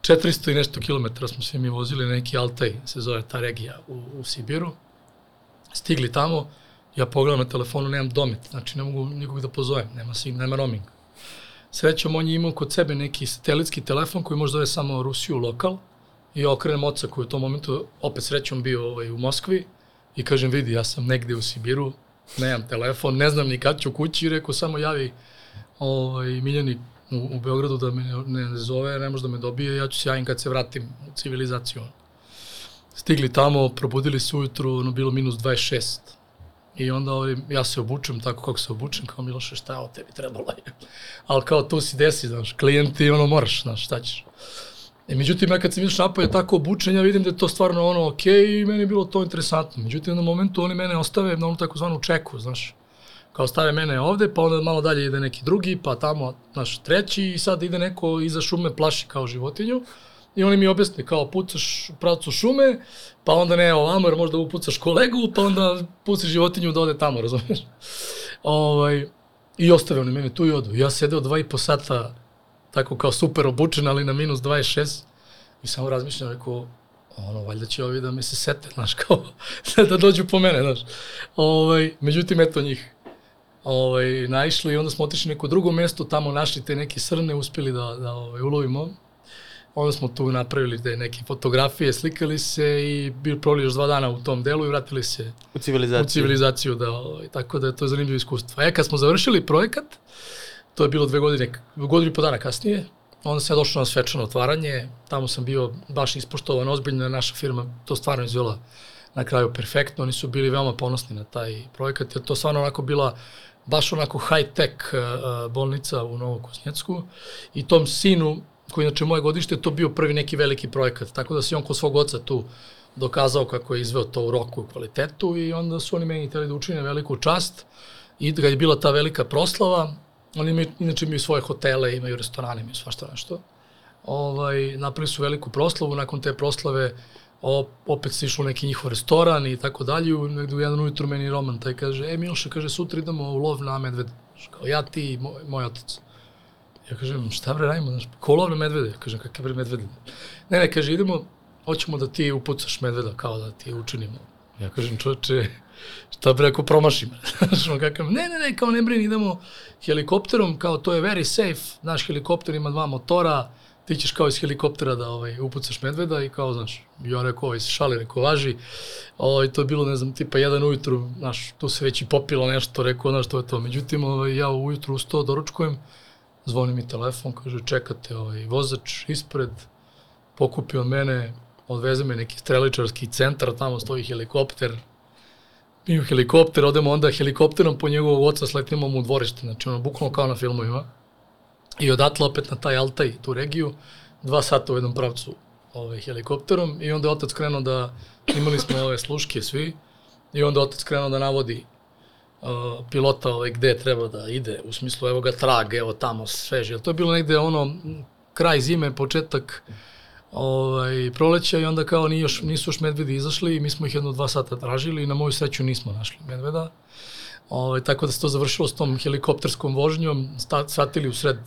400 0.01 0.51
i 0.51 0.55
nešto 0.55 0.79
kilometara 0.79 1.27
smo 1.27 1.41
se 1.41 1.59
mi 1.59 1.69
vozili, 1.69 2.05
neki 2.05 2.37
Altaj 2.37 2.73
se 2.85 3.01
zove 3.01 3.21
ta 3.21 3.39
regija 3.39 3.79
u, 3.87 4.01
u 4.19 4.23
Sibiru. 4.23 4.71
Stigli 5.73 6.11
tamo, 6.11 6.49
ja 6.95 7.05
pogledam 7.05 7.39
na 7.39 7.49
telefonu, 7.49 7.89
nemam 7.89 8.09
domet, 8.09 8.39
znači 8.49 8.77
ne 8.77 8.83
mogu 8.83 9.05
nikog 9.05 9.41
da 9.41 9.49
pozovem, 9.49 9.87
nema, 9.95 10.13
sig, 10.13 10.35
nema 10.35 10.55
roaming. 10.55 10.83
Srećom, 11.71 12.15
on 12.15 12.27
je 12.27 12.35
imao 12.35 12.51
kod 12.51 12.73
sebe 12.73 12.95
neki 12.95 13.25
satelitski 13.25 13.81
telefon 13.81 14.23
koji 14.23 14.37
može 14.37 14.51
zove 14.51 14.67
samo 14.67 15.03
Rusiju 15.03 15.37
lokal 15.37 15.77
i 16.35 16.45
okrenem 16.45 16.83
oca 16.83 17.07
koji 17.07 17.25
u 17.25 17.29
tom 17.29 17.41
momentu 17.41 17.85
opet 18.01 18.23
srećom 18.23 18.63
bio 18.63 18.91
ovaj, 18.91 19.11
u 19.11 19.17
Moskvi 19.17 19.65
i 20.15 20.23
kažem 20.23 20.51
vidi 20.51 20.71
ja 20.71 20.83
sam 20.83 21.05
negde 21.05 21.35
u 21.35 21.41
Sibiru, 21.41 21.93
nemam 22.37 22.67
telefon, 22.67 23.17
ne 23.17 23.29
znam 23.29 23.47
ni 23.47 23.59
kad 23.59 23.79
ću 23.79 23.91
kući 23.91 24.25
i 24.25 24.29
rekao 24.29 24.53
samo 24.53 24.77
javi 24.77 25.13
ovaj, 25.79 26.27
Miljani 26.27 26.77
u, 27.11 27.35
u 27.35 27.39
Beogradu 27.39 27.77
da 27.77 27.91
me 27.91 28.03
ne, 28.03 28.49
ne 28.49 28.57
zove, 28.57 28.99
ne 28.99 29.09
može 29.09 29.23
da 29.23 29.29
me 29.29 29.37
dobije, 29.37 29.75
ja 29.75 29.87
ću 29.87 29.99
se 29.99 30.09
javim 30.09 30.25
kad 30.25 30.41
se 30.41 30.49
vratim 30.49 30.83
u 30.83 31.11
civilizaciju. 31.15 31.81
Stigli 32.95 33.33
tamo, 33.33 33.69
probudili 33.69 34.19
se 34.19 34.37
ujutru, 34.37 34.77
ono 34.77 34.91
bilo 34.91 35.11
minus 35.11 35.35
26. 35.35 35.99
I 36.77 36.91
onda 36.91 37.11
ovaj, 37.11 37.35
ja 37.49 37.63
se 37.63 37.81
obučem 37.81 38.19
tako 38.19 38.43
kako 38.43 38.59
se 38.59 38.71
obučem, 38.71 39.05
kao 39.05 39.25
Miloše, 39.25 39.55
šta 39.55 39.79
ovo 39.79 39.87
tebi 39.87 40.11
trebalo 40.11 40.45
je. 40.65 40.73
Ali 41.27 41.41
kao 41.45 41.63
tu 41.63 41.81
si 41.81 41.97
desi, 41.97 42.27
znaš, 42.27 42.53
klijenti, 42.53 43.09
ono 43.09 43.27
moraš, 43.27 43.61
znaš, 43.63 43.85
šta 43.85 43.99
ćeš. 43.99 44.25
E, 45.07 45.15
međutim, 45.15 45.51
ja 45.51 45.59
kad 45.59 45.73
sam 45.73 45.81
vidiš 45.81 45.97
napolje 45.97 46.31
tako 46.31 46.55
obučen, 46.55 46.95
ja 46.95 47.01
vidim 47.01 47.23
da 47.23 47.29
je 47.29 47.37
to 47.37 47.47
stvarno 47.47 47.87
ono 47.87 47.99
okay, 47.99 48.61
i 48.61 48.65
meni 48.65 48.79
je 48.79 48.87
bilo 48.87 49.05
to 49.05 49.23
interesantno. 49.23 49.83
Međutim, 49.83 50.15
na 50.15 50.21
momentu 50.21 50.63
oni 50.63 50.75
mene 50.75 50.97
ostave 50.97 51.37
na 51.37 51.47
onu 51.47 51.57
takozvanu 51.57 52.01
čeku, 52.01 52.39
znaš. 52.39 52.75
Kao 53.33 53.47
stave 53.47 53.71
mene 53.71 53.99
ovde, 53.99 54.33
pa 54.33 54.41
onda 54.41 54.61
malo 54.61 54.81
dalje 54.81 55.05
ide 55.05 55.19
neki 55.19 55.41
drugi, 55.45 55.79
pa 55.83 55.95
tamo, 55.95 56.33
znaš, 56.53 56.77
treći 56.77 57.23
i 57.23 57.37
sad 57.37 57.63
ide 57.63 57.79
neko 57.79 58.21
iza 58.21 58.41
šume 58.41 58.75
plaši 58.75 59.07
kao 59.07 59.27
životinju. 59.27 59.81
I 60.35 60.43
oni 60.43 60.57
mi 60.57 60.67
objasne 60.67 61.05
kao 61.05 61.31
pucaš 61.31 61.89
u 61.89 61.93
pravcu 61.99 62.31
šume, 62.31 62.79
pa 63.23 63.33
onda 63.33 63.55
ne 63.55 63.73
ovamo 63.73 64.07
jer 64.07 64.17
možda 64.17 64.37
upucaš 64.37 64.77
kolegu, 64.77 65.31
pa 65.35 65.41
onda 65.41 65.83
pucaš 66.05 66.29
životinju 66.29 66.71
da 66.71 66.79
ode 66.79 66.97
tamo, 66.97 67.21
razumiješ? 67.21 67.59
ovaj, 68.43 69.07
I 69.57 69.71
ostave 69.71 70.01
oni 70.01 70.11
mene 70.11 70.29
tu 70.29 70.45
i 70.45 70.51
odu. 70.51 70.75
Ja 70.75 70.89
sedeo 70.89 71.19
dva 71.19 71.39
i 71.39 71.43
po 71.43 71.57
sata 71.57 72.15
tako 72.71 72.97
kao 72.97 73.11
super 73.11 73.47
obučen, 73.47 73.87
ali 73.87 74.03
na 74.03 74.13
minus 74.13 74.39
26 74.39 75.03
i 75.63 75.67
samo 75.67 75.89
razmišljam, 75.89 76.31
rekao, 76.31 76.67
ono, 77.17 77.43
valjda 77.43 77.65
će 77.65 77.83
ovi 77.83 78.01
da 78.01 78.11
me 78.11 78.21
se 78.21 78.35
sete, 78.35 78.69
znaš, 78.73 78.93
kao, 78.93 79.23
da 79.89 79.97
dođu 79.97 80.25
po 80.27 80.39
mene, 80.39 80.61
znaš. 80.61 80.79
Ovaj, 81.35 81.93
međutim, 82.01 82.41
eto 82.41 82.61
njih 82.61 82.95
ovaj, 83.63 84.27
naišli 84.27 84.73
i 84.73 84.77
onda 84.77 84.91
smo 84.91 85.05
otišli 85.05 85.29
neko 85.29 85.47
drugo 85.47 85.71
mesto, 85.71 86.03
tamo 86.03 86.31
našli 86.31 86.65
te 86.65 86.75
neke 86.75 86.99
srne, 86.99 87.35
uspeli 87.35 87.71
da, 87.71 87.95
da 87.99 88.13
ovaj, 88.13 88.41
ulovimo. 88.41 88.89
Onda 89.75 89.91
smo 89.91 90.07
tu 90.07 90.31
napravili 90.31 90.83
te 90.83 90.97
neke 90.97 91.19
fotografije, 91.27 91.93
slikali 91.93 92.39
se 92.39 92.83
i 92.83 93.09
bili 93.11 93.41
proveli 93.41 93.63
još 93.63 93.73
dva 93.73 93.87
dana 93.87 94.09
u 94.09 94.23
tom 94.23 94.43
delu 94.43 94.65
i 94.65 94.69
vratili 94.69 95.03
se 95.03 95.33
U 95.53 95.59
civilizaciju. 95.59 96.05
u 96.05 96.09
civilizaciju, 96.09 96.75
da, 96.75 96.91
ovaj, 96.91 97.27
tako 97.27 97.59
da 97.59 97.67
je 97.67 97.75
to 97.75 97.87
zanimljivo 97.87 98.15
iskustvo. 98.15 98.63
E, 98.63 98.73
kad 98.73 98.85
smo 98.85 98.97
završili 98.97 99.45
projekat, 99.45 99.83
to 100.75 100.83
je 100.83 100.89
bilo 100.89 101.05
dve 101.05 101.19
godine, 101.19 101.51
godinu 101.75 102.11
i 102.11 102.13
po 102.13 102.21
dana 102.21 102.37
kasnije, 102.37 102.85
onda 103.23 103.39
sam 103.39 103.53
ja 103.53 103.57
došao 103.57 103.81
na 103.81 103.85
svečano 103.85 104.23
otvaranje, 104.23 104.89
tamo 105.09 105.27
sam 105.27 105.45
bio 105.45 105.73
baš 105.89 106.15
ispoštovan, 106.15 106.67
ozbiljno 106.67 107.09
naša 107.09 107.35
firma 107.35 107.65
to 107.85 107.95
stvarno 107.95 108.25
izvela 108.25 108.59
na 109.15 109.23
kraju 109.23 109.53
perfektno, 109.53 110.03
oni 110.03 110.13
su 110.13 110.27
bili 110.27 110.49
veoma 110.49 110.73
ponosni 110.73 111.15
na 111.15 111.23
taj 111.23 111.63
projekat, 111.73 112.15
jer 112.15 112.23
to 112.23 112.35
stvarno 112.35 112.59
onako 112.59 112.81
bila 112.81 113.17
baš 113.65 113.93
onako 113.93 114.17
high-tech 114.17 114.93
uh, 114.93 115.51
bolnica 115.51 116.03
u 116.03 116.17
Novokosnjecku 116.17 117.03
i 117.53 117.67
tom 117.67 117.87
sinu, 117.87 118.41
koji 118.75 118.85
inače 118.85 119.05
moje 119.05 119.21
godište, 119.21 119.57
to 119.61 119.71
bio 119.71 119.89
prvi 119.89 120.13
neki 120.13 120.35
veliki 120.35 120.67
projekat, 120.67 121.11
tako 121.13 121.33
da 121.33 121.41
se 121.41 121.55
on 121.55 121.63
kod 121.63 121.77
svog 121.77 121.95
oca 121.95 122.19
tu 122.19 122.43
dokazao 122.95 123.45
kako 123.45 123.75
je 123.75 123.81
izveo 123.81 124.03
to 124.03 124.25
u 124.25 124.31
roku 124.31 124.63
i 124.63 124.71
kvalitetu 124.73 125.37
i 125.37 125.53
onda 125.53 125.79
su 125.79 125.95
oni 125.95 126.05
meni 126.05 126.27
hteli 126.27 126.47
da 126.47 126.53
učine 126.53 126.81
veliku 126.81 127.15
čast 127.17 127.65
i 128.19 128.35
kad 128.35 128.51
je 128.51 128.55
bila 128.55 128.75
ta 128.79 128.91
velika 128.91 129.23
proslava, 129.23 129.93
oni 130.35 130.51
imaju, 130.51 130.67
inače 130.79 131.05
imaju 131.05 131.19
svoje 131.19 131.41
hotele, 131.41 131.95
imaju 131.95 132.15
restorane, 132.15 132.61
imaju 132.61 132.75
svašta 132.75 133.07
nešto. 133.11 133.39
Ovaj, 134.05 134.77
napravili 134.77 135.07
su 135.07 135.23
veliku 135.23 135.49
proslavu, 135.49 135.95
nakon 135.95 136.21
te 136.21 136.33
proslave 136.33 136.95
opet 137.85 138.13
se 138.13 138.25
išlo 138.25 138.45
neki 138.45 138.67
njihov 138.67 138.89
restoran 138.89 139.47
i 139.47 139.57
tako 139.57 139.83
dalje, 139.83 140.17
negde 140.17 140.55
u 140.55 140.59
jedan 140.59 140.79
ujutru 140.79 141.07
meni 141.07 141.29
Roman 141.29 141.59
taj 141.59 141.75
kaže, 141.75 142.11
e 142.13 142.17
Miloše, 142.17 142.49
kaže, 142.49 142.69
sutra 142.69 142.99
idemo 142.99 143.31
u 143.31 143.37
lov 143.37 143.63
na 143.63 143.79
medved. 143.79 144.07
Kao 144.51 144.67
ja, 144.67 144.81
ti 144.83 145.13
i 145.13 145.17
moj, 145.17 145.43
moj 145.47 145.65
otac. 145.65 145.99
Ja 146.91 146.97
kažem, 146.97 147.31
šta 147.31 147.53
bre 147.53 147.67
radimo, 147.67 147.91
znaš, 147.91 148.07
ko 148.19 148.35
lov 148.35 148.49
na 148.49 148.55
medvede? 148.55 148.89
Ja 148.89 148.99
kažem, 148.99 149.19
kakve 149.19 149.43
bre 149.43 149.53
medvede? 149.53 149.83
Ne, 150.49 150.59
ne, 150.59 150.71
kaže, 150.71 150.93
idemo, 150.93 151.25
hoćemo 151.65 151.97
da 151.97 152.07
ti 152.07 152.31
upucaš 152.31 152.81
medveda, 152.81 153.13
kao 153.17 153.37
da 153.37 153.51
ti 153.51 153.73
učinimo. 153.73 154.19
Ja 154.59 154.69
kažem, 154.69 154.97
čoveče, 154.97 155.47
šta 156.11 156.33
bre 156.33 156.47
ako 156.47 156.63
promašim? 156.63 157.09
Kakav, 157.79 158.11
ne, 158.11 158.29
ne, 158.29 158.39
ne, 158.39 158.55
kao 158.55 158.71
ne 158.71 158.81
brini, 158.81 159.03
idemo 159.03 159.41
helikopterom, 159.85 160.59
kao 160.59 160.77
to 160.77 160.93
je 160.93 161.01
very 161.01 161.23
safe, 161.23 161.79
naš 161.81 162.07
helikopter 162.07 162.55
ima 162.55 162.69
dva 162.69 162.85
motora, 162.85 163.49
ti 163.85 163.95
ćeš 163.95 164.11
kao 164.11 164.27
iz 164.27 164.39
helikoptera 164.39 164.95
da 164.95 165.09
ovaj, 165.09 165.39
upucaš 165.39 165.81
medveda 165.81 166.23
i 166.23 166.29
kao, 166.29 166.53
znaš, 166.53 166.83
ja 167.03 167.23
rekao, 167.23 167.47
ovaj 167.47 167.59
se 167.59 167.69
šali, 167.69 167.97
rekao, 167.97 168.23
važi, 168.23 168.55
ovaj, 169.17 169.51
to 169.51 169.61
je 169.61 169.65
bilo, 169.65 169.85
ne 169.85 169.95
znam, 169.95 170.13
tipa 170.13 170.37
jedan 170.37 170.63
ujutru, 170.63 171.09
znaš, 171.17 171.53
tu 171.57 171.69
se 171.69 171.85
već 171.85 172.01
i 172.01 172.05
popilo 172.05 172.47
nešto, 172.51 172.83
rekao, 172.83 173.11
znaš, 173.11 173.27
to 173.27 173.37
je 173.37 173.47
to. 173.47 173.59
Međutim, 173.59 174.03
ovaj, 174.03 174.35
ja 174.35 174.49
ujutru 174.49 174.95
ustao, 174.95 175.23
doručkujem, 175.23 175.77
zvoni 176.45 176.73
mi 176.73 176.87
telefon, 176.87 177.31
kaže, 177.31 177.59
čekate 177.65 178.17
ovaj, 178.17 178.45
vozač 178.45 179.09
ispred, 179.09 179.49
pokupi 180.37 180.77
on 180.77 180.87
mene, 180.87 181.33
odveze 181.67 182.03
me 182.03 182.15
neki 182.15 182.39
streličarski 182.39 183.07
centar, 183.07 183.53
tamo 183.57 183.79
stoji 183.79 184.03
helikopter, 184.03 184.77
mi 185.87 185.99
u 185.99 186.03
helikopter, 186.03 186.65
odemo 186.65 186.91
onda 186.91 187.11
helikopterom 187.11 187.77
po 187.77 187.89
njegovog 187.89 188.23
oca, 188.23 188.47
sletimo 188.47 188.87
mu 188.87 188.99
u 188.99 189.01
dvorište, 189.01 189.41
znači 189.41 189.69
ono, 189.69 189.79
bukvalno 189.79 190.13
kao 190.13 190.27
na 190.27 190.35
filmovima. 190.35 190.83
I 191.79 191.91
odatle 191.91 192.25
opet 192.25 192.51
na 192.51 192.57
taj 192.57 192.77
Altaj, 192.77 193.13
tu 193.21 193.33
regiju, 193.33 193.73
dva 194.23 194.41
sata 194.41 194.73
u 194.73 194.75
jednom 194.75 194.93
pravcu 194.93 195.35
ovaj, 195.73 195.99
helikopterom 195.99 196.81
i 196.81 196.91
onda 196.91 197.07
je 197.07 197.11
otac 197.11 197.33
krenuo 197.33 197.61
da, 197.61 197.93
imali 198.37 198.59
smo 198.59 198.77
ove 198.77 198.97
sluške 198.97 199.41
svi, 199.41 199.73
i 200.33 200.43
onda 200.43 200.61
otac 200.61 200.83
krenuo 200.83 201.09
da 201.09 201.19
navodi 201.19 201.65
pilota 202.91 203.29
ovaj, 203.29 203.51
gde 203.51 203.77
treba 203.77 204.07
da 204.07 204.27
ide, 204.29 204.59
u 204.63 204.73
smislu 204.73 205.07
evo 205.07 205.21
ga 205.21 205.31
trag, 205.31 205.73
evo 205.73 205.93
tamo 205.93 206.27
sveže. 206.27 206.73
Jel 206.73 206.79
To 206.79 206.89
je 206.89 206.93
bilo 206.93 207.13
negde 207.13 207.37
ono, 207.37 207.75
kraj 208.33 208.61
zime, 208.61 208.95
početak 208.95 209.63
ovaj, 210.31 211.11
proleća 211.13 211.59
i 211.59 211.65
onda 211.65 211.85
kao 211.85 212.07
ni 212.07 212.19
još, 212.19 212.41
nisu 212.41 212.69
još 212.69 212.79
medvedi 212.79 213.15
izašli 213.15 213.55
i 213.55 213.59
mi 213.59 213.69
smo 213.69 213.87
ih 213.87 213.95
jedno 213.95 214.11
dva 214.11 214.27
sata 214.27 214.59
tražili 214.59 215.03
i 215.03 215.07
na 215.07 215.13
moju 215.13 215.31
sreću 215.31 215.63
nismo 215.63 215.91
našli 215.91 216.17
medveda. 216.27 216.71
Ovaj, 217.49 217.83
tako 217.83 218.05
da 218.05 218.11
se 218.11 218.21
to 218.21 218.27
završilo 218.27 218.67
s 218.67 218.73
tom 218.73 218.97
helikopterskom 218.97 219.75
vožnjom, 219.75 220.29
sta, 220.39 220.67
shvatili 220.67 221.07
u 221.07 221.13
sred 221.13 221.37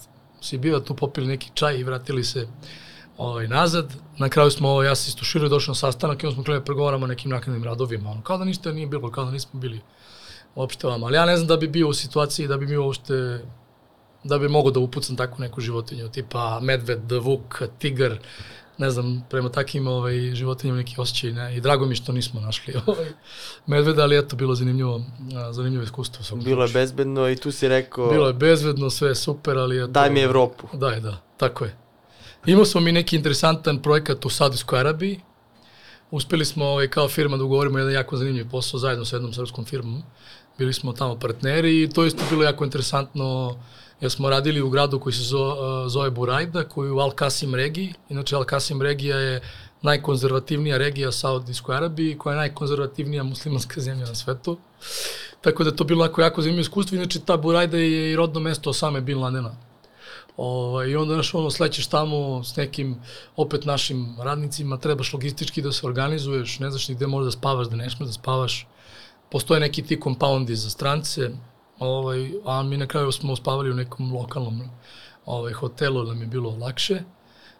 Sibira, 0.41 0.80
tu 0.80 0.97
popili 0.97 1.26
neki 1.26 1.51
čaj 1.55 1.78
i 1.78 1.84
vratili 1.84 2.24
se 2.24 2.49
ovaj, 3.16 3.49
nazad. 3.49 3.95
Na 4.18 4.28
kraju 4.28 4.51
smo, 4.51 4.68
ovaj, 4.68 4.86
ja 4.86 4.95
se 4.95 5.09
istuširao, 5.09 5.49
došao 5.49 5.72
na 5.72 5.76
sastanak 5.76 6.22
i 6.22 6.26
onda 6.26 6.34
smo 6.34 6.45
krenuli 6.45 6.61
da 6.61 6.64
pregovaramo 6.64 7.05
o 7.05 7.09
nekim 7.09 7.30
naknadnim 7.30 7.64
radovima. 7.64 8.11
Ono, 8.11 8.22
kao 8.22 8.39
da 8.39 8.45
ništa 8.45 8.72
nije 8.72 8.86
bilo, 8.86 9.11
kao 9.11 9.24
da 9.24 9.30
nismo 9.30 9.61
bili 9.61 9.80
uopšte 10.55 10.86
vama. 10.86 11.07
Ali 11.07 11.16
ja 11.16 11.26
ne 11.26 11.36
znam 11.36 11.49
da 11.49 11.57
bi 11.57 11.68
bio 11.68 11.88
u 11.88 11.94
situaciji 11.94 12.49
da 12.49 12.57
bi 12.57 12.66
mi 12.66 12.76
uopšte 12.76 13.40
da 14.24 14.38
bi 14.38 14.49
mogo 14.49 14.70
da 14.70 14.80
upucam 14.80 15.16
takvu 15.16 15.36
neku 15.38 15.61
životinju, 15.61 16.09
tipa 16.09 16.61
medved, 16.62 17.12
vuk, 17.12 17.62
tigar, 17.78 18.18
ne 18.78 18.90
znam, 18.90 19.24
prema 19.30 19.49
takim 19.49 19.86
ovaj, 19.86 20.14
životinjama 20.34 20.78
neki 20.78 20.94
osjećaj, 20.99 21.32
ne, 21.32 21.57
i 21.57 21.61
drago 21.61 21.86
mi 21.86 21.94
što 21.94 22.12
nismo 22.12 22.40
našli 22.40 22.74
ovaj, 22.86 23.07
medveda, 23.66 24.03
ali 24.03 24.18
eto, 24.18 24.36
bilo 24.36 24.55
zanimljivo, 24.55 25.03
zanimljivo 25.51 25.84
iskustvo. 25.84 26.36
Bilo 26.36 26.64
je 26.64 26.72
bezbedno 26.72 27.28
i 27.28 27.36
tu 27.36 27.53
si 27.53 27.68
rekao, 27.68 28.11
Bilo 28.11 28.26
je 28.26 28.32
bezvedno, 28.32 28.90
sve 28.90 29.09
je 29.09 29.14
super, 29.14 29.59
ali... 29.59 29.78
Eto, 29.78 29.86
daj 29.86 30.11
mi 30.11 30.20
Evropu. 30.20 30.68
Daj, 30.72 31.01
da, 31.01 31.20
tako 31.36 31.64
je. 31.64 31.76
Imao 32.46 32.64
smo 32.64 32.80
mi 32.80 32.92
neki 32.92 33.16
interesantan 33.16 33.82
projekat 33.82 34.24
u 34.24 34.28
Saudijskoj 34.28 34.80
Arabiji. 34.80 35.20
Uspeli 36.11 36.44
smo 36.44 36.64
ovaj, 36.64 36.88
kao 36.88 37.09
firma 37.09 37.36
da 37.36 37.44
ugovorimo 37.44 37.78
jedan 37.78 37.94
jako 37.94 38.16
zanimljiv 38.16 38.51
posao 38.51 38.80
zajedno 38.80 39.05
sa 39.05 39.16
jednom 39.16 39.32
srpskom 39.32 39.64
firmom. 39.64 40.03
Bili 40.59 40.72
smo 40.72 40.92
tamo 40.92 41.18
partneri 41.18 41.82
i 41.82 41.90
to 41.90 42.04
isto 42.04 42.22
bilo 42.30 42.42
jako 42.42 42.64
interesantno 42.64 43.56
jer 44.00 44.11
smo 44.11 44.30
radili 44.30 44.61
u 44.61 44.70
gradu 44.70 45.00
koji 45.00 45.12
se 45.12 45.22
zove, 45.22 45.88
zove 45.88 46.11
Burajda, 46.11 46.64
koji 46.64 46.88
je 46.88 46.92
u 46.92 46.96
Al-Kasim 46.96 47.54
regiji. 47.54 47.94
Inače, 48.09 48.36
Al-Kasim 48.36 48.82
regija 48.82 49.16
je 49.16 49.40
najkonzervativnija 49.82 50.78
regija 50.78 51.12
Saudijskoj 51.12 51.76
Arabiji, 51.76 52.18
koja 52.18 52.32
je 52.32 52.38
najkonzervativnija 52.38 53.22
muslimanska 53.22 53.80
zemlja 53.86 54.06
na 54.06 54.14
svetu. 54.14 54.59
Tako 55.40 55.64
da 55.64 55.76
to 55.76 55.84
bilo 55.84 56.04
jako, 56.04 56.22
jako 56.22 56.42
zanimljivo 56.42 56.61
iskustvo. 56.61 56.96
Inače, 56.96 57.20
ta 57.20 57.36
Burajda 57.36 57.76
je 57.76 58.12
i 58.12 58.16
rodno 58.16 58.40
mesto 58.40 58.70
Osame 58.70 59.00
Bin 59.00 59.18
Ladena. 59.18 59.54
Ovaj, 60.36 60.88
I 60.88 60.96
onda, 60.96 61.14
znaš, 61.14 61.34
ono, 61.34 61.50
slećeš 61.50 61.86
tamo 61.86 62.44
s 62.44 62.56
nekim, 62.56 62.96
opet 63.36 63.64
našim 63.64 64.16
radnicima, 64.20 64.76
trebaš 64.76 65.12
logistički 65.12 65.62
da 65.62 65.72
se 65.72 65.86
organizuješ, 65.86 66.59
ne 66.59 66.70
znaš 66.70 66.88
ni 66.88 66.94
gde 66.94 67.06
možeš 67.06 67.34
da 67.34 67.38
spavaš, 67.38 67.68
da 67.68 67.76
ne 67.76 67.90
smeš 67.90 68.06
da 68.06 68.12
spavaš. 68.12 68.66
Postoje 69.31 69.61
neki 69.61 69.83
ti 69.83 70.01
kompaundi 70.01 70.57
za 70.57 70.70
strance, 70.70 71.31
ovaj, 71.79 72.31
a 72.45 72.62
mi 72.62 72.76
na 72.76 72.87
kraju 72.87 73.12
smo 73.12 73.37
spavali 73.37 73.70
u 73.70 73.74
nekom 73.74 74.12
lokalnom 74.14 74.62
ovaj, 75.26 75.53
hotelu, 75.53 76.05
da 76.05 76.14
mi 76.14 76.20
je 76.20 76.26
bilo 76.26 76.57
lakše. 76.61 77.03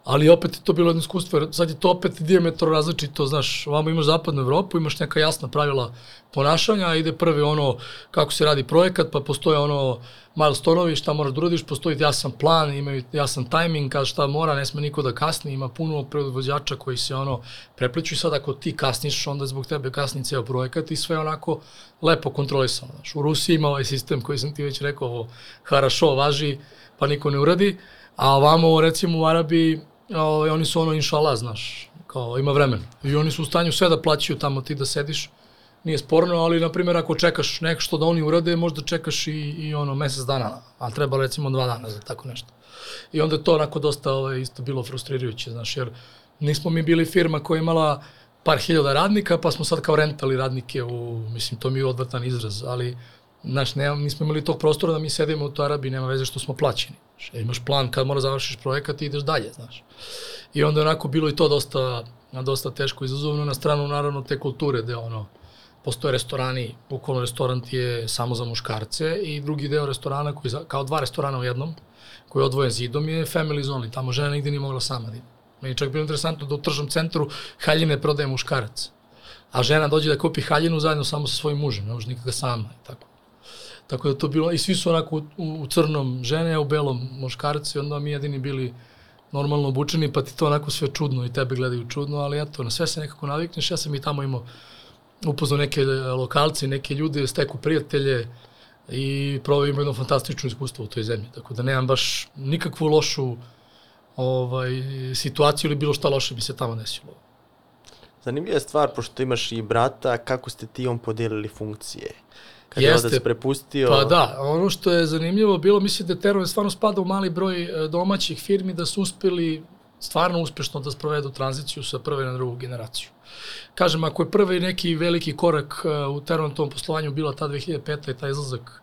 Ali 0.03 0.29
opet 0.29 0.55
je 0.55 0.63
to 0.63 0.73
bilo 0.73 0.89
jedno 0.89 0.99
iskustvo, 0.99 1.39
jer 1.39 1.47
sad 1.51 1.69
je 1.69 1.79
to 1.79 1.89
opet 1.91 2.21
diametro 2.21 2.69
različito, 2.69 3.25
znaš, 3.25 3.67
ovamo 3.67 3.89
imaš 3.89 4.05
zapadnu 4.05 4.41
Evropu, 4.41 4.77
imaš 4.77 4.99
neka 4.99 5.19
jasna 5.19 5.47
pravila 5.47 5.93
ponašanja, 6.33 6.95
ide 6.95 7.13
prvi 7.13 7.41
ono 7.41 7.77
kako 8.11 8.33
se 8.33 8.45
radi 8.45 8.63
projekat, 8.63 9.07
pa 9.11 9.19
postoje 9.19 9.57
ono 9.57 9.99
milestonovi, 10.35 10.95
šta 10.95 11.13
moraš 11.13 11.33
da 11.33 11.41
uradiš, 11.41 11.63
postoji 11.63 11.97
jasan 11.99 12.31
plan, 12.31 12.73
imaju 12.73 13.03
jasan 13.11 13.45
tajming, 13.45 13.91
kada 13.91 14.05
šta 14.05 14.27
mora, 14.27 14.55
ne 14.55 14.65
sme 14.65 14.81
niko 14.81 15.01
da 15.01 15.15
kasni, 15.15 15.53
ima 15.53 15.69
puno 15.69 16.03
predvođača 16.03 16.75
koji 16.75 16.97
se 16.97 17.15
ono 17.15 17.41
prepliču 17.75 18.13
i 18.13 18.17
sad 18.17 18.33
ako 18.33 18.53
ti 18.53 18.75
kasniš, 18.75 19.27
onda 19.27 19.45
zbog 19.45 19.65
tebe 19.65 19.91
kasni 19.91 20.23
ceo 20.23 20.45
projekat 20.45 20.91
i 20.91 20.95
sve 20.95 21.19
onako 21.19 21.59
lepo 22.01 22.29
kontrolisano. 22.29 22.91
Znaš, 22.95 23.15
u 23.15 23.21
Rusiji 23.21 23.55
ima 23.55 23.67
ovaj 23.67 23.85
sistem 23.85 24.21
koji 24.21 24.37
sam 24.37 24.55
ti 24.55 24.63
već 24.63 24.81
rekao, 24.81 25.07
ovo 25.07 25.27
harašo 25.63 26.15
važi, 26.15 26.57
pa 26.99 27.07
niko 27.07 27.29
ne 27.29 27.39
uradi, 27.39 27.77
a 28.19 28.35
ovamo 28.35 28.81
recimo 28.81 29.19
u 29.19 29.25
Arabiji 29.25 29.79
ovaj, 30.15 30.49
oni 30.49 30.65
su 30.65 30.81
ono 30.81 30.93
inšala, 30.93 31.35
znaš, 31.35 31.89
kao 32.07 32.39
ima 32.39 32.51
vremena. 32.51 32.83
I 33.03 33.15
oni 33.15 33.31
su 33.31 33.41
u 33.41 33.45
stanju 33.45 33.71
sve 33.71 33.89
da 33.89 34.01
plaćaju 34.01 34.39
tamo 34.39 34.61
ti 34.61 34.75
da 34.75 34.85
sediš, 34.85 35.29
nije 35.83 35.97
sporno, 35.97 36.35
ali 36.35 36.59
na 36.59 36.71
primjer 36.71 36.97
ako 36.97 37.15
čekaš 37.15 37.61
nešto 37.61 37.97
da 37.97 38.05
oni 38.05 38.21
urade, 38.21 38.55
možda 38.55 38.81
čekaš 38.81 39.27
i, 39.27 39.31
i 39.31 39.75
ono 39.75 39.95
mesec 39.95 40.25
dana, 40.25 40.61
a 40.79 40.89
treba 40.91 41.17
recimo 41.17 41.49
dva 41.49 41.65
dana 41.65 41.89
za 41.89 41.99
tako 41.99 42.27
nešto. 42.27 42.47
I 43.11 43.21
onda 43.21 43.35
je 43.35 43.43
to 43.43 43.55
onako 43.55 43.79
dosta 43.79 44.11
ovaj, 44.11 44.41
isto 44.41 44.63
bilo 44.63 44.83
frustrirajuće, 44.83 45.51
znaš, 45.51 45.77
jer 45.77 45.89
nismo 46.39 46.69
mi 46.69 46.83
bili 46.83 47.05
firma 47.05 47.39
koja 47.39 47.57
je 47.57 47.61
imala 47.61 48.03
par 48.43 48.57
hiljada 48.57 48.93
radnika, 48.93 49.37
pa 49.37 49.51
smo 49.51 49.65
sad 49.65 49.81
kao 49.81 49.95
rentali 49.95 50.37
radnike 50.37 50.83
u, 50.83 51.19
mislim, 51.33 51.59
to 51.59 51.69
mi 51.69 51.79
je 51.79 51.85
odvrtan 51.85 52.23
izraz, 52.23 52.63
ali 52.63 52.97
Znaš, 53.43 53.75
nema, 53.75 53.95
nismo 53.95 54.23
imali 54.23 54.43
tog 54.43 54.57
prostora 54.59 54.93
da 54.93 54.99
mi 54.99 55.09
sedimo 55.09 55.45
u 55.45 55.49
toj 55.49 55.65
Arabiji, 55.65 55.91
nema 55.91 56.07
veze 56.07 56.25
što 56.25 56.39
smo 56.39 56.53
plaćeni. 56.53 56.95
Znaš, 57.19 57.41
imaš 57.41 57.65
plan 57.65 57.91
kad 57.91 58.07
mora 58.07 58.19
završiš 58.19 58.57
projekat 58.57 59.01
i 59.01 59.05
ideš 59.05 59.23
dalje, 59.23 59.51
znaš. 59.53 59.83
I 60.53 60.63
onda 60.63 60.79
je 60.79 60.87
onako 60.87 61.07
bilo 61.07 61.29
i 61.29 61.35
to 61.35 61.47
dosta, 61.47 62.03
dosta 62.31 62.71
teško 62.71 63.05
izazovno 63.05 63.45
na 63.45 63.53
stranu 63.53 63.87
naravno 63.87 64.21
te 64.21 64.39
kulture 64.39 64.81
gde 64.81 64.95
ono, 64.95 65.25
postoje 65.83 66.11
restorani, 66.11 66.75
bukvalno 66.89 67.21
restorant 67.21 67.73
je 67.73 68.07
samo 68.07 68.35
za 68.35 68.45
muškarce 68.45 69.19
i 69.23 69.41
drugi 69.41 69.67
deo 69.67 69.85
restorana 69.85 70.35
koji 70.35 70.51
kao 70.67 70.83
dva 70.83 70.99
restorana 70.99 71.39
u 71.39 71.43
jednom, 71.43 71.75
koji 72.29 72.41
je 72.41 72.45
odvojen 72.45 72.71
zidom 72.71 73.09
je 73.09 73.25
family 73.25 73.61
zone, 73.61 73.91
tamo 73.91 74.11
žena 74.11 74.29
nigde 74.29 74.51
nije 74.51 74.59
mogla 74.59 74.79
sama 74.79 75.09
da. 75.09 75.17
Meni 75.61 75.75
čak 75.75 75.89
bilo 75.89 76.01
interesantno 76.01 76.47
da 76.47 76.55
u 76.55 76.61
tržnom 76.61 76.87
centru 76.87 77.29
haljine 77.65 78.01
prodaje 78.01 78.27
muškarac, 78.27 78.91
a 79.51 79.63
žena 79.63 79.87
dođe 79.87 80.09
da 80.09 80.17
kupi 80.17 80.41
haljinu 80.41 80.79
zajedno 80.79 81.03
samo 81.03 81.27
sa 81.27 81.35
svojim 81.35 81.59
mužem, 81.59 81.85
ne 81.85 81.93
može 81.93 82.07
nikada 82.07 82.31
sama 82.31 82.69
i 82.83 82.87
tako. 82.87 83.08
Tako 83.89 84.09
da 84.09 84.17
to 84.17 84.27
bilo, 84.27 84.51
i 84.51 84.57
svi 84.57 84.75
su 84.75 84.89
onako 84.89 85.17
u, 85.17 85.23
u 85.37 85.67
crnom 85.67 86.19
žene, 86.23 86.57
u 86.57 86.65
belom 86.65 87.09
muškarci, 87.11 87.79
onda 87.79 87.99
mi 87.99 88.11
jedini 88.11 88.39
bili 88.39 88.73
normalno 89.31 89.67
obučeni, 89.67 90.13
pa 90.13 90.21
ti 90.21 90.37
to 90.37 90.45
onako 90.47 90.71
sve 90.71 90.87
čudno 90.93 91.25
i 91.25 91.33
tebe 91.33 91.55
gledaju 91.55 91.89
čudno, 91.89 92.17
ali 92.17 92.41
eto, 92.41 92.63
na 92.63 92.69
sve 92.69 92.87
se 92.87 92.99
nekako 92.99 93.27
navikneš, 93.27 93.71
ja 93.71 93.77
sam 93.77 93.95
i 93.95 94.01
tamo 94.01 94.23
imao 94.23 94.45
upoznao 95.25 95.57
neke 95.57 95.85
lokalci, 95.85 96.67
neke 96.67 96.93
ljude, 96.95 97.27
steku 97.27 97.57
prijatelje 97.57 98.27
i 98.89 99.39
probao 99.43 99.65
imao 99.65 99.81
jedno 99.81 99.93
fantastično 99.93 100.47
iskustvo 100.47 100.85
u 100.85 100.87
toj 100.87 101.03
zemlji, 101.03 101.27
tako 101.35 101.53
da 101.53 101.63
nemam 101.63 101.87
baš 101.87 102.29
nikakvu 102.35 102.87
lošu 102.87 103.35
ovaj, 104.15 104.71
situaciju 105.15 105.69
ili 105.69 105.75
bilo 105.75 105.93
šta 105.93 106.09
loše 106.09 106.35
bi 106.35 106.41
se 106.41 106.55
tamo 106.55 106.75
desilo. 106.75 107.13
Zanimljiva 108.23 108.55
je 108.55 108.59
stvar, 108.59 108.89
pošto 108.95 109.23
imaš 109.23 109.51
i 109.51 109.61
brata, 109.61 110.17
kako 110.17 110.49
ste 110.49 110.67
ti 110.67 110.87
on 110.87 110.99
podelili 110.99 111.47
funkcije? 111.47 112.11
Kad 112.69 112.83
Jeste. 112.83 113.07
je 113.07 113.07
otac 113.07 113.23
prepustio... 113.23 113.87
Pa 113.89 114.03
da, 114.03 114.37
ono 114.39 114.69
što 114.69 114.91
je 114.91 115.05
zanimljivo 115.05 115.57
bilo, 115.57 115.79
mislim 115.79 116.07
da 116.07 116.15
Terove 116.15 116.47
stvarno 116.47 116.69
spada 116.69 117.01
u 117.01 117.05
mali 117.05 117.29
broj 117.29 117.63
e, 117.63 117.87
domaćih 117.87 118.39
firmi 118.39 118.73
da 118.73 118.85
su 118.85 119.01
uspeli 119.01 119.63
stvarno 119.99 120.41
uspešno 120.41 120.79
da 120.79 120.91
sprovedu 120.91 121.29
tranziciju 121.29 121.83
sa 121.83 121.99
prve 121.99 122.25
na 122.25 122.33
drugu 122.33 122.55
generaciju. 122.55 123.09
Kažem, 123.75 124.03
ako 124.03 124.23
je 124.23 124.31
prvi 124.31 124.59
neki 124.59 124.95
veliki 124.95 125.35
korak 125.37 125.81
e, 125.85 126.05
u 126.05 126.21
termonom 126.21 126.69
poslovanju 126.69 127.11
bila 127.11 127.33
ta 127.33 127.47
2005. 127.47 128.11
i 128.11 128.17
taj 128.17 128.29
izlazak 128.29 128.81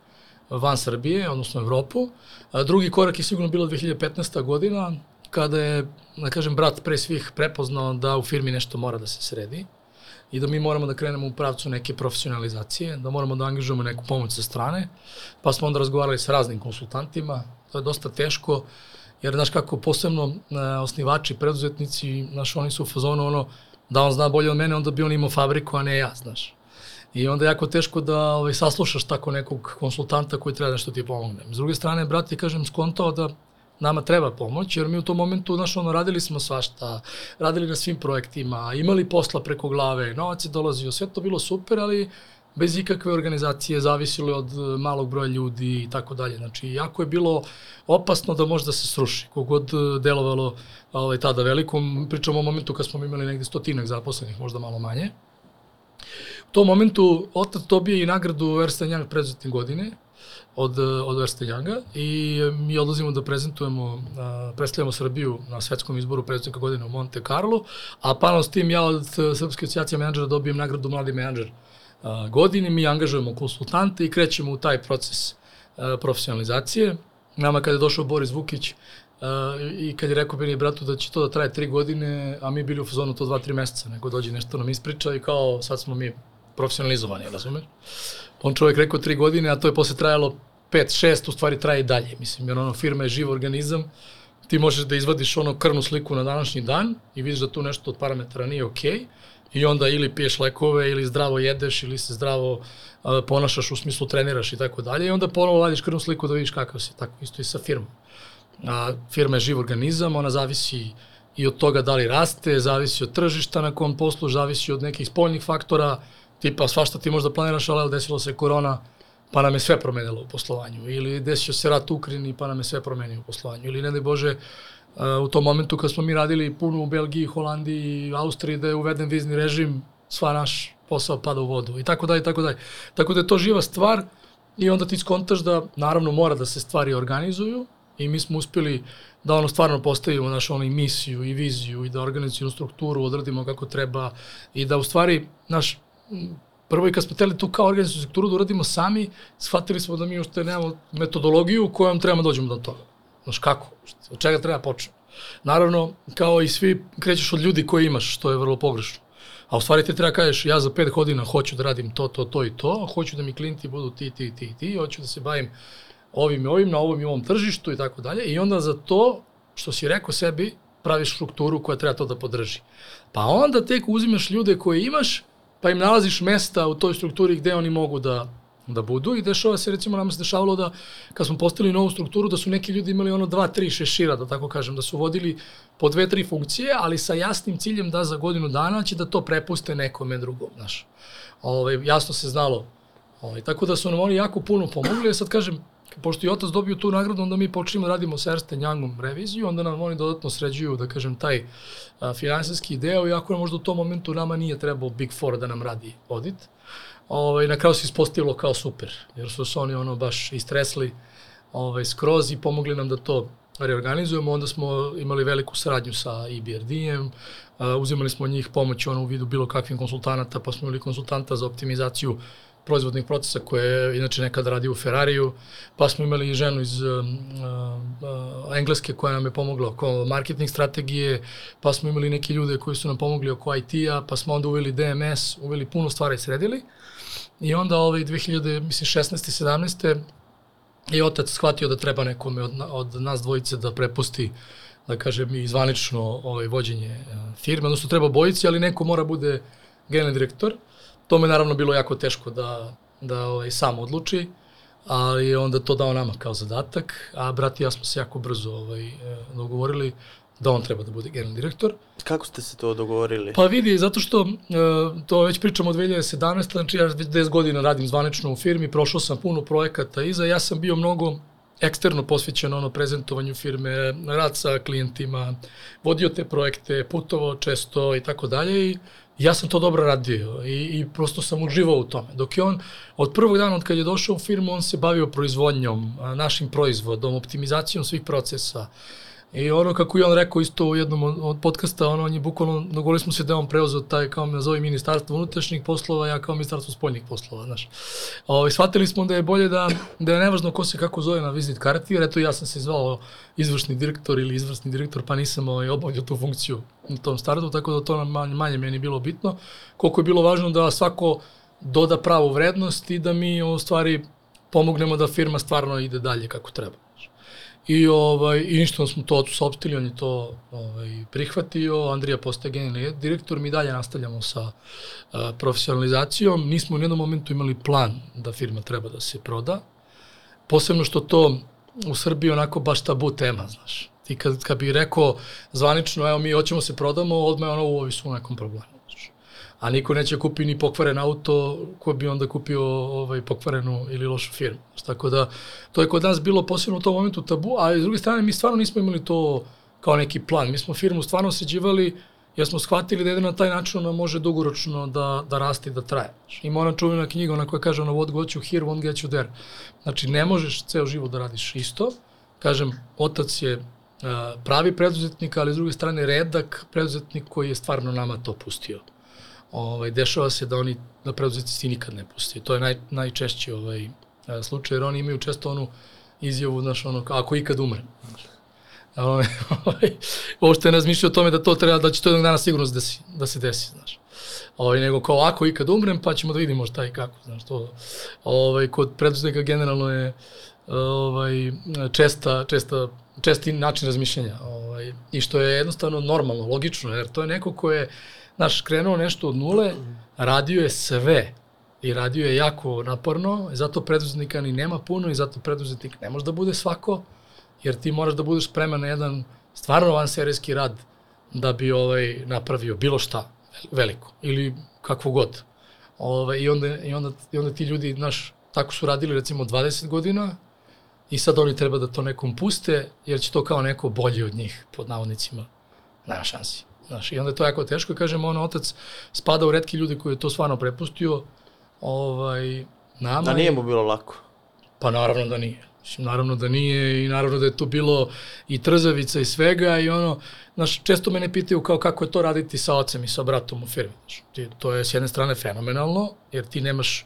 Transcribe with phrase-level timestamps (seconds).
[0.49, 2.09] van Srbije, odnosno Evropu,
[2.51, 4.41] a drugi korak je sigurno bilo 2015.
[4.41, 4.91] godina,
[5.29, 5.85] kada je,
[6.17, 9.65] da kažem, brat pre svih prepoznao da u firmi nešto mora da se sredi
[10.31, 14.03] i da mi moramo da krenemo u pravcu neke profesionalizacije, da moramo da angažujemo neku
[14.07, 14.87] pomoć sa strane,
[15.41, 18.63] pa smo onda razgovarali sa raznim konsultantima, to je dosta teško,
[19.21, 23.47] jer znaš kako posebno e, osnivači, preduzetnici, znaš, oni su u fazonu ono,
[23.89, 26.53] da on zna bolje od mene, onda bi on imao fabriku, a ne ja, znaš.
[27.13, 31.05] I onda je jako teško da ovaj, saslušaš tako nekog konsultanta koji treba nešto ti
[31.05, 31.43] pomogne.
[31.51, 33.29] S druge strane, brat je, kažem, skontao da
[33.79, 37.01] nama treba pomoć, jer mi u tom momentu, znaš, ono, radili smo svašta,
[37.39, 41.79] radili na svim projektima, imali posla preko glave, novac je dolazio, sve to bilo super,
[41.79, 42.09] ali
[42.57, 46.37] bez ikakve organizacije, zavisilo od e, malog broja ljudi i tako dalje.
[46.37, 47.43] Znači, jako je bilo
[47.87, 50.55] opasno da može da se sruši, kogod e, delovalo
[50.93, 55.11] ovaj, tada velikom, pričamo o momentu kad smo imali negde stotinak zaposlenih, možda malo manje.
[56.49, 59.91] U tom momentu otac dobije i nagradu Ernst Young preduzetne godine,
[60.57, 64.03] od, od Erste Younga i mi odlazimo da prezentujemo,
[64.55, 67.63] predstavljamo Srbiju na svetskom izboru predsednika godine u Monte Carlo,
[68.01, 69.05] a paralelno s tim ja od
[69.35, 71.51] Srpske asocijacije menadžera dobijem nagradu Mladi menadžer
[72.29, 75.35] godine, mi angažujemo konsultante i krećemo u taj proces
[76.01, 76.95] profesionalizacije.
[77.35, 78.73] Nama kada je došao Boris Vukić
[79.79, 82.63] i kad je rekao meni bratu da će to da traje tri godine, a mi
[82.63, 85.79] bili u fazonu to dva, tri meseca, nego dođe nešto nam ispriča i kao sad
[85.79, 86.13] smo mi
[86.55, 87.63] profesionalizovani, razumeš?
[88.41, 90.35] On čovjek rekao tri godine, a to je posle trajalo
[90.71, 92.15] 5-6, u stvari traje i dalje.
[92.19, 93.91] Mislim, jer ono, firma je živ organizam,
[94.47, 97.91] ti možeš da izvadiš ono krvnu sliku na današnji dan i vidiš da tu nešto
[97.91, 99.05] od parametara nije okej, okay,
[99.53, 102.61] i onda ili piješ lekove ili zdravo jedeš ili se zdravo
[103.03, 106.33] a, ponašaš u smislu treniraš i tako dalje i onda ponovo vadiš krvnu sliku da
[106.33, 107.87] vidiš kakav si, tako isto i sa firmom.
[108.67, 110.87] A, firma je živ organizam, ona zavisi
[111.37, 115.07] i od toga da li raste, zavisi od tržišta na kom poslu, zavisi od nekih
[115.07, 115.99] spoljnih faktora,
[116.39, 118.81] tipa svašta ti možda planiraš, ali desilo se korona,
[119.31, 120.89] pa nam je sve promenilo u poslovanju.
[120.89, 123.65] Ili desio se rat u Ukrajini, pa nam je sve promenio u poslovanju.
[123.65, 124.35] Ili ne daj Bože,
[125.23, 129.09] u tom momentu kad smo mi radili puno u Belgiji, Holandiji, Austriji, da je uveden
[129.09, 132.57] vizni režim, sva naš posao pada u vodu i tako dalje, i tako dalje.
[132.93, 134.03] Tako da je to živa stvar
[134.57, 137.65] i onda ti skontaš da naravno mora da se stvari organizuju
[137.97, 138.83] i mi smo uspeli
[139.23, 143.65] da ono stvarno postavimo našu ono misiju i viziju i da organizacijnu strukturu odradimo kako
[143.65, 144.11] treba
[144.53, 145.79] i da u stvari naš
[146.69, 150.05] prvo i kad smo teli tu kao organizacijnu strukturu da uradimo sami, shvatili smo da
[150.05, 152.83] mi ušte nemamo metodologiju kojom trebamo da dođemo do toga.
[153.23, 153.69] Znaš kako?
[154.11, 154.93] Od čega treba početi?
[155.43, 158.99] Naravno, kao i svi, krećeš od ljudi koje imaš, što je vrlo pogrešno.
[159.49, 162.25] A u stvari ti treba kažeš, ja za pet godina hoću da radim to, to,
[162.25, 165.21] to i to, hoću da mi klijenti budu ti, ti, ti, ti, hoću da se
[165.21, 165.51] bavim
[166.13, 168.25] ovim i ovim, na ovom i ovom tržištu i tako dalje.
[168.25, 169.23] I onda za to,
[169.55, 170.53] što si rekao sebi,
[170.83, 172.61] praviš strukturu koja treba to da podrži.
[173.11, 175.23] Pa onda tek uzimaš ljude koje imaš,
[175.61, 178.27] pa im nalaziš mesta u toj strukturi gde oni mogu da
[178.67, 180.71] da budu i dešava se, recimo, nam se dešavalo da
[181.13, 184.27] kad smo postavili novu strukturu, da su neki ljudi imali ono dva, tri šešira, da
[184.27, 185.37] tako kažem, da su vodili
[185.77, 189.21] po dve, tri funkcije, ali sa jasnim ciljem da za godinu dana će da to
[189.21, 190.85] prepuste nekome drugom, znaš.
[191.41, 192.65] Ove, jasno se znalo.
[193.21, 195.63] Ove, tako da su nam oni jako puno pomogli, ja sad kažem,
[196.01, 199.47] pošto i otac dobio tu nagradu, onda mi počnemo da radimo sa Ernst Youngom reviziju,
[199.47, 201.45] onda nam oni dodatno sređuju, da kažem, taj
[202.15, 205.63] finansijski deo, iako je možda u tom momentu nama nije trebao Big Four da nam
[205.63, 206.35] radi audit.
[207.09, 210.91] Ovaj, na kraju se ispostavilo kao super, jer su se oni ono baš istresli
[211.53, 213.29] ovaj, skroz i pomogli nam da to
[213.59, 217.11] reorganizujemo, onda smo imali veliku saradnju sa EBRD-em,
[217.79, 221.35] uzimali smo od njih pomoć ono, u vidu bilo kakvim konsultanata, pa smo imali konsultanta
[221.35, 222.17] za optimizaciju
[222.67, 225.33] proizvodnih procesa koje je inače nekada radio u Ferrariju,
[225.77, 231.21] pa smo imali ženu iz uh, uh, Engleske koja nam je pomogla oko marketing strategije,
[231.61, 234.71] pa smo imali neke ljude koji su nam pomogli oko IT-a, pa smo onda uveli
[234.71, 236.61] DMS, uveli puno stvari i sredili.
[237.39, 239.43] I onda ovaj 2000, mislim 16.
[239.43, 239.99] 17.
[240.91, 244.31] je otac shvatio da treba nekome od, od nas dvojice da prepusti
[244.87, 247.05] da kažem i zvanično ovaj vođenje
[247.37, 249.41] firme, odnosno treba bojici, ali neko mora bude
[249.89, 250.53] generalni direktor.
[251.07, 254.27] To me naravno bilo jako teško da, da ovaj, sam odluči,
[254.87, 258.51] ali onda to dao nama kao zadatak, a brat i ja smo se jako brzo
[258.51, 258.93] ovaj, e,
[259.35, 259.93] dogovorili
[260.39, 261.73] da on treba da bude generalni direktor.
[262.03, 263.33] Kako ste se to dogovorili?
[263.33, 264.55] Pa vidi, zato što e,
[265.05, 266.51] to već pričamo od 2017.
[266.51, 270.39] Znači ja već 10 godina radim zvanično u firmi, prošao sam puno projekata iza, ja
[270.39, 271.19] sam bio mnogo
[271.61, 275.35] eksterno posvećen ono prezentovanju firme, rad sa klijentima,
[275.83, 278.77] vodio te projekte, putovao često i tako dalje i
[279.19, 282.07] ja sam to dobro radio i, i prosto sam uživao u tome.
[282.13, 282.59] Dok je on,
[282.97, 287.15] od prvog dana od kad je došao u firmu, on se bavio proizvodnjom, našim proizvodom,
[287.15, 288.67] optimizacijom svih procesa,
[289.33, 292.59] I ono kako je on rekao isto u jednom od podcasta, ono, on je bukvalno,
[292.71, 296.35] dogovorili smo se da on preuzeo taj, kao me nazove, ministarstvo unutrašnjih poslova, ja kao
[296.35, 297.69] ministarstvo spoljnih poslova, znaš.
[298.27, 299.69] O, ovaj, shvatili smo da je bolje da,
[299.99, 302.59] da je nevažno ko se kako zove na vizit karti, jer eto ja sam se
[302.59, 302.99] zvao
[303.37, 307.73] izvršni direktor ili izvršni direktor, pa nisam ovaj, obavljao tu funkciju u tom startu, tako
[307.73, 309.37] da to nam manje, manje meni bilo bitno.
[309.77, 311.19] Koliko je bilo važno da svako
[311.61, 314.05] doda pravu vrednost i da mi u stvari
[314.51, 316.86] pomognemo da firma stvarno ide dalje kako treba.
[317.67, 322.91] I, ovaj, i ništa smo to sopstili, on je to ovaj, prihvatio, Andrija postaje generalni
[323.01, 324.51] direktor, mi dalje nastavljamo sa
[325.11, 326.49] a, profesionalizacijom.
[326.49, 329.61] Nismo u jednom momentu imali plan da firma treba da se proda,
[330.47, 331.39] posebno što to
[331.87, 333.89] u Srbiji onako baš tabu tema, znaš.
[334.03, 335.15] Ti kad, kad bi rekao
[335.53, 338.76] zvanično, evo mi hoćemo se prodamo, odmah ono ovi su u nekom problemu
[339.59, 344.33] a niko neće kupi ni pokvaren auto ko bi onda kupio ovaj pokvarenu ili lošu
[344.33, 344.59] firmu.
[344.85, 345.29] Tako da
[345.71, 348.33] to je kod nas bilo posebno u tom momentu tabu, a s druge strane mi
[348.33, 349.43] stvarno nismo imali to
[349.81, 350.51] kao neki plan.
[350.51, 351.95] Mi smo firmu stvarno sređivali
[352.35, 355.73] jer smo shvatili da jedino na taj način ona može dugoročno da, da raste i
[355.73, 356.13] da traje.
[356.43, 359.09] Ima ona čuvena knjiga, ona koja kaže ono, what got you here, won't get you
[359.09, 359.29] there.
[359.83, 361.91] Znači, ne možeš ceo život da radiš isto.
[362.39, 363.63] Kažem, otac je uh,
[364.43, 368.79] pravi preduzetnik, ali s druge strane redak preduzetnik koji je stvarno nama to pustio
[369.51, 372.39] ovaj, dešava se da oni na preduzetnici nikad ne pusti.
[372.39, 373.89] To je naj, najčešći ovaj,
[374.43, 375.67] slučaj, jer oni imaju često onu
[376.21, 377.81] izjavu, znaš, ono, ako ikad umre.
[378.97, 379.27] Ovaj,
[380.41, 382.71] uopšte ne razmišljaju o tome da to treba, da će to jednog dana sigurno da,
[382.71, 383.99] desi, da se desi, znaš.
[384.57, 387.73] Ovaj, nego kao ako ikad umrem, pa ćemo da vidimo šta i kako, znaš, to.
[388.23, 390.13] Ovaj, kod preduzetnika generalno je
[390.67, 391.51] ovaj,
[391.91, 392.87] česta, česta,
[393.21, 394.37] česti način razmišljanja.
[394.41, 397.89] Ovaj, I što je jednostavno normalno, logično, jer to je neko ko je
[398.37, 399.73] znaš, krenuo nešto od nule,
[400.17, 401.33] radio je sve
[401.81, 406.25] i radio je jako naporno, zato preduzetnika ni nema puno i zato preduzetnik ne može
[406.25, 407.01] da bude svako,
[407.63, 409.23] jer ti moraš da budeš spreman na jedan
[409.53, 410.77] stvarno vanserijski rad
[411.33, 413.31] da bi ovaj napravio bilo šta
[413.71, 415.43] veliko ili kakvo god.
[415.97, 419.87] Ovaj, i, onda, i, onda, I onda ti ljudi, znaš, tako su radili recimo 20
[419.87, 420.35] godina
[421.09, 424.35] i sad oni treba da to nekom puste, jer će to kao neko bolje od
[424.35, 425.45] njih, pod navodnicima,
[426.07, 426.65] nema šansi.
[426.87, 427.95] Znaš, I onda je to jako teško.
[427.95, 428.73] Kažem, on otac
[429.13, 431.23] spada u redki ljudi koji je to stvarno prepustio
[431.81, 432.65] ovaj,
[432.99, 433.21] nama.
[433.21, 434.15] Da nije mu bilo lako?
[434.79, 435.67] Pa naravno da nije.
[435.81, 438.09] Mislim, naravno da nije i naravno da je tu bilo
[438.47, 440.19] i trzavica i svega i ono,
[440.55, 443.67] znaš, često mene pitaju kao kako je to raditi sa ocem i sa bratom u
[443.67, 443.93] firmi.
[444.01, 447.05] Znaš, ti, to je s jedne strane fenomenalno, jer ti nemaš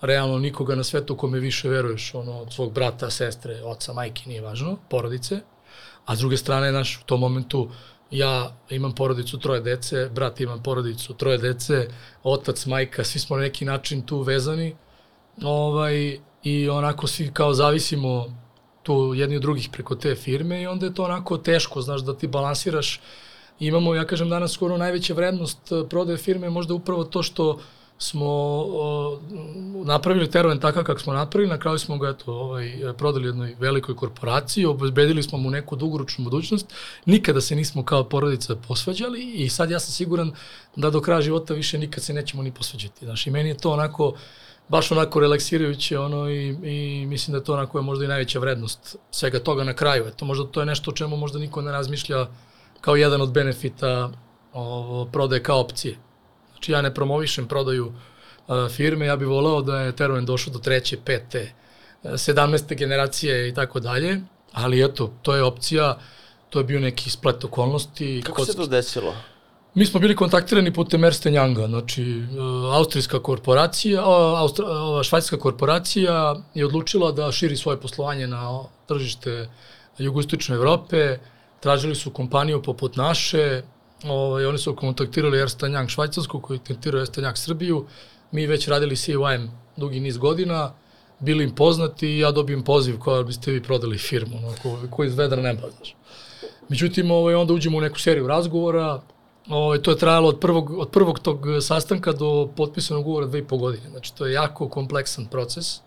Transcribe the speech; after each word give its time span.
realno 0.00 0.38
nikoga 0.38 0.74
na 0.74 0.84
svetu 0.84 1.16
kome 1.16 1.38
više 1.38 1.68
veruješ, 1.68 2.14
ono, 2.14 2.38
od 2.38 2.52
svog 2.52 2.72
brata, 2.72 3.10
sestre, 3.10 3.62
oca, 3.64 3.92
majke, 3.92 4.22
nije 4.26 4.40
važno, 4.40 4.76
porodice, 4.90 5.40
a 6.06 6.16
s 6.16 6.18
druge 6.18 6.36
strane, 6.36 6.70
znaš, 6.70 6.98
u 7.02 7.06
tom 7.06 7.20
momentu 7.20 7.70
ja 8.12 8.56
imam 8.70 8.92
porodicu 8.94 9.38
troje 9.38 9.60
dece, 9.60 10.08
brat 10.14 10.40
ima 10.40 10.58
porodicu 10.58 11.14
troje 11.14 11.38
dece, 11.38 11.88
otac, 12.22 12.66
majka, 12.66 13.04
svi 13.04 13.18
smo 13.18 13.36
na 13.36 13.42
neki 13.42 13.64
način 13.64 14.02
tu 14.02 14.20
vezani. 14.20 14.76
Ovaj, 15.42 16.18
I 16.42 16.68
onako 16.68 17.06
svi 17.06 17.30
kao 17.32 17.54
zavisimo 17.54 18.26
tu 18.82 19.12
jedni 19.14 19.36
od 19.36 19.42
drugih 19.42 19.68
preko 19.72 19.94
te 19.94 20.14
firme 20.14 20.62
i 20.62 20.66
onda 20.66 20.86
je 20.86 20.94
to 20.94 21.04
onako 21.04 21.38
teško, 21.38 21.80
znaš, 21.80 22.00
da 22.00 22.16
ti 22.18 22.26
balansiraš. 22.26 23.00
Imamo, 23.60 23.94
ja 23.94 24.04
kažem, 24.06 24.28
danas 24.28 24.52
skoro 24.52 24.76
najveća 24.76 25.14
vrednost 25.14 25.72
eh, 25.72 25.84
prodaje 25.88 26.18
firme 26.18 26.50
možda 26.50 26.74
upravo 26.74 27.04
to 27.04 27.22
što 27.22 27.58
smo 28.02 28.26
o, 28.26 29.18
napravili 29.84 30.30
Teroven 30.30 30.60
takav 30.60 30.84
kak 30.84 31.00
smo 31.00 31.12
napravili, 31.12 31.50
na 31.50 31.58
kraju 31.58 31.78
smo 31.78 31.98
ga 31.98 32.08
eto, 32.08 32.32
ovaj, 32.32 32.72
prodali 32.98 33.28
jednoj 33.28 33.56
velikoj 33.58 33.96
korporaciji, 33.96 34.64
obezbedili 34.64 35.22
smo 35.22 35.38
mu 35.38 35.50
neku 35.50 35.76
dugoročnu 35.76 36.24
budućnost, 36.24 36.66
nikada 37.06 37.40
se 37.40 37.56
nismo 37.56 37.84
kao 37.84 38.04
porodica 38.04 38.56
posvađali 38.56 39.22
i 39.22 39.48
sad 39.48 39.70
ja 39.70 39.80
sam 39.80 39.92
siguran 39.92 40.32
da 40.76 40.90
do 40.90 41.00
kraja 41.00 41.20
života 41.20 41.54
više 41.54 41.78
nikad 41.78 42.04
se 42.04 42.12
nećemo 42.12 42.42
ni 42.42 42.52
posvađati. 42.52 43.04
Znaš, 43.04 43.26
i 43.26 43.30
meni 43.30 43.48
je 43.48 43.56
to 43.56 43.70
onako, 43.70 44.14
baš 44.68 44.92
onako 44.92 45.20
relaksirajuće 45.20 45.98
ono 45.98 46.30
i, 46.30 46.48
i 46.48 47.06
mislim 47.06 47.32
da 47.32 47.44
to 47.44 47.52
onako 47.52 47.78
je 47.78 47.82
možda 47.82 48.04
i 48.04 48.08
najveća 48.08 48.38
vrednost 48.38 48.96
svega 49.10 49.38
toga 49.38 49.64
na 49.64 49.74
kraju. 49.74 50.06
Eto, 50.06 50.24
možda 50.24 50.46
to 50.46 50.60
je 50.60 50.66
nešto 50.66 50.90
o 50.90 50.94
čemu 50.94 51.16
možda 51.16 51.38
niko 51.38 51.62
ne 51.62 51.72
razmišlja 51.72 52.26
kao 52.80 52.96
jedan 52.96 53.20
od 53.20 53.32
benefita 53.32 54.10
ovo, 54.52 55.04
prodaje 55.04 55.42
kao 55.42 55.60
opcije. 55.60 55.96
Znači 56.62 56.72
ja 56.72 56.82
ne 56.82 56.94
promovišem 56.94 57.48
prodaju 57.48 57.86
uh, 57.86 58.70
firme, 58.70 59.06
ja 59.06 59.16
bih 59.16 59.28
voleo 59.28 59.62
da 59.62 59.80
je 59.80 59.96
Teruen 59.96 60.26
došao 60.26 60.52
do 60.52 60.58
treće, 60.58 60.96
pete, 61.04 61.52
sedamneste 62.16 62.74
generacije 62.74 63.48
i 63.48 63.54
tako 63.54 63.80
dalje, 63.80 64.20
ali 64.52 64.84
eto, 64.84 65.10
to 65.22 65.34
je 65.34 65.42
opcija, 65.42 65.98
to 66.50 66.58
je 66.60 66.64
bio 66.64 66.80
neki 66.80 67.10
splet 67.10 67.44
okolnosti. 67.44 68.22
Kako 68.26 68.44
se 68.44 68.56
to 68.56 68.66
desilo? 68.66 69.14
Mi 69.74 69.86
smo 69.86 70.00
bili 70.00 70.16
kontaktirani 70.16 70.72
putem 70.72 71.04
Ernst 71.04 71.26
Younga, 71.26 71.66
znači 71.66 72.04
uh, 72.04 72.74
austrijska 72.74 73.18
korporacija, 73.22 74.02
Austra, 74.38 74.66
ova 74.66 75.02
švajcarska 75.02 75.38
korporacija 75.38 76.36
je 76.54 76.66
odlučila 76.66 77.12
da 77.12 77.32
širi 77.32 77.56
svoje 77.56 77.80
poslovanje 77.80 78.26
na 78.26 78.62
tržište 78.86 79.48
jugoistočne 79.98 80.54
Evrope, 80.54 81.18
tražili 81.60 81.94
su 81.94 82.10
kompaniju 82.10 82.62
poput 82.62 82.96
naše, 82.96 83.62
ovaj, 84.08 84.46
oni 84.46 84.58
su 84.58 84.76
kontaktirali 84.76 85.38
Ernst 85.38 85.60
Young 85.60 85.88
švajcarsku, 85.88 86.40
koji 86.40 86.58
kontaktirao 86.58 87.00
Ernst 87.00 87.18
Young 87.18 87.36
Srbiju, 87.36 87.86
mi 88.32 88.46
već 88.46 88.68
radili 88.68 88.96
CYM 88.96 89.48
dugi 89.76 90.00
niz 90.00 90.16
godina, 90.16 90.72
bili 91.18 91.44
im 91.44 91.54
poznati 91.54 92.08
i 92.08 92.18
ja 92.18 92.30
dobijem 92.30 92.62
poziv 92.62 92.98
kao 92.98 93.24
biste 93.24 93.52
vi 93.52 93.62
prodali 93.62 93.98
firmu, 93.98 94.36
ono, 94.38 94.54
ko, 94.62 94.78
ko 94.90 95.04
iz 95.04 95.14
vedra 95.14 95.42
neba, 95.42 95.70
znaš. 95.76 95.96
Međutim, 96.68 97.10
ovaj, 97.10 97.34
onda 97.34 97.52
uđemo 97.52 97.78
u 97.78 97.80
neku 97.80 98.00
seriju 98.00 98.26
razgovora, 98.26 99.00
ovaj, 99.48 99.82
to 99.82 99.90
je 99.90 99.98
trajalo 99.98 100.28
od 100.28 100.40
prvog, 100.40 100.70
od 100.78 100.90
prvog 100.90 101.18
tog 101.18 101.46
sastanka 101.60 102.12
do 102.12 102.48
potpisanog 102.56 103.06
ugovora 103.06 103.26
dve 103.26 103.38
i 103.38 103.44
po 103.44 103.56
godine. 103.56 103.90
Znači, 103.90 104.14
to 104.14 104.26
je 104.26 104.32
jako 104.32 104.68
kompleksan 104.68 105.26
proces. 105.26 105.80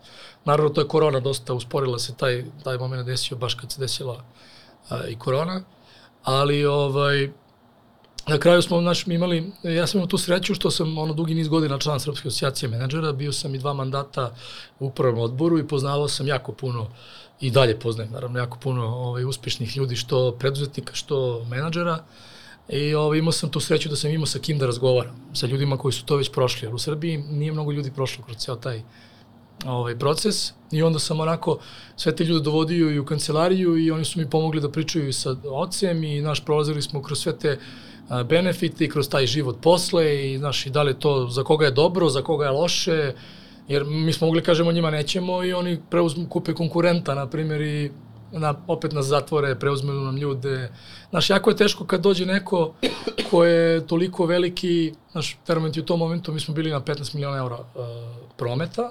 Naravno, 0.44 0.70
to 0.70 0.80
je 0.80 0.88
korona 0.88 1.20
dosta 1.20 1.54
usporila 1.54 1.98
se, 1.98 2.14
taj, 2.14 2.44
taj 2.64 2.78
moment 2.78 3.06
desio 3.06 3.36
baš 3.36 3.54
kad 3.54 3.72
se 3.72 3.80
desila 3.80 4.24
a, 4.88 5.06
i 5.08 5.18
korona, 5.18 5.62
ali 6.22 6.64
ovaj, 6.64 7.30
Na 8.28 8.38
kraju 8.38 8.62
smo 8.62 8.80
naš, 8.80 9.06
imali, 9.06 9.52
ja 9.62 9.86
sam 9.86 9.98
imao 9.98 10.06
tu 10.06 10.18
sreću 10.18 10.54
što 10.54 10.70
sam 10.70 10.98
ono 10.98 11.14
dugi 11.14 11.34
niz 11.34 11.48
godina 11.48 11.78
član 11.78 12.00
Srpske 12.00 12.28
asocijacije 12.28 12.68
menadžera, 12.68 13.12
bio 13.12 13.32
sam 13.32 13.54
i 13.54 13.58
dva 13.58 13.74
mandata 13.74 14.34
u 14.80 14.86
upravnom 14.86 15.22
odboru 15.24 15.58
i 15.58 15.68
poznavao 15.68 16.08
sam 16.08 16.28
jako 16.28 16.52
puno 16.52 16.90
i 17.40 17.50
dalje 17.50 17.78
poznajem 17.80 18.12
naravno 18.12 18.38
jako 18.38 18.58
puno 18.58 18.86
ovaj, 18.86 19.24
uspešnih 19.24 19.76
ljudi, 19.76 19.96
što 19.96 20.32
preduzetnika, 20.38 20.94
što 20.94 21.44
menadžera. 21.44 22.04
I 22.68 22.94
ovaj, 22.94 23.18
imao 23.18 23.32
sam 23.32 23.50
tu 23.50 23.60
sreću 23.60 23.88
da 23.88 23.96
sam 23.96 24.10
imao 24.10 24.26
sa 24.26 24.38
kim 24.38 24.58
da 24.58 24.66
razgovaram, 24.66 25.30
sa 25.32 25.46
ljudima 25.46 25.78
koji 25.78 25.92
su 25.92 26.04
to 26.04 26.16
već 26.16 26.32
prošli, 26.32 26.66
jer 26.66 26.74
u 26.74 26.78
Srbiji 26.78 27.18
nije 27.18 27.52
mnogo 27.52 27.72
ljudi 27.72 27.90
prošlo 27.90 28.24
kroz 28.24 28.36
ceo 28.36 28.56
taj 28.56 28.82
ovaj 29.68 29.98
proces 29.98 30.52
i 30.70 30.82
onda 30.82 30.98
sam 30.98 31.20
onako 31.20 31.58
sve 31.96 32.16
te 32.16 32.24
ljude 32.24 32.44
dovodio 32.44 32.90
i 32.90 32.98
u 32.98 33.04
kancelariju 33.04 33.78
i 33.78 33.90
oni 33.90 34.04
su 34.04 34.18
mi 34.18 34.30
pomogli 34.30 34.60
da 34.60 34.70
pričaju 34.70 35.12
sa 35.12 35.36
ocem 35.44 36.04
i 36.04 36.20
naš 36.20 36.44
prolazili 36.44 36.82
smo 36.82 37.02
kroz 37.02 37.18
sve 37.18 37.38
te 37.38 37.58
benefite 38.24 38.84
i 38.84 38.88
kroz 38.88 39.08
taj 39.08 39.26
život 39.26 39.56
posle 39.62 40.32
i 40.32 40.38
znaš 40.38 40.66
i 40.66 40.70
da 40.70 40.82
li 40.82 40.94
to 40.94 41.28
za 41.28 41.42
koga 41.42 41.64
je 41.64 41.70
dobro, 41.70 42.08
za 42.08 42.22
koga 42.22 42.44
je 42.44 42.50
loše, 42.50 43.14
jer 43.68 43.84
mi 43.84 44.12
smo 44.12 44.26
mogli 44.26 44.42
kažemo 44.42 44.72
njima 44.72 44.90
nećemo 44.90 45.44
i 45.44 45.52
oni 45.52 45.80
preuzmu, 45.90 46.28
kupe 46.28 46.54
konkurenta, 46.54 47.14
na 47.14 47.26
primjer, 47.26 47.60
i 47.60 47.90
na, 48.32 48.54
opet 48.66 48.92
nas 48.92 49.06
zatvore, 49.06 49.54
preuzme 49.54 49.92
nam 49.92 50.16
ljude. 50.16 50.72
Znaš, 51.10 51.30
jako 51.30 51.50
je 51.50 51.56
teško 51.56 51.84
kad 51.84 52.00
dođe 52.00 52.26
neko 52.26 52.74
ko 53.30 53.44
je 53.44 53.86
toliko 53.86 54.26
veliki, 54.26 54.94
znaš, 55.12 55.38
Termoment 55.46 55.76
u 55.76 55.82
tom 55.82 55.98
momentu 55.98 56.32
mi 56.32 56.40
smo 56.40 56.54
bili 56.54 56.70
na 56.70 56.80
15 56.80 57.14
miliona 57.14 57.38
eura 57.38 57.56
uh, 57.58 57.66
prometa, 58.36 58.90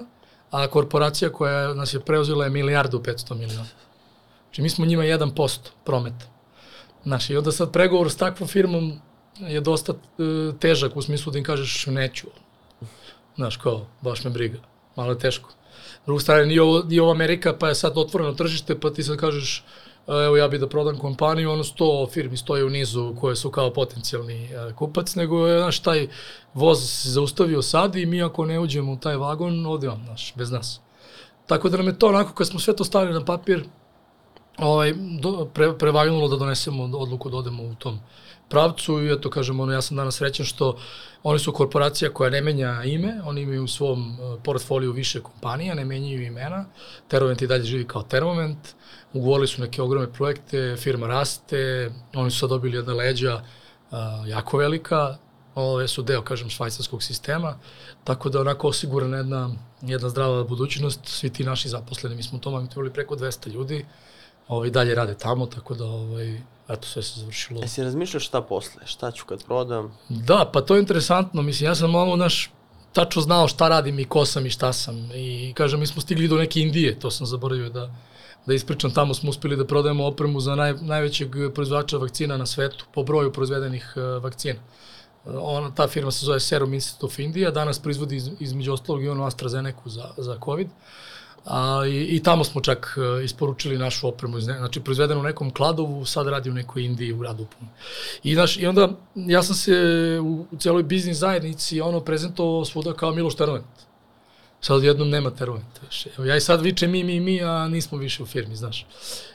a 0.50 0.66
korporacija 0.66 1.32
koja 1.32 1.74
nas 1.74 1.94
je 1.94 2.00
preuzela 2.00 2.44
je 2.44 2.50
milijardu 2.50 2.98
500 2.98 3.34
miliona. 3.34 3.68
Znači 4.44 4.62
mi 4.62 4.70
smo 4.70 4.86
njima 4.86 5.02
1% 5.02 5.58
prometa. 5.84 6.26
Znaš, 7.02 7.30
i 7.30 7.36
onda 7.36 7.52
sad 7.52 7.72
pregovor 7.72 8.10
s 8.10 8.16
takvom 8.16 8.48
firmom 8.48 9.00
je 9.38 9.60
dosta 9.60 9.92
uh, 9.92 10.54
težak 10.58 10.96
u 10.96 11.02
smislu 11.02 11.32
da 11.32 11.38
im 11.38 11.44
kažeš 11.44 11.86
neću. 11.86 12.26
Znaš, 13.36 13.56
kao, 13.56 13.86
baš 14.00 14.24
me 14.24 14.30
briga. 14.30 14.58
Malo 14.96 15.12
je 15.12 15.18
teško. 15.18 15.50
Drugo 16.06 16.20
strane, 16.20 16.46
nije 16.46 16.62
ovo, 16.62 16.82
nije 16.82 17.02
ovo 17.02 17.10
Amerika, 17.10 17.56
pa 17.58 17.68
je 17.68 17.74
sad 17.74 17.98
otvoreno 17.98 18.34
tržište, 18.34 18.80
pa 18.80 18.90
ti 18.90 19.02
sad 19.02 19.16
kažeš, 19.16 19.64
evo 20.08 20.36
ja 20.36 20.48
bih 20.48 20.60
da 20.60 20.68
prodam 20.68 20.98
kompaniju, 20.98 21.50
ono 21.50 21.64
sto 21.64 22.06
firmi 22.12 22.36
stoje 22.36 22.64
u 22.64 22.70
nizu 22.70 23.14
koje 23.20 23.36
su 23.36 23.50
kao 23.50 23.72
potencijalni 23.72 24.48
uh, 24.54 24.74
kupac, 24.76 25.14
nego 25.14 25.46
je, 25.46 25.58
znaš, 25.58 25.78
taj 25.80 26.08
voz 26.54 26.78
se 26.90 27.10
zaustavio 27.10 27.62
sad 27.62 27.96
i 27.96 28.06
mi 28.06 28.22
ako 28.22 28.46
ne 28.46 28.60
uđemo 28.60 28.92
u 28.92 28.96
taj 28.96 29.16
vagon, 29.16 29.66
ode 29.66 29.88
on, 29.88 30.02
znaš, 30.04 30.34
bez 30.36 30.50
nas. 30.50 30.80
Tako 31.46 31.68
da 31.68 31.76
nam 31.76 31.86
je 31.86 31.98
to 31.98 32.08
onako, 32.08 32.32
kad 32.32 32.46
smo 32.46 32.60
sve 32.60 32.76
to 32.76 32.84
stavili 32.84 33.14
na 33.14 33.24
papir, 33.24 33.64
ovaj, 34.58 34.94
do, 35.20 35.48
pre, 35.54 35.78
prevagnulo 35.78 36.28
da 36.28 36.36
donesemo 36.36 36.98
odluku 36.98 37.30
da 37.30 37.36
odemo 37.36 37.62
u 37.62 37.74
tom 37.74 38.00
pravcu 38.48 39.02
i 39.02 39.12
eto 39.12 39.30
kažem, 39.30 39.60
ono, 39.60 39.72
ja 39.72 39.82
sam 39.82 39.96
danas 39.96 40.16
srećan 40.16 40.46
što 40.46 40.78
oni 41.22 41.38
su 41.38 41.52
korporacija 41.52 42.12
koja 42.12 42.30
ne 42.30 42.40
menja 42.40 42.82
ime, 42.84 43.20
oni 43.24 43.40
imaju 43.40 43.64
u 43.64 43.68
svom 43.68 44.20
uh, 44.20 44.42
portfoliju 44.42 44.92
više 44.92 45.20
kompanija, 45.20 45.74
ne 45.74 45.84
menjaju 45.84 46.22
imena, 46.22 46.64
Termovent 47.08 47.42
i 47.42 47.46
dalje 47.46 47.64
živi 47.64 47.86
kao 47.86 48.02
Termoment, 48.02 48.58
ugovorili 49.12 49.46
su 49.46 49.60
neke 49.60 49.82
ogromne 49.82 50.12
projekte, 50.12 50.76
firma 50.78 51.06
raste, 51.06 51.90
oni 52.14 52.30
su 52.30 52.38
sad 52.38 52.48
dobili 52.48 52.76
jedna 52.76 52.94
leđa 52.94 53.34
uh, 53.34 53.98
jako 54.28 54.58
velika, 54.58 55.16
ove 55.54 55.88
su 55.88 56.02
deo, 56.02 56.22
kažem, 56.22 56.50
švajcarskog 56.50 57.02
sistema, 57.02 57.58
tako 58.04 58.28
da 58.28 58.40
onako 58.40 58.68
osigurana 58.68 59.16
jedna, 59.16 59.50
jedna 59.82 60.08
zdrava 60.08 60.44
budućnost, 60.44 61.00
svi 61.04 61.30
ti 61.30 61.44
naši 61.44 61.68
zaposleni, 61.68 62.16
mi 62.16 62.22
smo 62.22 62.38
u 62.38 62.40
tom 62.40 62.68
imali 62.76 62.92
preko 62.92 63.16
200 63.16 63.48
ljudi, 63.48 63.86
ovaj, 64.48 64.70
dalje 64.70 64.94
rade 64.94 65.14
tamo, 65.14 65.46
tako 65.46 65.74
da 65.74 65.84
ovaj, 65.84 66.40
eto, 66.68 66.88
sve 66.88 67.02
se 67.02 67.20
završilo. 67.20 67.60
Jesi 67.60 67.82
razmišljao 67.82 68.20
šta 68.20 68.42
posle? 68.42 68.86
Šta 68.86 69.10
ću 69.10 69.26
kad 69.26 69.44
prodam? 69.44 69.92
Da, 70.08 70.50
pa 70.52 70.60
to 70.60 70.74
je 70.74 70.80
interesantno. 70.80 71.42
Mislim, 71.42 71.70
ja 71.70 71.74
sam 71.74 71.90
malo, 71.90 72.16
naš, 72.16 72.50
tačno 72.92 73.22
znao 73.22 73.48
šta 73.48 73.68
radim 73.68 73.98
i 73.98 74.04
ko 74.04 74.24
sam 74.24 74.46
i 74.46 74.50
šta 74.50 74.72
sam. 74.72 75.10
I 75.14 75.52
kažem, 75.56 75.80
mi 75.80 75.86
smo 75.86 76.02
stigli 76.02 76.28
do 76.28 76.36
neke 76.36 76.60
Indije, 76.60 76.98
to 76.98 77.10
sam 77.10 77.26
zaboravio 77.26 77.70
da, 77.70 77.90
da 78.46 78.54
ispričam, 78.54 78.90
tamo 78.90 79.14
smo 79.14 79.30
uspeli 79.30 79.56
da 79.56 79.66
prodajemo 79.66 80.06
opremu 80.06 80.40
za 80.40 80.54
naj, 80.54 80.74
najvećeg 80.80 81.30
proizvođača 81.54 81.96
vakcina 81.96 82.36
na 82.36 82.46
svetu, 82.46 82.84
po 82.94 83.02
broju 83.02 83.32
proizvedenih 83.32 83.94
uh, 83.96 84.22
vakcina. 84.22 84.60
Ona, 85.24 85.74
ta 85.74 85.88
firma 85.88 86.10
se 86.10 86.26
zove 86.26 86.40
Serum 86.40 86.74
Institute 86.74 87.06
of 87.06 87.18
India, 87.18 87.50
danas 87.50 87.78
proizvodi 87.78 88.16
iz, 88.16 88.30
između 88.40 88.72
ostalog 88.72 89.04
i 89.04 89.08
ono 89.08 89.24
AstraZeneca 89.24 89.80
za, 89.84 90.10
za 90.16 90.38
COVID. 90.44 90.66
Uh, 90.66 90.72
A, 91.46 91.82
i, 91.86 92.16
I 92.16 92.22
tamo 92.22 92.44
smo 92.44 92.60
čak 92.60 92.96
uh, 92.96 93.24
isporučili 93.24 93.78
našu 93.78 94.08
opremu, 94.08 94.40
znači 94.40 94.80
proizvedeno 94.80 95.20
u 95.20 95.22
nekom 95.22 95.50
Kladovu, 95.50 96.04
sad 96.04 96.28
radi 96.28 96.50
u 96.50 96.54
nekoj 96.54 96.84
Indiji 96.84 97.12
u 97.12 97.18
gradu 97.18 97.46
Punu. 97.58 97.70
I, 98.22 98.34
znaš, 98.34 98.56
I 98.56 98.66
onda 98.66 98.88
ja 99.14 99.42
sam 99.42 99.54
se 99.54 99.72
u, 100.22 100.46
u 100.50 100.56
celoj 100.58 100.82
biznis 100.82 101.18
zajednici 101.18 101.80
ono 101.80 102.00
prezentovao 102.00 102.64
svuda 102.64 102.92
kao 102.92 103.12
Miloš 103.12 103.34
Termovent. 103.34 103.66
Sad 104.60 104.84
jednom 104.84 105.08
nema 105.08 105.30
Termoventa 105.30 105.80
više. 105.86 106.10
Evo, 106.18 106.26
ja 106.26 106.36
i 106.36 106.40
sad 106.40 106.62
vičem 106.62 106.90
mi, 106.90 107.04
mi, 107.04 107.20
mi, 107.20 107.42
a 107.42 107.68
nismo 107.68 107.98
više 107.98 108.22
u 108.22 108.26
firmi, 108.26 108.56
znaš. 108.56 108.86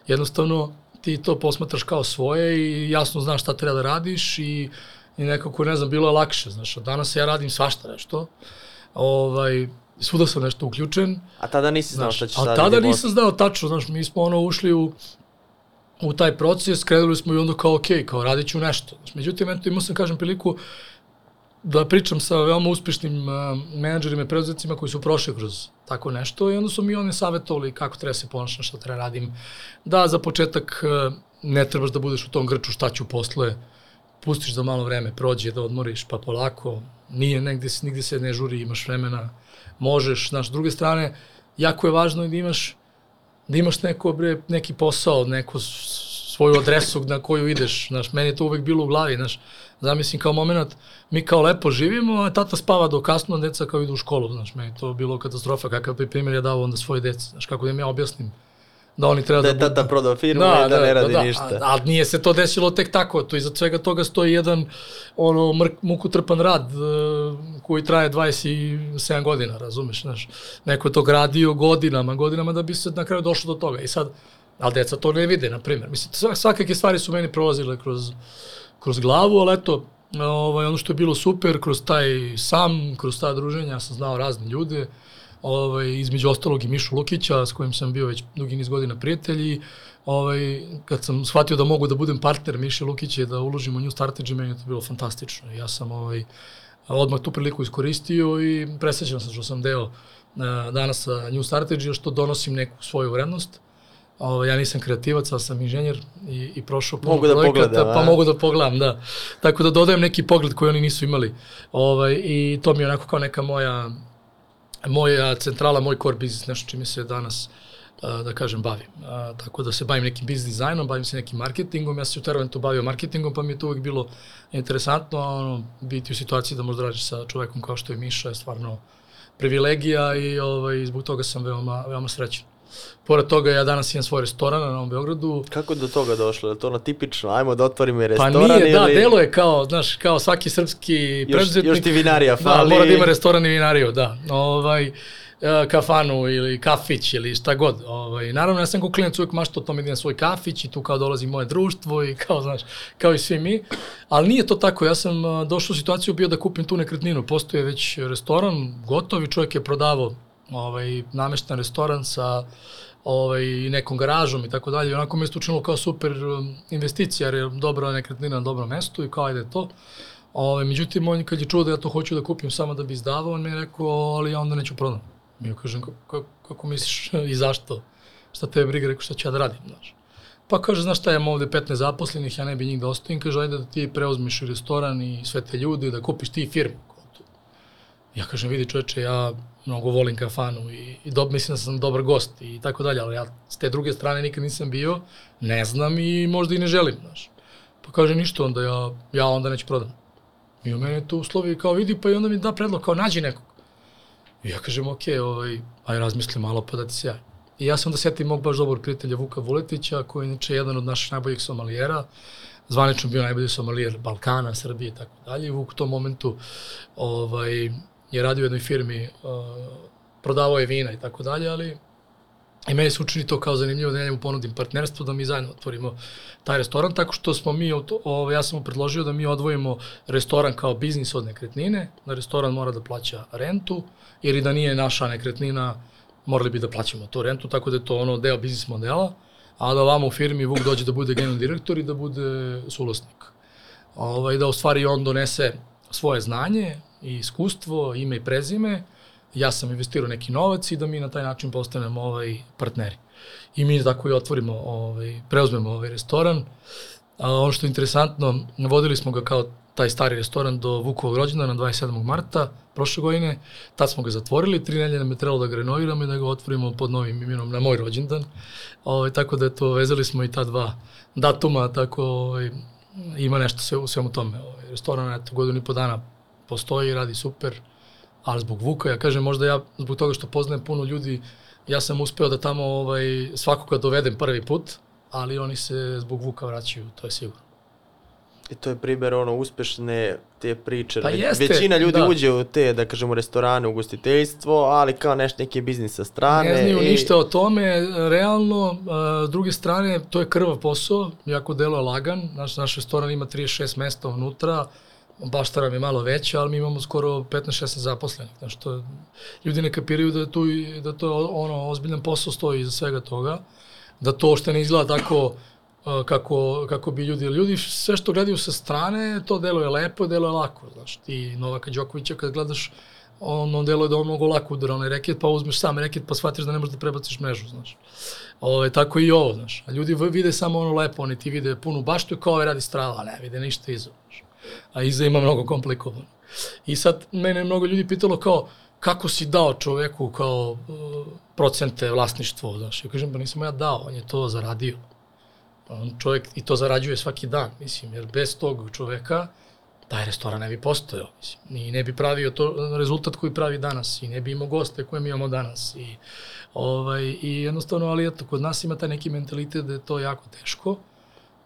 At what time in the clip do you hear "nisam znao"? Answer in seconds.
12.80-13.32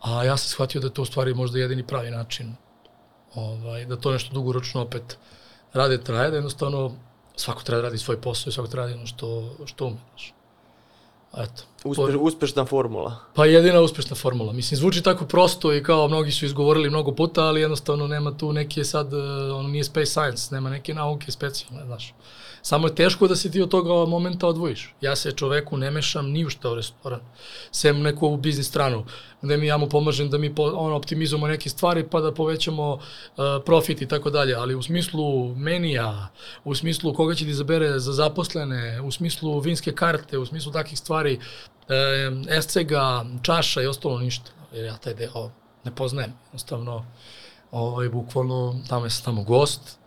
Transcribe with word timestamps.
A 0.02 0.24
ja 0.24 0.38
sam 0.38 0.50
shvatio 0.50 0.82
da 0.82 0.88
je 0.88 0.93
to 0.93 1.02
u 1.02 1.06
stvari 1.06 1.34
možda 1.34 1.60
jedini 1.60 1.88
pravi 1.88 2.12
način 2.12 2.56
ovaj, 3.36 3.86
da 3.86 3.96
to 3.96 4.12
nešto 4.12 4.34
dugoročno 4.34 4.82
opet 4.82 5.18
rade 5.74 6.04
traje, 6.04 6.30
da 6.30 6.38
jednostavno 6.38 6.92
svako 7.36 7.64
treba 7.64 7.82
da 7.82 7.88
radi 7.88 7.98
svoj 7.98 8.22
posao 8.22 8.50
i 8.50 8.54
svako 8.54 8.70
treba 8.70 8.88
da 8.88 8.92
radi 8.92 9.00
ono 9.00 9.08
što, 9.08 9.56
što 9.66 9.86
ume. 9.86 9.98
Znaš. 10.10 10.34
Eto. 11.38 11.64
Uspeš, 11.84 12.16
uspešna 12.20 12.66
formula. 12.66 13.16
Pa 13.34 13.46
jedina 13.46 13.82
uspešna 13.82 14.16
formula. 14.16 14.54
Mislim, 14.54 14.78
zvuči 14.78 15.02
tako 15.02 15.26
prosto 15.26 15.74
i 15.74 15.84
kao 15.84 16.08
mnogi 16.08 16.32
su 16.32 16.46
izgovorili 16.46 16.90
mnogo 16.90 17.12
puta, 17.12 17.44
ali 17.44 17.62
jednostavno 17.62 18.08
nema 18.08 18.38
tu 18.38 18.54
neke 18.54 18.84
sad, 18.84 19.14
uh, 19.14 19.22
ono 19.56 19.68
nije 19.68 19.84
space 19.84 20.06
science, 20.06 20.56
nema 20.56 20.70
neke 20.70 20.94
nauke 20.94 21.32
specijalne, 21.32 21.86
znaš. 21.86 22.14
Samo 22.66 22.88
je 22.88 22.95
teško 22.95 23.28
da 23.28 23.36
se 23.36 23.51
ti 23.51 23.61
od 23.61 23.70
toga 23.70 24.09
momenta 24.09 24.47
odvojiš. 24.47 24.95
Ja 25.01 25.16
se 25.16 25.32
čoveku 25.32 25.78
ne 25.78 25.91
mešam 25.91 26.30
ni 26.30 26.45
u 26.45 26.49
šta 26.49 26.72
u 26.72 26.76
restoran, 26.76 27.20
sem 27.72 28.01
neku 28.01 28.26
ovu 28.26 28.38
biznis 28.38 28.68
stranu, 28.68 29.05
gde 29.41 29.57
mi 29.57 29.68
ja 29.68 29.78
mu 29.78 29.89
pomažem 29.89 30.30
da 30.30 30.38
mi 30.38 30.53
ono, 30.57 30.95
optimizujemo 30.95 31.47
neke 31.47 31.70
stvari 31.70 32.07
pa 32.09 32.22
da 32.22 32.32
povećamo 32.34 32.93
uh, 32.93 33.01
profit 33.66 34.01
i 34.01 34.07
tako 34.07 34.30
dalje, 34.30 34.55
ali 34.55 34.76
u 34.76 34.82
smislu 34.82 35.55
menija, 35.55 36.28
u 36.63 36.76
smislu 36.76 37.13
koga 37.13 37.36
će 37.36 37.45
ti 37.45 37.51
izabere 37.51 37.99
za 37.99 38.13
zaposlene, 38.13 39.01
u 39.01 39.11
smislu 39.11 39.59
vinske 39.59 39.91
karte, 39.91 40.38
u 40.38 40.45
smislu 40.45 40.72
takih 40.72 40.99
stvari, 40.99 41.39
e, 41.89 42.32
escega, 42.57 43.26
čaša 43.41 43.82
i 43.82 43.88
ostalo 43.88 44.20
ništa. 44.20 44.51
Jer 44.74 44.86
ja 44.86 44.97
taj 44.97 45.13
deo 45.13 45.51
ne 45.84 45.95
poznajem. 45.95 46.34
Jednostavno, 46.45 47.05
ovaj, 47.72 48.09
bukvalno, 48.09 48.76
tamo 48.89 49.09
sam 49.09 49.26
tamo 49.26 49.43
gost 49.43 49.97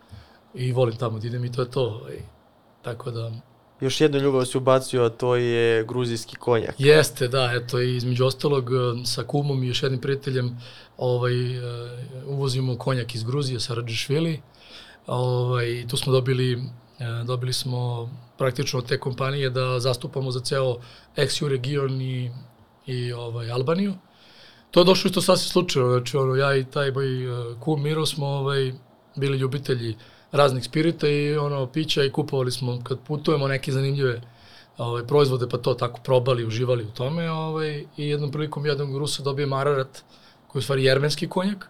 i 0.53 0.71
volim 0.71 0.95
tamo 0.97 1.19
da 1.19 1.27
idem 1.27 1.45
i 1.45 1.51
to 1.51 1.61
je 1.61 1.71
to. 1.71 1.83
Ovaj. 1.83 2.38
Tako 2.81 3.11
da... 3.11 3.31
Još 3.81 4.01
jednu 4.01 4.19
ljubav 4.19 4.45
si 4.45 4.57
ubacio, 4.57 5.03
a 5.03 5.09
to 5.09 5.35
je 5.35 5.83
gruzijski 5.83 6.35
konjak. 6.35 6.75
Jeste, 6.77 7.27
da, 7.27 7.51
eto, 7.53 7.81
i 7.81 7.95
između 7.95 8.25
ostalog 8.25 8.69
sa 9.05 9.23
kumom 9.23 9.63
i 9.63 9.67
još 9.67 9.83
jednim 9.83 10.01
prijateljem 10.01 10.57
ovaj, 10.99 11.57
uh, 11.57 11.63
uvozimo 12.27 12.77
konjak 12.77 13.15
iz 13.15 13.23
Gruzije, 13.23 13.59
sa 13.59 13.73
Radžišvili. 13.73 14.41
Ovaj, 15.07 15.85
tu 15.87 15.97
smo 15.97 16.13
dobili, 16.13 16.55
uh, 16.55 17.25
dobili 17.25 17.53
smo 17.53 18.09
praktično 18.37 18.81
te 18.81 18.99
kompanije 18.99 19.49
da 19.49 19.79
zastupamo 19.79 20.31
za 20.31 20.39
ceo 20.39 20.77
XU 21.15 21.47
region 21.47 22.01
i, 22.01 22.31
i 22.85 23.13
ovaj, 23.13 23.51
Albaniju. 23.51 23.93
To 24.71 24.79
je 24.79 24.85
došlo 24.85 25.07
isto 25.07 25.21
sasvim 25.21 25.49
slučajno, 25.49 25.89
znači 25.89 26.17
ono, 26.17 26.35
ja 26.35 26.55
i 26.55 26.65
taj 26.65 26.91
moj 26.91 27.27
uh, 27.27 27.59
kum 27.59 27.83
Miro 27.83 28.05
smo 28.05 28.27
ovaj, 28.27 28.73
bili 29.15 29.37
ljubitelji 29.37 29.95
raznih 30.31 30.63
spirita 30.63 31.07
i 31.07 31.37
ono 31.37 31.67
pića 31.67 32.03
i 32.03 32.11
kupovali 32.11 32.51
smo 32.51 32.79
kad 32.83 32.99
putujemo 33.07 33.47
neke 33.47 33.71
zanimljive 33.71 34.21
ovaj, 34.77 35.07
proizvode 35.07 35.49
pa 35.49 35.57
to 35.57 35.73
tako 35.73 35.99
probali, 36.03 36.45
uživali 36.45 36.83
u 36.83 36.91
tome 36.91 37.31
ovaj, 37.31 37.85
i 37.97 38.09
jednom 38.09 38.31
prilikom 38.31 38.65
jednog 38.65 38.97
Rusa 38.97 39.23
dobije 39.23 39.45
Mararat 39.45 40.03
koji 40.47 40.59
je 40.59 40.61
u 40.61 40.63
stvari 40.63 40.83
jermenski 40.83 41.27
konjak 41.27 41.69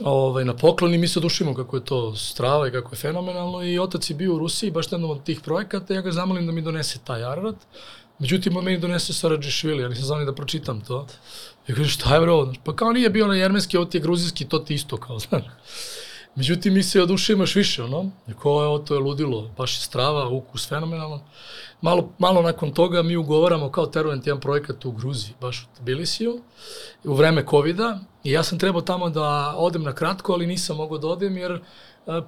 ovaj, 0.00 0.44
na 0.44 0.56
poklon 0.56 0.94
i 0.94 0.98
mi 0.98 1.08
se 1.08 1.18
odušimo 1.18 1.54
kako 1.54 1.76
je 1.76 1.84
to 1.84 2.16
strava 2.16 2.68
i 2.68 2.72
kako 2.72 2.94
je 2.94 2.98
fenomenalno 2.98 3.62
i 3.62 3.78
otac 3.78 4.10
je 4.10 4.16
bio 4.16 4.34
u 4.34 4.38
Rusiji 4.38 4.70
baš 4.70 4.90
na 4.90 4.96
jednom 4.96 5.10
od 5.10 5.24
tih 5.24 5.40
projekata 5.40 5.94
ja 5.94 6.00
ga 6.00 6.12
zamolim 6.12 6.46
da 6.46 6.52
mi 6.52 6.62
donese 6.62 6.98
taj 7.04 7.24
Ararat 7.24 7.56
Međutim, 8.20 8.56
on 8.56 8.64
meni 8.64 8.78
donese 8.78 9.12
Saradžišvili, 9.12 9.82
ja 9.82 9.88
nisam 9.88 10.04
znao 10.04 10.18
ni 10.18 10.26
da 10.26 10.34
pročitam 10.34 10.80
to. 10.80 11.06
Ja 11.68 11.74
kažem, 11.74 11.88
šta 11.88 12.14
je 12.14 12.20
bro? 12.20 12.52
Pa 12.64 12.76
kao 12.76 12.92
nije 12.92 13.10
bio 13.10 13.26
na 13.26 13.34
jermenski, 13.34 13.76
ovo 13.76 13.86
ti 13.86 13.98
je 13.98 14.02
gruzijski, 14.02 14.48
to 14.48 14.58
ti 14.58 14.74
isto 14.74 14.96
kao, 14.96 15.18
znaš. 15.18 15.44
Međutim, 16.36 16.74
mi 16.74 16.82
se 16.82 17.02
odušimo 17.02 17.44
više, 17.54 17.82
ono, 17.82 18.10
ko 18.38 18.62
je 18.62 18.66
ovo, 18.66 18.78
to 18.78 18.94
je 18.94 19.00
ludilo, 19.00 19.50
baš 19.56 19.76
je 19.76 19.80
strava, 19.80 20.28
ukus 20.28 20.68
fenomenalan. 20.68 21.20
Malo, 21.80 22.12
malo 22.18 22.42
nakon 22.42 22.72
toga 22.72 23.02
mi 23.02 23.16
ugovaramo 23.16 23.70
kao 23.70 23.86
Teruent 23.86 24.26
jedan 24.26 24.40
projekat 24.40 24.84
u 24.84 24.92
Gruziji, 24.92 25.34
baš 25.40 25.62
u 25.62 25.76
Tbilisiju, 25.76 26.40
u 27.04 27.14
vreme 27.14 27.44
covid 27.50 27.80
i 28.24 28.30
ja 28.30 28.42
sam 28.42 28.58
trebao 28.58 28.82
tamo 28.82 29.10
da 29.10 29.54
odem 29.56 29.82
na 29.82 29.92
kratko, 29.92 30.32
ali 30.32 30.46
nisam 30.46 30.76
mogao 30.76 30.98
da 30.98 31.08
odem 31.08 31.36
jer 31.36 31.52
e, 31.52 31.60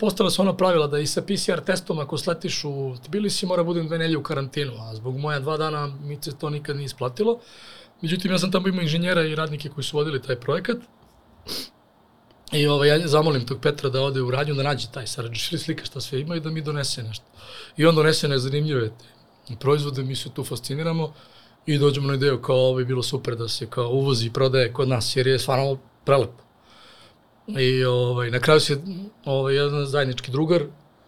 postala 0.01 0.31
su 0.31 0.43
ona 0.43 0.57
pravila 0.57 0.87
da 0.87 0.99
i 0.99 1.07
sa 1.07 1.23
PCR 1.23 1.61
testom 1.67 1.99
ako 1.99 2.19
sletiš 2.19 2.65
u 2.65 2.95
Tbilisi 3.07 3.47
mora 3.47 3.65
budem 3.65 3.87
dve 3.87 3.99
nelje 3.99 4.17
u 4.17 4.23
karantinu, 4.23 4.73
a 4.81 4.95
zbog 4.95 5.19
moja 5.19 5.41
dva 5.41 5.57
dana 5.57 5.87
mi 5.87 6.19
se 6.21 6.39
to 6.39 6.51
nikad 6.51 6.77
nije 6.77 6.87
isplatilo. 6.87 7.39
Međutim, 8.01 8.31
ja 8.31 8.39
sam 8.39 8.53
tamo 8.53 8.69
imao 8.69 8.83
inženjera 8.83 9.23
i 9.23 9.35
radnike 9.35 9.69
koji 9.69 9.85
su 9.85 9.97
vodili 9.97 10.23
taj 10.23 10.37
projekat 10.37 10.77
I 12.53 12.67
ovaj, 12.67 12.89
ja 12.89 13.09
zamolim 13.09 13.47
tog 13.47 13.61
Petra 13.61 13.91
da 13.91 14.03
ode 14.03 14.23
u 14.23 14.31
radnju, 14.31 14.55
da 14.55 14.63
nađe 14.63 14.89
taj 14.93 15.07
Saradžišvili 15.07 15.59
slika 15.63 15.85
šta 15.85 16.01
sve 16.01 16.21
ima 16.21 16.37
i 16.37 16.41
da 16.41 16.51
mi 16.51 16.63
donese 16.63 17.03
nešto. 17.03 17.25
I 17.77 17.87
on 17.87 17.95
donese 17.95 18.29
nezanimljive 18.29 18.89
te 19.49 19.55
proizvode, 19.61 20.03
mi 20.03 20.17
se 20.17 20.31
tu 20.35 20.45
fasciniramo 20.45 21.13
i 21.67 21.79
dođemo 21.79 22.09
na 22.09 22.15
ideju 22.15 22.43
kao 22.43 22.57
ovo 22.57 22.79
je 22.79 22.85
bilo 22.85 23.03
super 23.03 23.37
da 23.37 23.49
se 23.49 23.67
kao 23.67 23.89
uvozi 23.89 24.27
i 24.27 24.33
prodaje 24.33 24.73
kod 24.73 24.89
nas, 24.89 25.17
jer 25.17 25.27
je 25.27 25.39
stvarno 25.39 25.79
prelepo. 26.05 26.43
I 27.47 27.85
ovaj, 27.85 28.31
na 28.31 28.41
kraju 28.41 28.61
se 28.61 28.81
ovaj, 29.25 29.55
jedan 29.55 29.87
zajednički 29.87 30.31
drugar, 30.31 30.63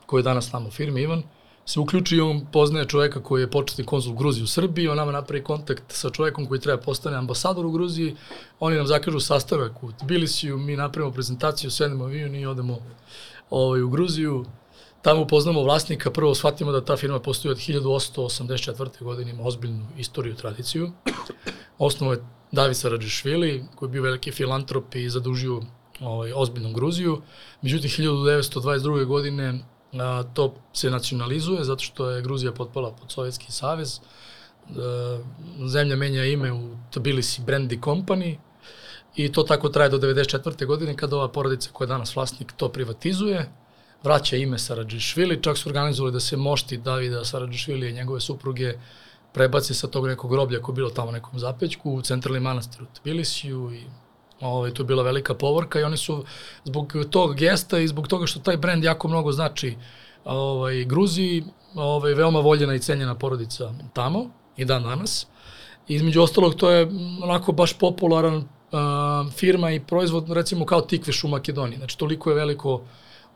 koji 0.07 0.21
je 0.21 0.23
danas 0.23 0.51
tamo 0.51 0.69
u 0.69 0.71
firmi, 0.71 1.03
Ivan, 1.03 1.23
se 1.67 1.81
uključi 1.81 2.17
i 2.17 2.21
on 2.21 2.47
poznaje 2.53 2.89
čoveka 2.89 3.23
koji 3.23 3.43
je 3.43 3.51
početni 3.51 3.85
konzul 3.85 4.15
Gruzije 4.15 4.45
u 4.45 4.47
Srbiji, 4.47 4.89
on 4.89 4.97
nama 4.97 5.13
napravi 5.13 5.45
kontakt 5.45 5.83
sa 5.89 6.11
čovekom 6.11 6.47
koji 6.47 6.61
treba 6.61 6.83
postane 6.83 7.17
ambasador 7.17 7.67
u 7.67 7.71
Gruziji, 7.71 8.17
oni 8.61 8.77
nam 8.77 8.87
zakažu 8.87 9.21
sastanak 9.21 9.83
u 9.83 9.93
Tbilisiju, 9.93 10.59
mi 10.59 10.77
napravimo 10.77 11.13
prezentaciju, 11.13 11.71
sedemo 11.71 12.05
avion 12.05 12.35
i 12.35 12.47
odemo 12.47 12.79
ovaj, 13.51 13.83
u 13.83 13.89
Gruziju, 13.89 14.45
tamo 15.03 15.23
upoznamo 15.23 15.63
vlasnika, 15.63 16.11
prvo 16.11 16.35
shvatimo 16.35 16.73
da 16.73 16.85
ta 16.85 16.97
firma 16.97 17.21
postoji 17.21 17.53
od 17.53 17.59
1884. 17.59 19.05
godine, 19.05 19.31
ima 19.31 19.43
ozbiljnu 19.43 19.87
istoriju, 19.99 20.35
tradiciju. 20.35 20.93
Osnovo 21.79 22.13
je 22.13 22.25
David 22.53 22.77
Saradžišvili, 22.77 23.65
koji 23.75 23.89
je 23.89 23.91
bio 23.91 24.03
veliki 24.03 24.33
filantrop 24.33 24.95
i 24.95 25.09
zadužio 25.11 25.63
ovaj, 26.01 26.33
ozbiljnu 26.35 26.73
Gruziju. 26.73 27.23
Međutim, 27.63 27.91
1922. 27.91 29.05
godine 29.05 29.65
to 30.35 30.55
se 30.73 30.91
nacionalizuje 30.91 31.65
zato 31.65 31.83
što 31.83 32.11
je 32.11 32.23
Gruzija 32.23 32.53
potpala 32.53 32.91
pod 32.93 33.13
Sovjetski 33.13 33.53
savez. 33.53 34.01
A, 34.01 35.19
zemlja 35.67 35.97
menja 35.97 36.25
ime 36.25 36.53
u 36.53 36.77
Tbilisi 36.91 37.43
Brandy 37.43 37.81
Company 37.81 38.37
i 39.17 39.33
to 39.33 39.43
tako 39.43 39.69
traje 39.69 39.91
do 39.91 39.99
94. 39.99 40.67
godine 40.67 40.97
kada 40.97 41.17
ova 41.17 41.29
porodica 41.29 41.71
koja 41.73 41.87
je 41.87 41.89
danas 41.89 42.17
vlasnik 42.17 42.53
to 42.57 42.69
privatizuje, 42.69 43.51
vraća 44.03 44.37
ime 44.37 44.59
Saradžišvili, 44.59 45.43
čak 45.43 45.59
su 45.59 45.69
organizovali 45.69 46.13
da 46.13 46.21
se 46.21 46.37
mošti 46.37 46.77
Davida 46.77 47.25
Saradžišvili 47.25 47.91
i 47.91 47.93
njegove 47.93 48.21
supruge 48.21 48.75
prebaci 49.33 49.75
sa 49.75 49.87
tog 49.87 50.07
nekog 50.07 50.31
groblja 50.31 50.63
koje 50.63 50.73
je 50.73 50.77
bilo 50.77 50.91
tamo 50.91 51.11
nekom 51.11 51.39
zapećku 51.39 51.91
u 51.91 52.03
centralni 52.03 52.41
manastir 52.41 52.83
u 52.83 52.87
Tbilisiju 53.01 53.73
i 53.73 53.85
Ovaj, 54.41 54.75
to 54.75 54.83
je 54.83 54.87
bila 54.87 55.03
velika 55.03 55.35
povorka 55.35 55.81
i 55.81 55.83
oni 55.83 55.97
su 55.97 56.25
zbog 56.65 56.95
tog 57.11 57.35
gesta 57.35 57.79
i 57.79 57.89
zbog 57.89 58.09
toga 58.09 58.27
što 58.27 58.41
taj 58.41 58.57
brend 58.57 58.85
jako 58.85 59.09
mnogo 59.09 59.33
znači 59.33 59.77
ovaj, 60.25 60.85
Gruziji, 60.85 61.45
ovaj, 61.75 62.15
veoma 62.15 62.41
voljena 62.41 62.75
i 62.75 62.79
cenjena 62.79 63.15
porodica 63.15 63.73
tamo 63.93 64.31
i 64.57 64.65
dan 64.65 64.83
danas. 64.83 65.27
Između 65.89 66.23
ostalog, 66.23 66.55
to 66.55 66.71
je 66.71 66.89
onako 67.23 67.53
baš 67.53 67.79
popularan 67.79 68.37
uh, 68.37 69.33
firma 69.33 69.71
i 69.71 69.81
proizvod, 69.81 70.31
recimo 70.31 70.67
kao 70.67 70.81
tikveš 70.81 71.25
u 71.25 71.29
Makedoniji. 71.29 71.79
Znači, 71.79 71.99
toliko 71.99 72.31
je 72.31 72.37
veliko, 72.37 72.83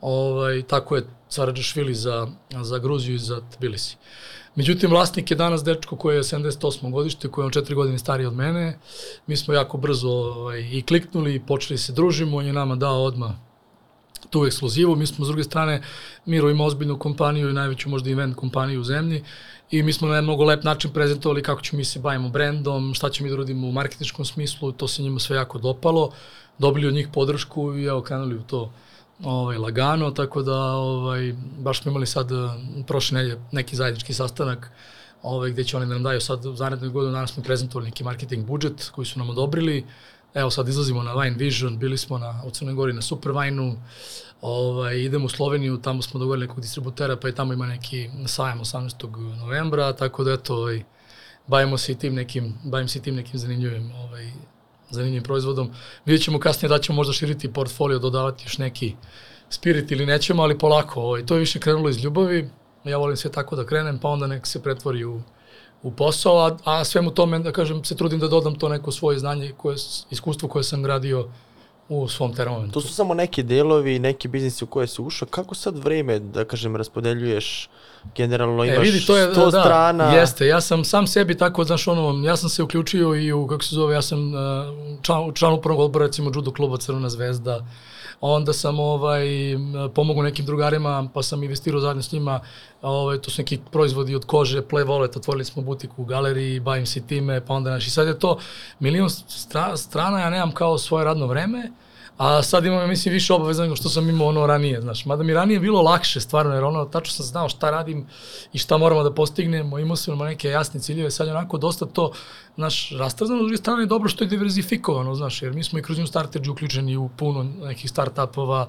ovaj, 0.01 0.63
tako 0.63 0.97
je 0.97 1.07
Caradžašvili 1.29 1.95
za, 1.95 2.27
za 2.63 2.79
Gruziju 2.79 3.15
i 3.15 3.19
za 3.19 3.41
Tbilisi. 3.57 3.97
Međutim, 4.59 4.91
vlasnik 4.91 5.31
je 5.31 5.37
danas 5.37 5.63
dečko 5.65 5.97
koji 5.97 6.17
je 6.17 6.23
78. 6.23 6.91
godište, 6.91 7.29
koji 7.29 7.43
je 7.43 7.47
on 7.47 7.53
četiri 7.53 7.75
godine 7.75 7.99
stariji 7.99 8.27
od 8.27 8.35
mene. 8.35 8.79
Mi 9.27 9.37
smo 9.37 9.55
jako 9.55 9.79
brzo 9.79 10.09
ovaj, 10.09 10.61
i 10.73 10.83
kliknuli 10.83 11.35
i 11.35 11.41
počeli 11.41 11.79
se 11.79 11.93
družimo, 11.93 12.37
on 12.37 12.47
je 12.47 12.53
nama 12.53 12.77
dao 12.77 13.05
odmah 13.05 13.31
tu 14.31 14.47
ekskluzivu. 14.47 14.97
Mi 14.97 15.07
smo 15.07 15.25
s 15.25 15.29
druge 15.29 15.45
strane, 15.45 15.83
Miro 16.27 16.51
ima 16.51 16.65
ozbiljnu 16.65 16.99
kompaniju 16.99 17.51
i 17.51 17.53
najveću 17.53 17.89
možda 17.89 18.11
event 18.11 18.37
kompaniju 18.37 18.81
u 18.81 18.85
zemlji 18.85 19.23
i 19.71 19.83
mi 19.83 19.93
smo 19.93 20.09
na 20.09 20.21
mnogo 20.21 20.45
lep 20.45 20.65
način 20.65 20.91
prezentovali 20.91 21.43
kako 21.43 21.61
ćemo 21.61 21.79
mi 21.79 21.85
se 21.85 22.01
bavimo 22.01 22.29
brendom, 22.29 22.95
šta 22.95 23.11
ćemo 23.11 23.25
mi 23.25 23.31
da 23.31 23.37
radimo 23.37 23.69
u 23.69 23.73
marketičkom 23.73 24.25
smislu, 24.25 24.73
to 24.73 24.89
se 24.89 25.03
njima 25.03 25.21
sve 25.21 25.37
jako 25.37 25.59
dopalo. 25.59 26.11
Dobili 26.59 26.87
od 26.87 26.95
njih 26.95 27.09
podršku 27.13 27.75
i 27.75 27.85
evo 27.85 28.03
krenuli 28.03 28.37
u 28.37 28.43
to 28.43 28.73
ovaj, 29.25 29.59
lagano, 29.59 30.11
tako 30.11 30.43
da 30.43 30.57
ovaj, 30.73 31.35
baš 31.59 31.83
smo 31.83 31.91
imali 31.91 32.07
sad 32.07 32.33
eh, 32.33 32.35
prošle 32.87 33.15
nedelje 33.15 33.41
neki 33.53 33.77
zajednički 33.77 34.15
sastanak 34.15 34.71
ovaj, 35.23 35.51
gde 35.51 35.65
će 35.65 35.77
oni 35.77 35.87
da 35.87 35.95
nam 35.95 36.03
daju 36.03 36.21
sad 36.21 36.47
u 36.47 36.57
zarednoj 36.57 36.91
godinu 36.91 37.13
danas 37.13 37.33
smo 37.33 37.43
prezentovali 37.43 37.91
neki 37.91 38.05
marketing 38.05 38.47
budžet 38.47 38.91
koji 38.95 39.07
su 39.07 39.19
nam 39.19 39.31
odobrili. 39.31 39.85
Evo 40.35 40.51
sad 40.51 40.69
izlazimo 40.69 41.03
na 41.03 41.15
Wine 41.15 41.39
Vision, 41.39 41.79
bili 41.79 41.99
smo 41.99 42.19
na, 42.19 42.43
u 42.47 42.51
Crnoj 42.51 42.75
Gori 42.75 42.93
na 42.93 43.03
Super 43.03 43.33
Vine-u, 43.33 43.77
ovaj, 44.41 44.99
idemo 44.99 45.27
u 45.27 45.29
Sloveniju, 45.29 45.79
tamo 45.79 46.03
smo 46.03 46.21
dogovorili 46.21 46.47
nekog 46.47 46.61
distributera, 46.61 47.17
pa 47.17 47.29
i 47.29 47.35
tamo 47.35 47.53
ima 47.53 47.67
neki 47.67 48.11
sajam 48.27 48.61
18. 48.61 49.37
novembra, 49.37 49.93
tako 49.93 50.25
da 50.25 50.33
eto, 50.33 50.55
ovaj, 50.55 50.83
bavimo 51.47 51.79
se 51.79 51.93
i 51.93 51.99
tim 51.99 52.15
nekim, 52.15 52.55
bavim 52.65 52.89
se 52.89 53.03
tim 53.03 53.15
nekim 53.15 53.39
zanimljivim 53.39 53.93
ovaj, 53.93 54.33
zanimljivim 54.91 55.23
proizvodom. 55.23 55.71
Vidjet 56.05 56.25
ćemo 56.25 56.41
kasnije 56.41 56.69
da 56.69 56.79
ćemo 56.79 56.97
možda 56.97 57.13
širiti 57.13 57.53
portfolio, 57.53 57.99
dodavati 57.99 58.45
još 58.47 58.59
neki 58.59 58.95
spirit 59.51 59.91
ili 59.91 60.07
nećemo, 60.07 60.43
ali 60.43 60.59
polako. 60.59 61.01
Ovaj, 61.01 61.27
to 61.27 61.35
je 61.35 61.41
više 61.41 61.61
krenulo 61.61 61.89
iz 61.89 62.05
ljubavi. 62.05 62.51
Ja 62.85 62.99
volim 62.99 63.17
sve 63.17 63.33
tako 63.33 63.57
da 63.57 63.67
krenem, 63.67 63.99
pa 63.99 64.09
onda 64.09 64.27
nek 64.27 64.47
se 64.47 64.63
pretvori 64.63 65.05
u, 65.05 65.21
u 65.83 65.93
posao, 65.93 66.47
a, 66.47 66.57
a 66.65 66.85
svemu 66.85 67.11
tome, 67.11 67.39
da 67.39 67.53
kažem, 67.53 67.85
se 67.85 67.97
trudim 67.97 68.21
da 68.21 68.29
dodam 68.29 68.55
to 68.55 68.69
neko 68.69 68.93
svoje 68.93 69.19
znanje, 69.19 69.53
koje, 69.57 69.77
iskustvo 70.11 70.49
koje 70.49 70.65
sam 70.65 70.83
gradio 70.83 71.29
u 71.89 72.09
svom 72.09 72.35
termometru. 72.35 72.73
To 72.73 72.81
su 72.81 72.95
samo 72.95 73.15
neki 73.15 73.43
delovi, 73.43 73.99
neki 73.99 74.29
biznisi 74.29 74.65
u 74.65 74.67
koje 74.67 74.87
si 74.87 75.03
ušao. 75.03 75.29
Kako 75.29 75.55
sad 75.55 75.79
vreme, 75.79 76.19
da 76.19 76.45
kažem, 76.45 76.77
raspodeljuješ 76.77 77.69
generalno 78.17 78.65
imaš 78.65 78.79
e, 78.79 78.81
vidi, 78.81 79.07
to 79.07 79.17
je, 79.17 79.29
100 79.29 79.51
da, 79.51 79.61
strana? 79.61 80.13
Jeste, 80.13 80.47
ja 80.47 80.61
sam 80.61 80.85
sam 80.85 81.07
sebi 81.07 81.37
tako, 81.37 81.65
znaš, 81.65 81.89
ono, 81.89 82.27
ja 82.27 82.37
sam 82.37 82.49
se 82.49 82.63
uključio 82.63 83.15
i 83.15 83.33
u, 83.33 83.47
kako 83.47 83.65
se 83.65 83.75
zove, 83.75 83.95
ja 83.95 84.03
sam 84.03 84.35
uh, 84.35 84.41
član, 85.03 85.33
član 85.35 85.53
upravnog 85.53 85.85
odbora, 85.85 86.07
recimo, 86.07 86.31
judo 86.35 86.53
kluba 86.53 86.77
Crvena 86.77 87.09
zvezda, 87.09 87.67
onda 88.21 88.53
sam 88.53 88.81
ovaj, 88.81 89.27
pomogao 89.95 90.23
nekim 90.23 90.45
drugarima, 90.45 91.09
pa 91.15 91.23
sam 91.23 91.43
investirao 91.43 91.81
zajedno 91.81 92.03
s 92.03 92.13
njima, 92.13 92.41
ovaj, 92.83 93.19
to 93.19 93.31
su 93.31 93.43
neki 93.43 93.59
proizvodi 93.73 94.15
od 94.15 94.25
kože, 94.25 94.63
Play 94.63 94.87
Wallet, 94.87 95.17
otvorili 95.17 95.45
smo 95.45 95.63
butiku 95.63 96.03
u 96.03 96.05
galeriji, 96.05 96.61
bavim 96.61 96.87
se 96.87 97.07
time, 97.07 97.41
pa 97.47 97.55
onda, 97.55 97.71
znaš, 97.71 97.87
i 97.87 97.91
sad 97.91 98.07
je 98.07 98.19
to 98.19 98.39
milion 98.81 99.11
stra, 99.11 99.77
strana, 99.77 100.21
ja 100.21 100.31
nemam 100.31 100.53
kao 100.53 100.79
svoje 100.79 101.05
radno 101.05 101.27
vreme, 101.27 101.71
A 102.19 102.43
sad 102.43 102.65
imam, 102.65 102.89
mislim, 102.89 103.13
više 103.13 103.35
obaveza 103.35 103.63
nego 103.63 103.77
što 103.77 103.89
sam 103.89 104.09
imao 104.09 104.29
ono 104.29 104.47
ranije, 104.47 104.81
znaš. 104.81 105.07
Mada 105.07 105.23
mi 105.23 105.35
ranije 105.35 105.61
bilo 105.61 105.83
lakše, 105.83 106.21
stvarno, 106.21 106.55
jer 106.55 106.65
ono, 106.65 106.85
tačno 106.85 107.13
sam 107.13 107.27
znao 107.27 107.49
šta 107.49 107.71
radim 107.71 108.07
i 108.53 108.59
šta 108.59 108.79
moramo 108.79 109.03
da 109.03 109.15
postignemo, 109.15 109.79
imao 109.79 109.97
sam 109.97 110.19
neke 110.19 110.49
jasne 110.49 110.81
ciljeve, 110.81 111.11
sad 111.11 111.27
je 111.27 111.33
onako 111.33 111.59
dosta 111.59 111.87
to, 111.87 112.13
znaš, 112.57 112.91
rastrzano, 112.99 113.37
s 113.37 113.41
druge 113.41 113.57
strane 113.57 113.83
je 113.83 113.87
dobro 113.87 114.09
što 114.09 114.25
je 114.25 114.29
diverzifikovano, 114.29 115.15
znaš, 115.15 115.43
jer 115.43 115.53
mi 115.53 115.65
smo 115.65 115.79
i 115.79 115.83
kroz 115.83 115.99
New 115.99 116.07
Starterđu 116.07 116.53
uključeni 116.53 116.97
u 116.97 117.09
puno 117.09 117.47
nekih 117.63 117.91
startupova, 117.91 118.67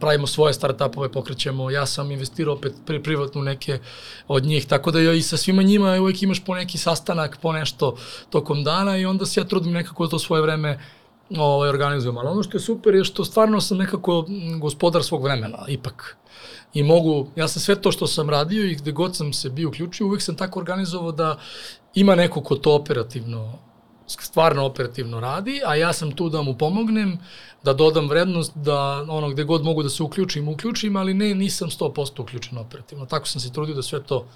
pravimo 0.00 0.26
svoje 0.26 0.54
startupove, 0.54 1.12
pokrećemo, 1.12 1.70
ja 1.70 1.86
sam 1.86 2.10
investirao 2.10 2.54
opet 2.54 2.72
pri, 2.86 3.02
privatno 3.02 3.42
neke 3.42 3.78
od 4.28 4.44
njih, 4.44 4.66
tako 4.66 4.90
da 4.90 5.00
i 5.00 5.22
sa 5.22 5.36
svima 5.36 5.62
njima 5.62 6.00
uvek 6.00 6.22
imaš 6.22 6.44
po 6.44 6.54
neki 6.54 6.78
sastanak, 6.78 7.38
po 7.42 7.52
nešto 7.52 7.96
tokom 8.30 8.64
dana 8.64 8.96
i 8.96 9.06
onda 9.06 9.26
se 9.26 9.40
ja 9.40 9.44
trudim 9.44 9.72
nekako 9.72 10.06
to 10.06 10.18
svoje 10.18 10.42
vreme 10.42 10.78
ovaj, 11.30 11.68
organizujem. 11.68 12.18
Ali 12.18 12.28
ono 12.28 12.42
što 12.42 12.56
je 12.56 12.60
super 12.60 12.94
je 12.94 13.04
što 13.04 13.24
stvarno 13.24 13.60
sam 13.60 13.78
nekako 13.78 14.26
gospodar 14.58 15.02
svog 15.02 15.22
vremena, 15.22 15.58
ipak. 15.68 16.16
I 16.74 16.82
mogu, 16.82 17.26
ja 17.36 17.48
sam 17.48 17.62
sve 17.62 17.80
to 17.80 17.92
što 17.92 18.06
sam 18.06 18.30
radio 18.30 18.64
i 18.64 18.74
gde 18.74 18.92
god 18.92 19.16
sam 19.16 19.32
se 19.32 19.50
bio 19.50 19.68
uključio, 19.68 20.06
uvek 20.06 20.22
sam 20.22 20.36
tako 20.36 20.60
organizovao 20.60 21.12
da 21.12 21.38
ima 21.94 22.14
neko 22.14 22.42
ko 22.42 22.56
to 22.56 22.74
operativno 22.74 23.58
stvarno 24.06 24.64
operativno 24.64 25.20
radi, 25.20 25.60
a 25.66 25.74
ja 25.74 25.92
sam 25.92 26.12
tu 26.12 26.28
da 26.28 26.42
mu 26.42 26.58
pomognem, 26.58 27.18
da 27.62 27.72
dodam 27.72 28.08
vrednost, 28.08 28.52
da 28.54 29.06
ono 29.08 29.28
gde 29.30 29.44
god 29.44 29.64
mogu 29.64 29.82
da 29.82 29.88
se 29.88 30.02
uključim, 30.02 30.48
uključim, 30.48 30.96
ali 30.96 31.14
ne, 31.14 31.34
nisam 31.34 31.70
100% 31.70 32.22
uključen 32.22 32.58
operativno. 32.58 33.06
Tako 33.06 33.28
sam 33.28 33.40
se 33.40 33.52
trudio 33.52 33.74
da 33.74 33.82
sve 33.82 34.02
to 34.02 34.26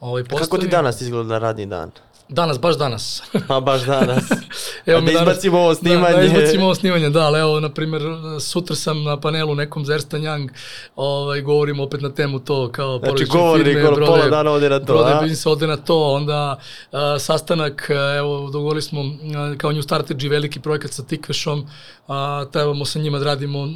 ovaj, 0.00 0.24
postavim. 0.24 0.44
Kako 0.44 0.58
ti 0.58 0.68
danas 0.68 1.00
izgleda 1.00 1.38
radni 1.38 1.66
dan? 1.66 1.90
Danas, 2.30 2.60
baš 2.60 2.78
danas. 2.78 3.22
Pa 3.48 3.60
baš 3.60 3.82
danas. 3.82 4.24
evo 4.86 4.98
A 4.98 5.00
da 5.00 5.12
izbacimo 5.12 5.58
ovo 5.58 5.74
snimanje. 5.74 6.14
Da, 6.14 6.16
da 6.16 6.24
izbacimo 6.24 6.64
ovo 6.64 6.74
snimanje, 6.74 7.10
da, 7.10 7.20
ali 7.20 7.40
evo, 7.40 7.60
na 7.60 7.68
primjer, 7.68 8.02
sutra 8.40 8.76
sam 8.76 9.04
na 9.04 9.20
panelu 9.20 9.54
nekom 9.54 9.84
za 9.84 9.94
Ernst 9.94 10.12
Young, 10.12 10.48
ovaj, 10.96 11.40
govorim 11.40 11.80
opet 11.80 12.00
na 12.00 12.10
temu 12.14 12.38
to, 12.38 12.72
kao 12.72 12.98
znači, 12.98 13.24
govornik, 13.24 13.66
firme, 13.66 13.88
ono, 13.88 14.06
pola 14.06 14.28
dana 14.28 14.50
ode 14.50 14.68
na 14.68 14.78
to, 14.78 14.84
brode 14.84 15.12
a? 15.12 15.20
biznisa 15.20 15.50
ode 15.50 15.66
na 15.66 15.76
to, 15.76 16.12
onda 16.12 16.58
a, 16.92 17.18
sastanak, 17.18 17.90
evo, 18.18 18.50
dogovorili 18.50 18.82
smo 18.82 19.00
a, 19.00 19.54
kao 19.58 19.72
New 19.72 19.82
Strategy 19.82 20.30
veliki 20.30 20.60
projekat 20.60 20.90
sa 20.90 21.02
Tikvešom, 21.02 21.66
a, 22.10 22.44
trebamo 22.52 22.84
sa 22.84 22.98
njima 22.98 23.18
da 23.18 23.24
radimo 23.24 23.68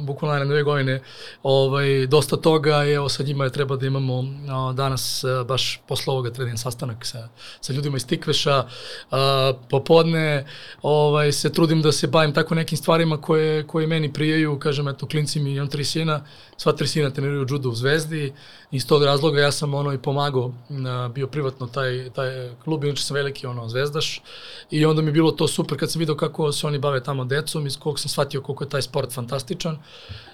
bukvalno 0.00 0.32
naredne 0.32 0.54
dve 0.54 0.62
godine. 0.62 1.00
Ovaj, 1.42 2.06
dosta 2.06 2.36
toga 2.36 2.84
i 2.84 2.92
evo 2.92 3.08
sa 3.08 3.22
njima 3.22 3.44
je 3.44 3.52
treba 3.52 3.76
da 3.76 3.86
imamo 3.86 4.24
a, 4.48 4.72
danas 4.72 5.24
a, 5.24 5.44
baš 5.44 5.80
posle 5.88 6.12
ovoga 6.12 6.30
trening 6.30 6.58
sastanak 6.58 7.06
sa, 7.06 7.28
sa 7.60 7.72
ljudima 7.72 7.96
iz 7.96 8.06
Tikveša, 8.06 8.64
a, 9.10 9.52
popodne 9.70 10.46
ovaj, 10.82 11.32
se 11.32 11.52
trudim 11.52 11.82
da 11.82 11.92
se 11.92 12.06
bavim 12.06 12.32
tako 12.34 12.54
nekim 12.54 12.78
stvarima 12.78 13.20
koje, 13.20 13.66
koje 13.66 13.86
meni 13.86 14.12
prijaju, 14.12 14.58
kažem, 14.58 14.88
eto, 14.88 15.06
klinci 15.06 15.40
mi 15.40 15.54
imam 15.54 15.68
tri 15.68 15.84
sina, 15.84 16.24
sva 16.56 16.72
tri 16.72 16.86
sina 16.88 17.10
treniraju 17.10 17.46
judo 17.50 17.68
u 17.68 17.74
Zvezdi, 17.74 18.32
iz 18.74 18.86
tog 18.86 19.04
razloga 19.04 19.40
ja 19.40 19.52
sam 19.52 19.74
ono 19.74 19.92
i 19.92 19.98
pomagao, 19.98 20.52
bio 21.14 21.26
privatno 21.26 21.66
taj, 21.66 22.10
taj 22.10 22.50
klub, 22.64 22.84
inače 22.84 23.02
sam 23.02 23.14
veliki 23.14 23.46
ono 23.46 23.68
zvezdaš. 23.68 24.22
I 24.70 24.84
onda 24.84 25.02
mi 25.02 25.08
je 25.08 25.12
bilo 25.12 25.30
to 25.30 25.48
super 25.48 25.78
kad 25.78 25.90
sam 25.90 26.00
video 26.00 26.16
kako 26.16 26.52
se 26.52 26.66
oni 26.66 26.78
bave 26.78 27.02
tamo 27.02 27.24
decom, 27.24 27.63
iz 27.66 27.78
kog 27.78 28.00
sam 28.00 28.08
shvatio 28.08 28.42
koliko 28.42 28.64
je 28.64 28.70
taj 28.70 28.82
sport 28.82 29.12
fantastičan 29.12 29.78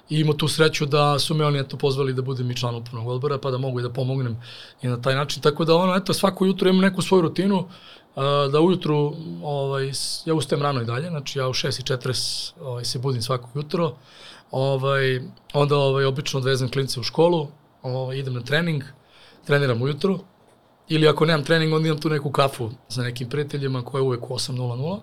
i 0.08 0.20
imao 0.20 0.34
tu 0.34 0.48
sreću 0.48 0.86
da 0.86 1.18
su 1.18 1.34
me 1.34 1.46
oni 1.46 1.58
eto 1.58 1.76
pozvali 1.76 2.12
da 2.12 2.22
budem 2.22 2.50
i 2.50 2.56
član 2.56 2.74
upravnog 2.74 3.08
odbora 3.08 3.38
pa 3.38 3.50
da 3.50 3.58
mogu 3.58 3.80
i 3.80 3.82
da 3.82 3.90
pomognem 3.90 4.42
i 4.82 4.88
na 4.88 5.02
taj 5.02 5.14
način. 5.14 5.42
Tako 5.42 5.64
da 5.64 5.76
ono 5.76 5.96
eto 5.96 6.14
svako 6.14 6.44
jutro 6.44 6.68
imam 6.68 6.80
neku 6.80 7.02
svoju 7.02 7.22
rutinu 7.22 7.68
da 8.52 8.60
ujutru 8.60 9.14
ovaj 9.42 9.92
ja 10.24 10.34
ustajem 10.34 10.62
rano 10.62 10.82
i 10.82 10.84
dalje, 10.84 11.08
znači 11.08 11.38
ja 11.38 11.48
u 11.48 11.52
6:40 11.52 12.52
ovaj 12.60 12.84
se 12.84 12.98
budim 12.98 13.22
svako 13.22 13.48
jutro. 13.54 13.96
Ovaj 14.50 15.20
onda 15.54 15.76
ovaj 15.76 16.04
obično 16.04 16.38
odvezem 16.38 16.70
klince 16.70 17.00
u 17.00 17.02
školu, 17.02 17.48
ovaj 17.82 18.18
idem 18.18 18.34
na 18.34 18.40
trening, 18.40 18.82
treniram 19.46 19.82
ujutru. 19.82 20.18
Ili 20.88 21.08
ako 21.08 21.26
nemam 21.26 21.44
trening, 21.44 21.74
onda 21.74 21.88
imam 21.88 22.00
tu 22.00 22.08
neku 22.08 22.30
kafu 22.30 22.70
sa 22.88 23.02
nekim 23.02 23.28
prijateljima 23.28 23.82
koja 23.82 24.00
je 24.00 24.02
uvek 24.02 24.30
u 24.30 24.34
8.00 24.34 25.00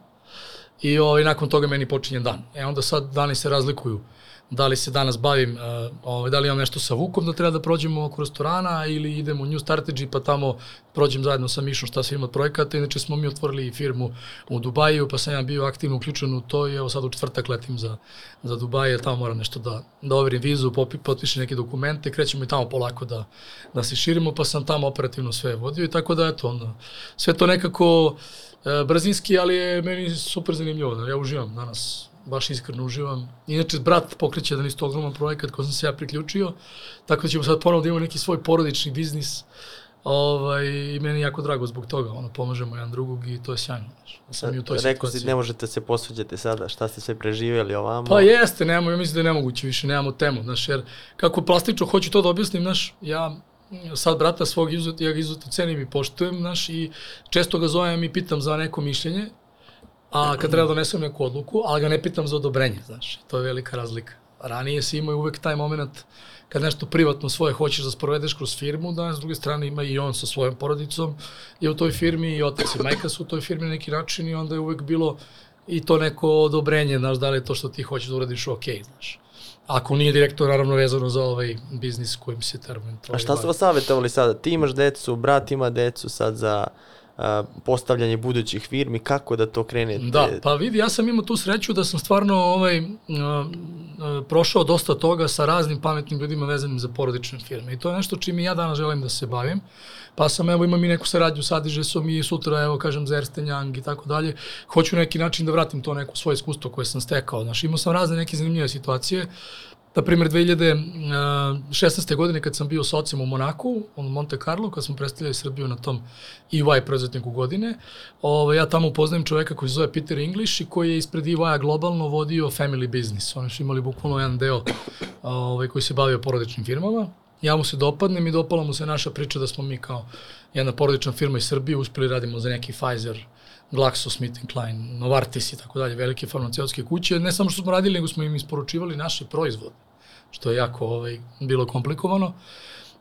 i 0.82 0.99
ovaj, 0.99 1.23
nakon 1.23 1.49
toga 1.49 1.67
meni 1.67 1.88
počinje 1.88 2.19
dan. 2.19 2.41
E 2.55 2.65
onda 2.65 2.82
sad 2.82 3.13
dani 3.13 3.36
se 3.36 3.49
razlikuju 3.49 4.01
da 4.49 4.67
li 4.67 4.75
se 4.75 4.91
danas 4.91 5.19
bavim, 5.19 5.51
uh, 5.55 5.97
ovaj, 6.03 6.32
da 6.32 6.39
li 6.39 6.47
imam 6.47 6.57
nešto 6.57 6.80
sa 6.80 6.93
Vukom 6.93 7.25
da 7.25 7.34
treba 7.34 7.51
da 7.51 7.61
prođemo 7.61 8.05
oko 8.05 8.21
restorana 8.21 8.86
ili 8.86 9.17
idemo 9.17 9.43
u 9.43 9.45
New 9.45 9.59
Strategy 9.59 10.07
pa 10.11 10.19
tamo 10.19 10.57
prođem 10.93 11.23
zajedno 11.23 11.47
sa 11.47 11.61
Mišom 11.61 11.88
šta 11.88 12.03
se 12.03 12.15
ima 12.15 12.25
od 12.25 12.32
projekata. 12.32 12.78
Inače 12.78 12.99
smo 12.99 13.15
mi 13.15 13.28
otvorili 13.28 13.71
firmu 13.71 14.15
u 14.49 14.59
Dubaju 14.59 15.07
pa 15.09 15.17
sam 15.17 15.34
ja 15.34 15.41
bio 15.41 15.65
aktivno 15.65 15.95
uključen 15.95 16.34
u 16.34 16.41
to 16.41 16.67
i 16.67 16.75
evo 16.75 16.89
sad 16.89 17.03
u 17.03 17.09
četvrtak 17.09 17.49
letim 17.49 17.80
za, 17.80 17.97
za 18.43 18.55
Dubaj 18.55 18.97
tamo 18.97 19.15
moram 19.15 19.38
nešto 19.38 19.59
da, 19.59 19.84
da 20.01 20.15
overim 20.15 20.41
vizu, 20.41 20.71
popi, 20.71 20.97
potpišem 20.97 21.41
neke 21.41 21.55
dokumente, 21.55 22.11
krećemo 22.11 22.43
i 22.43 22.47
tamo 22.47 22.69
polako 22.69 23.05
da, 23.05 23.25
da 23.73 23.84
se 23.84 23.95
širimo 23.95 24.32
pa 24.36 24.45
sam 24.45 24.65
tamo 24.65 24.88
operativno 24.88 25.32
sve 25.32 25.55
vodio 25.55 25.86
i 25.86 25.91
tako 25.91 26.15
da 26.15 26.28
eto 26.28 26.49
onda 26.49 26.73
sve 27.17 27.34
to 27.34 27.47
nekako 27.47 28.15
e, 28.15 28.46
brzinski, 28.87 29.37
ali 29.37 29.55
je 29.55 29.81
meni 29.81 30.09
super 30.09 30.55
zanimljivo, 30.55 30.95
da 30.95 31.09
ja 31.09 31.17
uživam 31.17 31.55
danas 31.55 32.09
baš 32.25 32.49
iskreno 32.49 32.83
uživam. 32.83 33.29
Inače, 33.47 33.79
brat 33.79 34.15
pokreće 34.17 34.53
jedan 34.53 34.65
isto 34.65 34.85
ogroman 34.85 35.13
projekat 35.13 35.51
koji 35.51 35.65
sam 35.65 35.73
se 35.73 35.85
ja 35.85 35.93
priključio, 35.93 36.51
tako 37.05 37.21
da 37.21 37.27
ćemo 37.27 37.43
sad 37.43 37.59
ponovno 37.61 37.83
da 37.83 37.87
imamo 37.87 37.99
neki 37.99 38.17
svoj 38.17 38.43
porodični 38.43 38.91
biznis 38.91 39.43
ovaj, 40.03 40.65
i 40.65 40.99
meni 40.99 41.19
je 41.19 41.21
jako 41.21 41.41
drago 41.41 41.67
zbog 41.67 41.85
toga, 41.85 42.11
ono, 42.11 42.29
pomažemo 42.29 42.75
jedan 42.75 42.91
drugog 42.91 43.27
i 43.27 43.43
to 43.43 43.51
je 43.51 43.57
sjajno. 43.57 43.85
Da 44.27 44.34
sam 44.34 44.55
i 44.55 44.59
u 44.59 44.63
toj 44.63 44.77
Rekao 44.84 45.09
si, 45.09 45.25
ne 45.25 45.35
možete 45.35 45.67
se 45.67 45.81
posveđati 45.81 46.38
sada, 46.38 46.67
šta 46.67 46.88
ste 46.88 47.01
sve 47.01 47.15
preživjeli 47.15 47.75
ovamo? 47.75 48.07
Pa 48.07 48.21
jeste, 48.21 48.65
nemamo, 48.65 48.91
ja 48.91 48.97
mislim 48.97 49.13
da 49.13 49.19
je 49.19 49.34
nemoguće 49.34 49.67
više, 49.67 49.88
nemamo 49.88 50.11
temu, 50.11 50.43
znaš, 50.43 50.69
jer 50.69 50.81
kako 51.17 51.41
plastično 51.41 51.85
hoću 51.85 52.11
to 52.11 52.21
da 52.21 52.29
objasnim, 52.29 52.63
znaš, 52.63 52.95
ja 53.01 53.35
sad 53.95 54.18
brata 54.18 54.45
svog 54.45 54.73
izut, 54.73 55.02
ja 55.02 55.11
ga 55.11 55.19
izuzetno 55.19 55.52
cenim 55.52 55.81
i 55.81 55.89
poštujem, 55.89 56.38
znaš, 56.38 56.69
i 56.69 56.91
često 57.30 57.60
ga 57.60 57.68
zovem 57.68 58.03
i 58.03 58.14
pitam 58.14 58.41
za 58.41 58.57
neko 58.57 58.81
mišljenje, 58.81 59.30
a 60.11 60.38
kad 60.38 60.52
treba 60.52 60.68
da 60.68 60.73
donesem 60.73 61.02
neku 61.02 61.23
odluku, 61.23 61.61
ali 61.65 61.81
ga 61.81 61.89
ne 61.89 62.02
pitam 62.02 62.27
za 62.27 62.35
odobrenje, 62.35 62.80
znaš, 62.85 63.19
to 63.27 63.38
je 63.38 63.44
velika 63.44 63.77
razlika. 63.77 64.14
Ranije 64.41 64.81
si 64.81 64.98
imao 64.98 65.15
uvek 65.15 65.39
taj 65.39 65.56
moment 65.56 66.03
kad 66.49 66.61
nešto 66.61 66.85
privatno 66.85 67.30
svoje 67.30 67.53
hoćeš 67.53 67.85
da 67.85 67.91
sprovedeš 67.91 68.34
kroz 68.34 68.57
firmu, 68.57 68.91
da 68.91 69.14
s 69.14 69.19
druge 69.19 69.35
strane 69.35 69.68
ima 69.68 69.84
i 69.84 69.99
on 69.99 70.14
sa 70.14 70.26
svojom 70.26 70.56
porodicom 70.56 71.15
je 71.60 71.69
u 71.69 71.76
toj 71.76 71.91
firmi 71.91 72.35
i 72.35 72.44
otac 72.44 72.76
i 72.76 72.84
majka 72.84 73.10
su 73.10 73.23
u 73.23 73.26
toj 73.26 73.41
firmi 73.41 73.64
na 73.64 73.69
neki 73.69 73.91
način 73.91 74.27
i 74.27 74.35
onda 74.35 74.56
je 74.56 74.60
uvek 74.60 74.81
bilo 74.81 75.18
i 75.68 75.81
to 75.81 75.98
neko 75.98 76.30
odobrenje, 76.30 76.98
znaš, 76.98 77.18
da 77.18 77.30
li 77.30 77.38
je 77.38 77.45
to 77.45 77.56
što 77.56 77.69
ti 77.69 77.84
hoćeš 77.84 78.10
da 78.10 78.15
uradiš 78.15 78.48
ok, 78.48 78.64
znaš. 78.84 79.19
Ako 79.68 79.95
nije 79.95 80.11
direktno 80.11 80.48
naravno 80.48 80.76
vezano 80.76 81.10
za 81.10 81.23
ovaj 81.23 81.56
biznis 81.72 82.15
kojim 82.15 82.41
se 82.41 82.57
termin. 82.57 82.98
A 83.11 83.18
šta 83.18 83.38
su 83.38 83.48
vas 83.48 83.57
savjetovali 83.57 84.10
sada? 84.10 84.34
Ti 84.34 84.52
imaš 84.52 84.73
decu, 84.73 85.15
brat 85.15 85.52
ima 85.52 85.69
decu 85.69 86.10
sad 86.10 86.35
za 86.35 86.68
postavljanje 87.65 88.18
budućih 88.18 88.68
firmi, 88.68 88.99
kako 88.99 89.35
da 89.35 89.45
to 89.45 89.64
krenete? 89.64 90.06
Da, 90.06 90.30
pa 90.44 90.53
vidi, 90.53 90.77
ja 90.77 90.89
sam 90.89 91.10
imao 91.10 91.26
tu 91.26 91.38
sreću 91.38 91.73
da 91.73 91.84
sam 91.84 91.99
stvarno 91.99 92.35
ovaj, 92.35 92.84
prošao 94.30 94.64
dosta 94.64 94.95
toga 94.95 95.27
sa 95.27 95.45
raznim 95.45 95.81
pametnim 95.81 96.19
ljudima 96.19 96.45
vezanim 96.45 96.80
za 96.80 96.88
porodične 96.88 97.39
firme 97.39 97.73
i 97.73 97.80
to 97.80 97.89
je 97.89 97.95
nešto 97.95 98.15
čime 98.15 98.44
ja 98.44 98.53
danas 98.53 98.77
želim 98.77 99.02
da 99.02 99.10
se 99.10 99.27
bavim. 99.27 99.61
Pa 100.15 100.30
sam, 100.30 100.49
evo, 100.49 100.65
imam 100.65 100.84
i 100.84 100.88
neku 100.88 101.07
saradnju 101.07 101.44
sa 101.44 101.56
Adižesom 101.56 102.10
i 102.10 102.23
sutra, 102.23 102.61
evo, 102.61 102.77
kažem, 102.77 103.07
za 103.07 103.18
Ernst 103.18 103.38
Young 103.38 103.77
i 103.77 103.81
tako 103.81 104.06
dalje. 104.06 104.35
Hoću 104.68 104.95
neki 104.95 105.19
način 105.19 105.45
da 105.45 105.52
vratim 105.52 105.81
to 105.81 105.94
neko 105.94 106.15
svoje 106.15 106.34
iskustvo 106.34 106.72
koje 106.72 106.85
sam 106.85 107.02
stekao. 107.02 107.44
Znaš, 107.44 107.64
imao 107.64 107.77
sam 107.77 107.94
razne 107.94 108.18
neke 108.18 108.38
zanimljive 108.38 108.68
situacije. 108.68 109.27
Na 109.98 110.03
primjer, 110.03 110.30
2016. 110.30 112.15
godine 112.15 112.41
kad 112.41 112.56
sam 112.56 112.68
bio 112.68 112.84
s 112.84 112.94
ocem 112.94 113.22
u 113.22 113.26
Monaku, 113.26 113.84
u 113.95 114.03
Monte 114.03 114.38
Carlo, 114.45 114.72
kad 114.72 114.86
smo 114.86 114.95
predstavljali 114.95 115.34
Srbiju 115.34 115.68
na 115.68 115.76
tom 115.76 116.02
EY 116.52 116.82
prezetniku 116.86 117.32
godine, 117.32 117.78
ovaj, 118.22 118.57
ja 118.57 118.65
tamo 118.65 118.88
upoznajem 118.88 119.24
čoveka 119.24 119.56
koji 119.56 119.69
se 119.69 119.74
zove 119.74 119.94
Peter 119.94 120.19
English 120.19 120.61
i 120.61 120.65
koji 120.65 120.91
je 120.91 120.98
ispred 120.98 121.26
EY-a 121.28 121.57
globalno 121.57 122.07
vodio 122.07 122.48
family 122.48 122.88
business. 122.88 123.36
Oni 123.36 123.49
su 123.49 123.64
imali 123.64 123.82
bukvalno 123.82 124.19
jedan 124.19 124.38
deo 124.38 124.64
ovaj, 125.24 125.68
koji 125.68 125.82
se 125.82 125.94
bavio 125.94 126.22
porodičnim 126.22 126.65
firmama. 126.65 127.07
Ja 127.41 127.56
mu 127.56 127.64
se 127.64 127.78
dopadnem 127.78 128.28
i 128.28 128.32
dopala 128.32 128.64
mu 128.64 128.74
se 128.74 128.86
naša 128.86 129.11
priča 129.11 129.40
da 129.40 129.48
smo 129.48 129.64
mi 129.64 129.78
kao 129.78 130.06
jedna 130.53 130.72
porodična 130.72 131.11
firma 131.11 131.38
iz 131.38 131.48
Srbije 131.48 131.78
uspeli 131.78 132.07
radimo 132.07 132.40
za 132.40 132.49
neki 132.49 132.74
Pfizer, 132.74 133.26
GlaxoSmithKline, 133.72 134.99
Novartis 134.99 135.53
i 135.53 135.57
tako 135.57 135.80
dalje, 135.80 135.95
velike 135.95 136.28
farmaceutske 136.28 136.84
kuće. 136.84 137.19
Ne 137.19 137.32
samo 137.32 137.49
što 137.49 137.61
smo 137.61 137.72
radili, 137.72 137.94
nego 137.94 138.07
smo 138.07 138.24
im 138.24 138.36
isporučivali 138.36 138.95
naše 138.95 139.26
proizvode, 139.26 139.86
što 140.38 140.51
je 140.51 140.57
jako 140.57 140.85
ovaj, 140.85 141.19
bilo 141.39 141.65
komplikovano. 141.65 142.34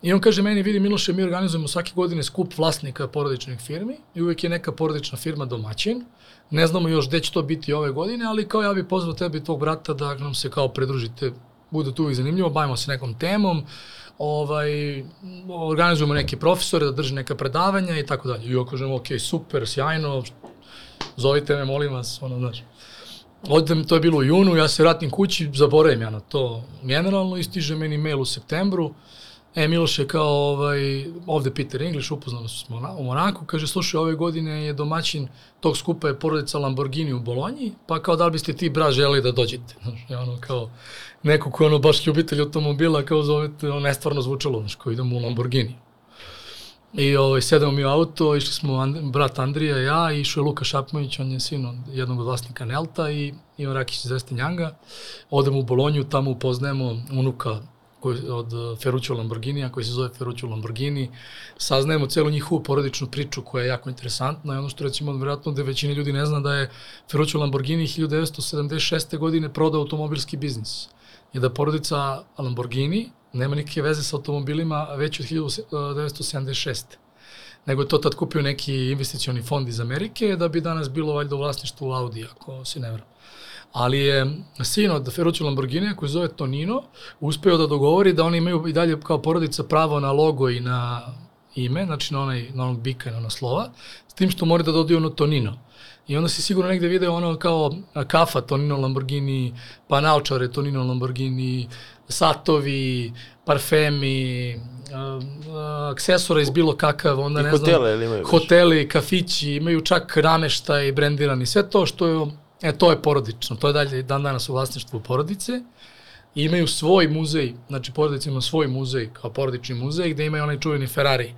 I 0.02 0.12
on 0.12 0.20
kaže 0.20 0.42
meni, 0.42 0.62
vidi 0.62 0.80
Miloše, 0.80 1.12
mi 1.12 1.22
organizujemo 1.22 1.68
svake 1.68 1.92
godine 1.94 2.22
skup 2.22 2.54
vlasnika 2.58 3.08
porodičnih 3.08 3.58
firmi 3.60 3.96
i 4.14 4.22
uvek 4.22 4.44
je 4.44 4.50
neka 4.50 4.72
porodična 4.72 5.18
firma 5.18 5.44
domaćin. 5.44 6.04
Ne 6.50 6.66
znamo 6.66 6.88
još 6.88 7.08
gde 7.08 7.20
će 7.20 7.32
to 7.32 7.42
biti 7.42 7.72
ove 7.72 7.90
godine, 7.92 8.24
ali 8.26 8.48
kao 8.48 8.62
ja 8.62 8.72
bih 8.74 8.84
pozvao 8.88 9.14
tebe 9.14 9.38
i 9.38 9.44
tvog 9.44 9.60
brata 9.60 9.94
da 9.94 10.14
nam 10.14 10.34
se 10.34 10.50
kao 10.50 10.68
pridružite, 10.68 11.32
bude 11.70 11.92
tu 11.94 12.02
uvijek 12.02 12.16
zanimljivo, 12.16 12.50
bavimo 12.50 12.76
se 12.76 12.90
nekom 12.90 13.14
temom, 13.18 13.62
ovaj, 14.18 15.04
organizujemo 15.48 16.14
neke 16.14 16.36
profesore 16.36 16.86
da 16.86 16.92
drže 16.92 17.14
neka 17.14 17.34
predavanja 17.34 17.98
i 17.98 18.06
tako 18.06 18.28
dalje. 18.28 18.46
I 18.46 18.52
ja 18.52 18.64
kažem, 18.64 18.92
ok, 18.92 19.06
super, 19.20 19.68
sjajno, 19.68 20.22
zovite 21.16 21.56
me, 21.56 21.64
molim 21.64 21.92
vas, 21.92 22.22
ono, 22.22 22.38
znaš. 22.38 22.62
Odem, 23.48 23.85
to 23.85 23.94
je 23.94 24.01
bilo 24.01 24.18
u 24.18 24.23
junu, 24.23 24.56
ja 24.56 24.68
se 24.68 24.82
vratim 24.82 25.10
kući, 25.10 25.51
zaboravim 25.55 26.02
ja 26.02 26.10
na 26.10 26.20
to 26.20 26.62
generalno, 26.82 27.36
istiže 27.36 27.77
meni 27.77 27.98
mail 27.98 28.20
u 28.20 28.24
septembru, 28.24 28.94
E, 29.56 29.68
Miloš 29.68 29.98
je 29.98 30.06
kao 30.09 30.28
ovaj, 30.28 31.06
ovde 31.27 31.51
Peter 31.55 31.82
English, 31.82 32.12
upoznali 32.12 32.48
smo 32.48 32.81
na, 32.81 32.93
u 32.93 33.05
Monaku, 33.05 33.44
kaže, 33.44 33.66
slušaj, 33.66 33.98
ove 33.98 34.14
godine 34.14 34.66
je 34.66 34.73
domaćin 34.73 35.28
tog 35.60 35.77
skupa 35.77 36.09
je 36.09 36.18
porodica 36.18 36.59
Lamborghini 36.59 37.12
u 37.12 37.20
Bolonji, 37.20 37.73
pa 37.86 38.02
kao 38.02 38.16
da 38.16 38.27
li 38.27 38.32
biste 38.32 38.52
ti, 38.52 38.70
bra, 38.70 38.90
želi 38.90 39.23
da 39.23 39.32
dođete? 39.32 39.74
Znaš, 39.82 40.20
ono 40.20 40.40
kao, 40.40 40.70
neko 41.23 41.51
ko 41.51 41.64
je 41.64 41.66
ono 41.66 41.78
baš 41.78 42.06
ljubitelj 42.06 42.40
automobila, 42.40 43.02
kao 43.02 43.23
zovete, 43.23 43.70
ono 43.70 43.81
nestvarno 43.81 44.23
zvučalo, 44.23 44.60
znaš, 44.60 44.74
kao 44.74 44.93
idemo 44.93 45.16
u 45.16 45.20
Lamborghini. 45.20 45.74
I 46.97 47.16
ovaj, 47.16 47.43
sedemo 47.43 47.73
mi 47.73 47.85
u 47.85 47.89
auto, 47.89 48.36
išli 48.36 48.52
smo 48.52 48.78
And, 48.78 49.12
brat 49.12 49.39
Andrija, 49.39 49.78
ja, 49.78 50.12
i 50.12 50.20
išao 50.20 50.40
je 50.40 50.44
Luka 50.44 50.64
Šapmović, 50.64 51.18
on 51.18 51.32
je 51.32 51.40
sin 51.40 51.66
od 51.66 51.77
jednog 51.93 52.18
od 52.18 52.27
vlasnika 52.27 52.64
Nelta 52.64 53.10
i 53.10 53.35
Ivan 53.59 53.74
Rakić 53.74 54.05
iz 54.05 54.10
Estinjanga. 54.10 54.77
Odemo 55.31 55.59
u 55.59 55.62
Bolonju, 55.62 56.05
tamo 56.05 56.31
upoznajemo 56.31 57.02
unuka 57.12 57.60
koji, 58.01 58.31
od 58.31 58.78
Ferruccio 58.82 59.16
Lamborghinija, 59.16 59.73
koji 59.73 59.85
se 59.85 59.93
zove 59.93 60.09
Ferruccio 60.09 60.48
Lamborghini. 60.48 61.10
Saznajemo 61.59 62.06
celu 62.06 62.31
njihovu 62.31 62.62
porodičnu 62.62 63.06
priču 63.06 63.43
koja 63.43 63.62
je 63.62 63.68
jako 63.68 63.90
interesantna 63.90 64.55
i 64.55 64.59
ono 64.59 64.68
što 64.68 64.85
recimo 64.85 65.12
vjerojatno 65.12 65.52
da 65.52 65.62
većina 65.62 65.94
ljudi 65.94 66.12
ne 66.12 66.27
zna 66.27 66.40
da 66.40 66.55
je 66.55 66.70
Ferruccio 67.10 67.40
Lamborghini 67.40 67.86
1976. 67.86 69.18
godine 69.18 69.52
prodao 69.52 69.81
automobilski 69.81 70.36
biznis. 70.36 70.89
I 71.32 71.40
da 71.40 71.51
porodica 71.51 72.23
Lamborghini 72.39 73.10
nema 73.36 73.54
nikakve 73.54 73.82
veze 73.82 74.02
sa 74.02 74.16
automobilima 74.16 74.84
već 74.96 75.20
od 75.20 75.26
1976 75.26 76.84
nego 77.66 77.82
je 77.82 77.88
to 77.88 77.98
tad 77.98 78.14
kupio 78.14 78.42
neki 78.42 78.90
investicioni 78.90 79.42
fond 79.42 79.68
iz 79.68 79.80
Amerike 79.80 80.36
da 80.36 80.48
bi 80.48 80.60
danas 80.60 80.90
bilo 80.90 81.14
valjda 81.14 81.34
u 81.34 81.38
vlasništvu 81.38 81.92
Audi, 81.92 82.24
ako 82.24 82.64
se 82.64 82.80
ne 82.80 82.90
vram. 82.90 83.06
Ali 83.72 83.98
je 83.98 84.26
sin 84.64 84.90
od 84.90 85.14
Ferruccio 85.14 85.46
Lamborghini, 85.46 85.96
koji 85.96 86.08
zove 86.08 86.28
Tonino, 86.28 86.82
uspeo 87.20 87.56
da 87.56 87.66
dogovori 87.66 88.12
da 88.12 88.24
oni 88.24 88.38
imaju 88.38 88.68
i 88.68 88.72
dalje 88.72 89.00
kao 89.00 89.22
porodica 89.22 89.64
pravo 89.64 90.00
na 90.00 90.12
logo 90.12 90.50
i 90.50 90.60
na 90.60 91.02
ime, 91.54 91.84
znači 91.84 92.14
na, 92.14 92.22
onaj, 92.22 92.50
na 92.54 92.64
onog 92.64 92.80
bika 92.80 93.10
i 93.10 93.12
na 93.12 93.18
ona 93.18 93.30
slova, 93.30 93.68
s 94.08 94.14
tim 94.14 94.30
što 94.30 94.44
mora 94.44 94.62
da 94.62 94.72
dodaju 94.72 94.98
ono 94.98 95.10
Tonino. 95.10 95.58
I 96.08 96.16
onda 96.16 96.28
si 96.28 96.42
sigurno 96.42 96.70
negde 96.70 96.88
video 96.88 97.14
ono 97.14 97.36
kao 97.36 97.70
kafa 98.08 98.40
Tonino 98.40 98.76
Lamborghini, 98.76 99.54
pa 99.88 100.00
naočare 100.00 100.52
Tonino 100.52 100.84
Lamborghini, 100.84 101.68
satovi, 102.08 103.12
parfemi, 103.44 104.60
aksesora 105.90 106.40
iz 106.40 106.50
bilo 106.50 106.76
kakav, 106.76 107.20
onda 107.20 107.40
I 107.40 107.42
ne 107.42 107.50
hotele, 107.50 107.78
znam, 107.78 107.92
ili 107.92 108.04
imaju 108.04 108.26
hoteli, 108.26 108.88
kafići, 108.88 109.50
imaju 109.52 109.80
čak 109.80 110.16
rameštaj 110.16 110.92
brendirani, 110.92 111.46
sve 111.46 111.70
to 111.70 111.86
što 111.86 112.06
je, 112.06 112.26
e, 112.62 112.72
to 112.72 112.90
je 112.90 113.02
porodično, 113.02 113.56
to 113.56 113.66
je 113.66 113.72
dalje 113.72 114.02
dan 114.02 114.22
danas 114.22 114.48
u 114.48 114.52
vlasništvu 114.52 115.00
porodice, 115.00 115.52
I 116.36 116.44
imaju 116.44 116.66
svoj 116.66 117.08
muzej, 117.08 117.54
znači 117.68 117.92
porodica 117.92 118.30
ima 118.30 118.40
svoj 118.40 118.66
muzej 118.68 119.08
kao 119.12 119.30
porodični 119.32 119.74
muzej 119.74 120.10
gde 120.12 120.26
imaju 120.26 120.42
onaj 120.42 120.58
čuveni 120.60 120.86
Ferrari 120.86 121.30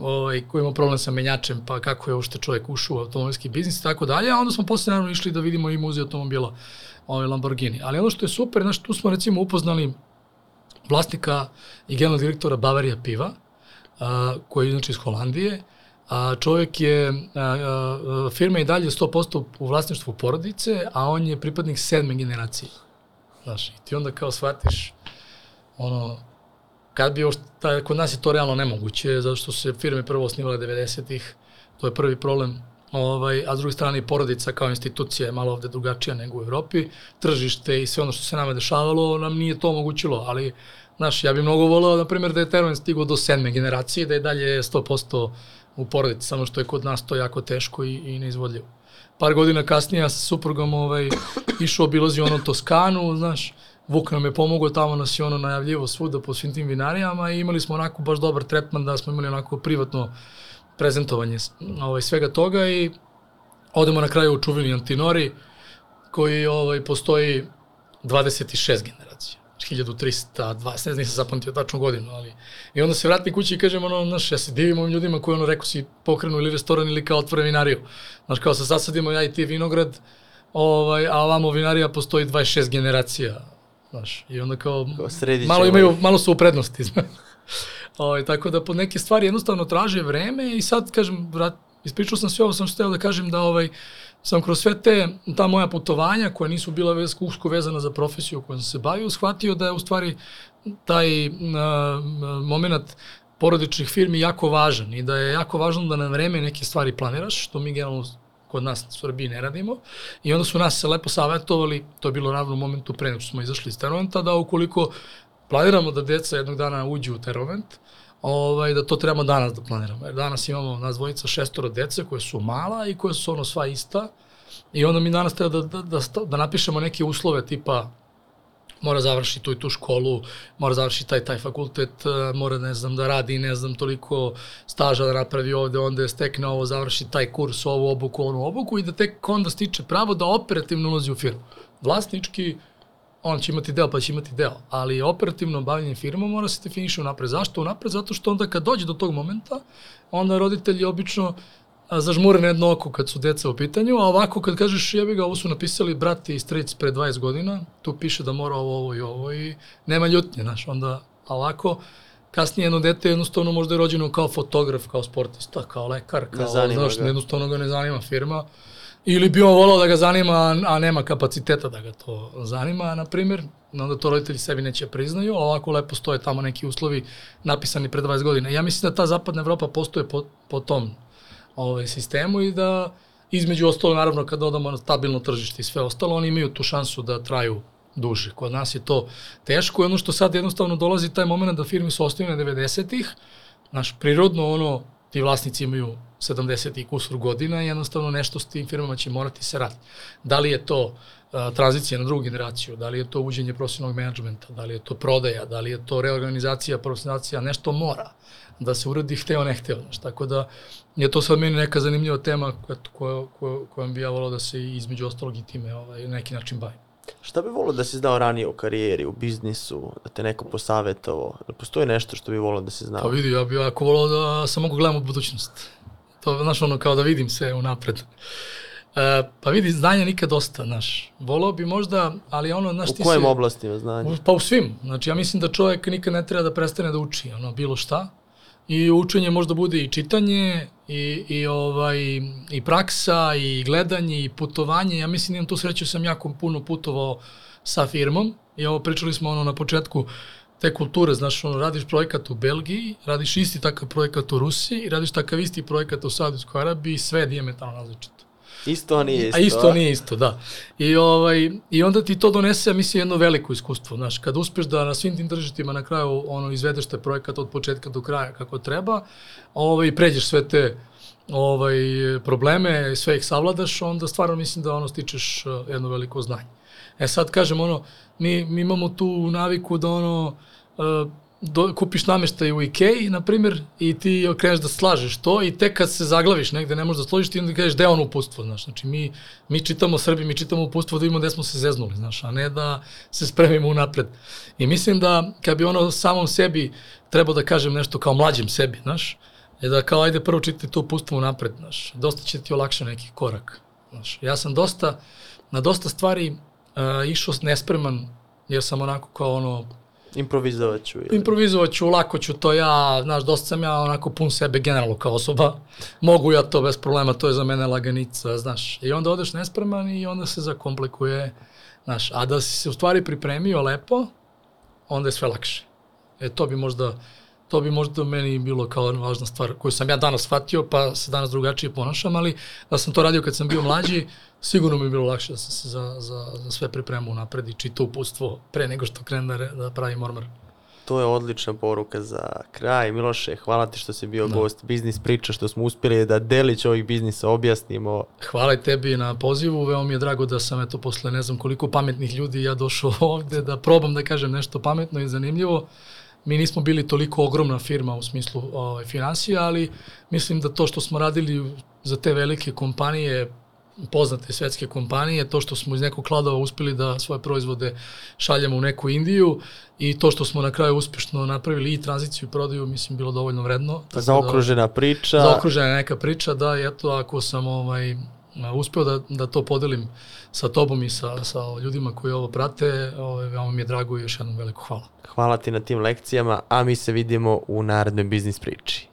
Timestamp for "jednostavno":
89.26-89.64, 163.08-163.52, 167.06-167.48, 190.34-190.76, 197.66-198.10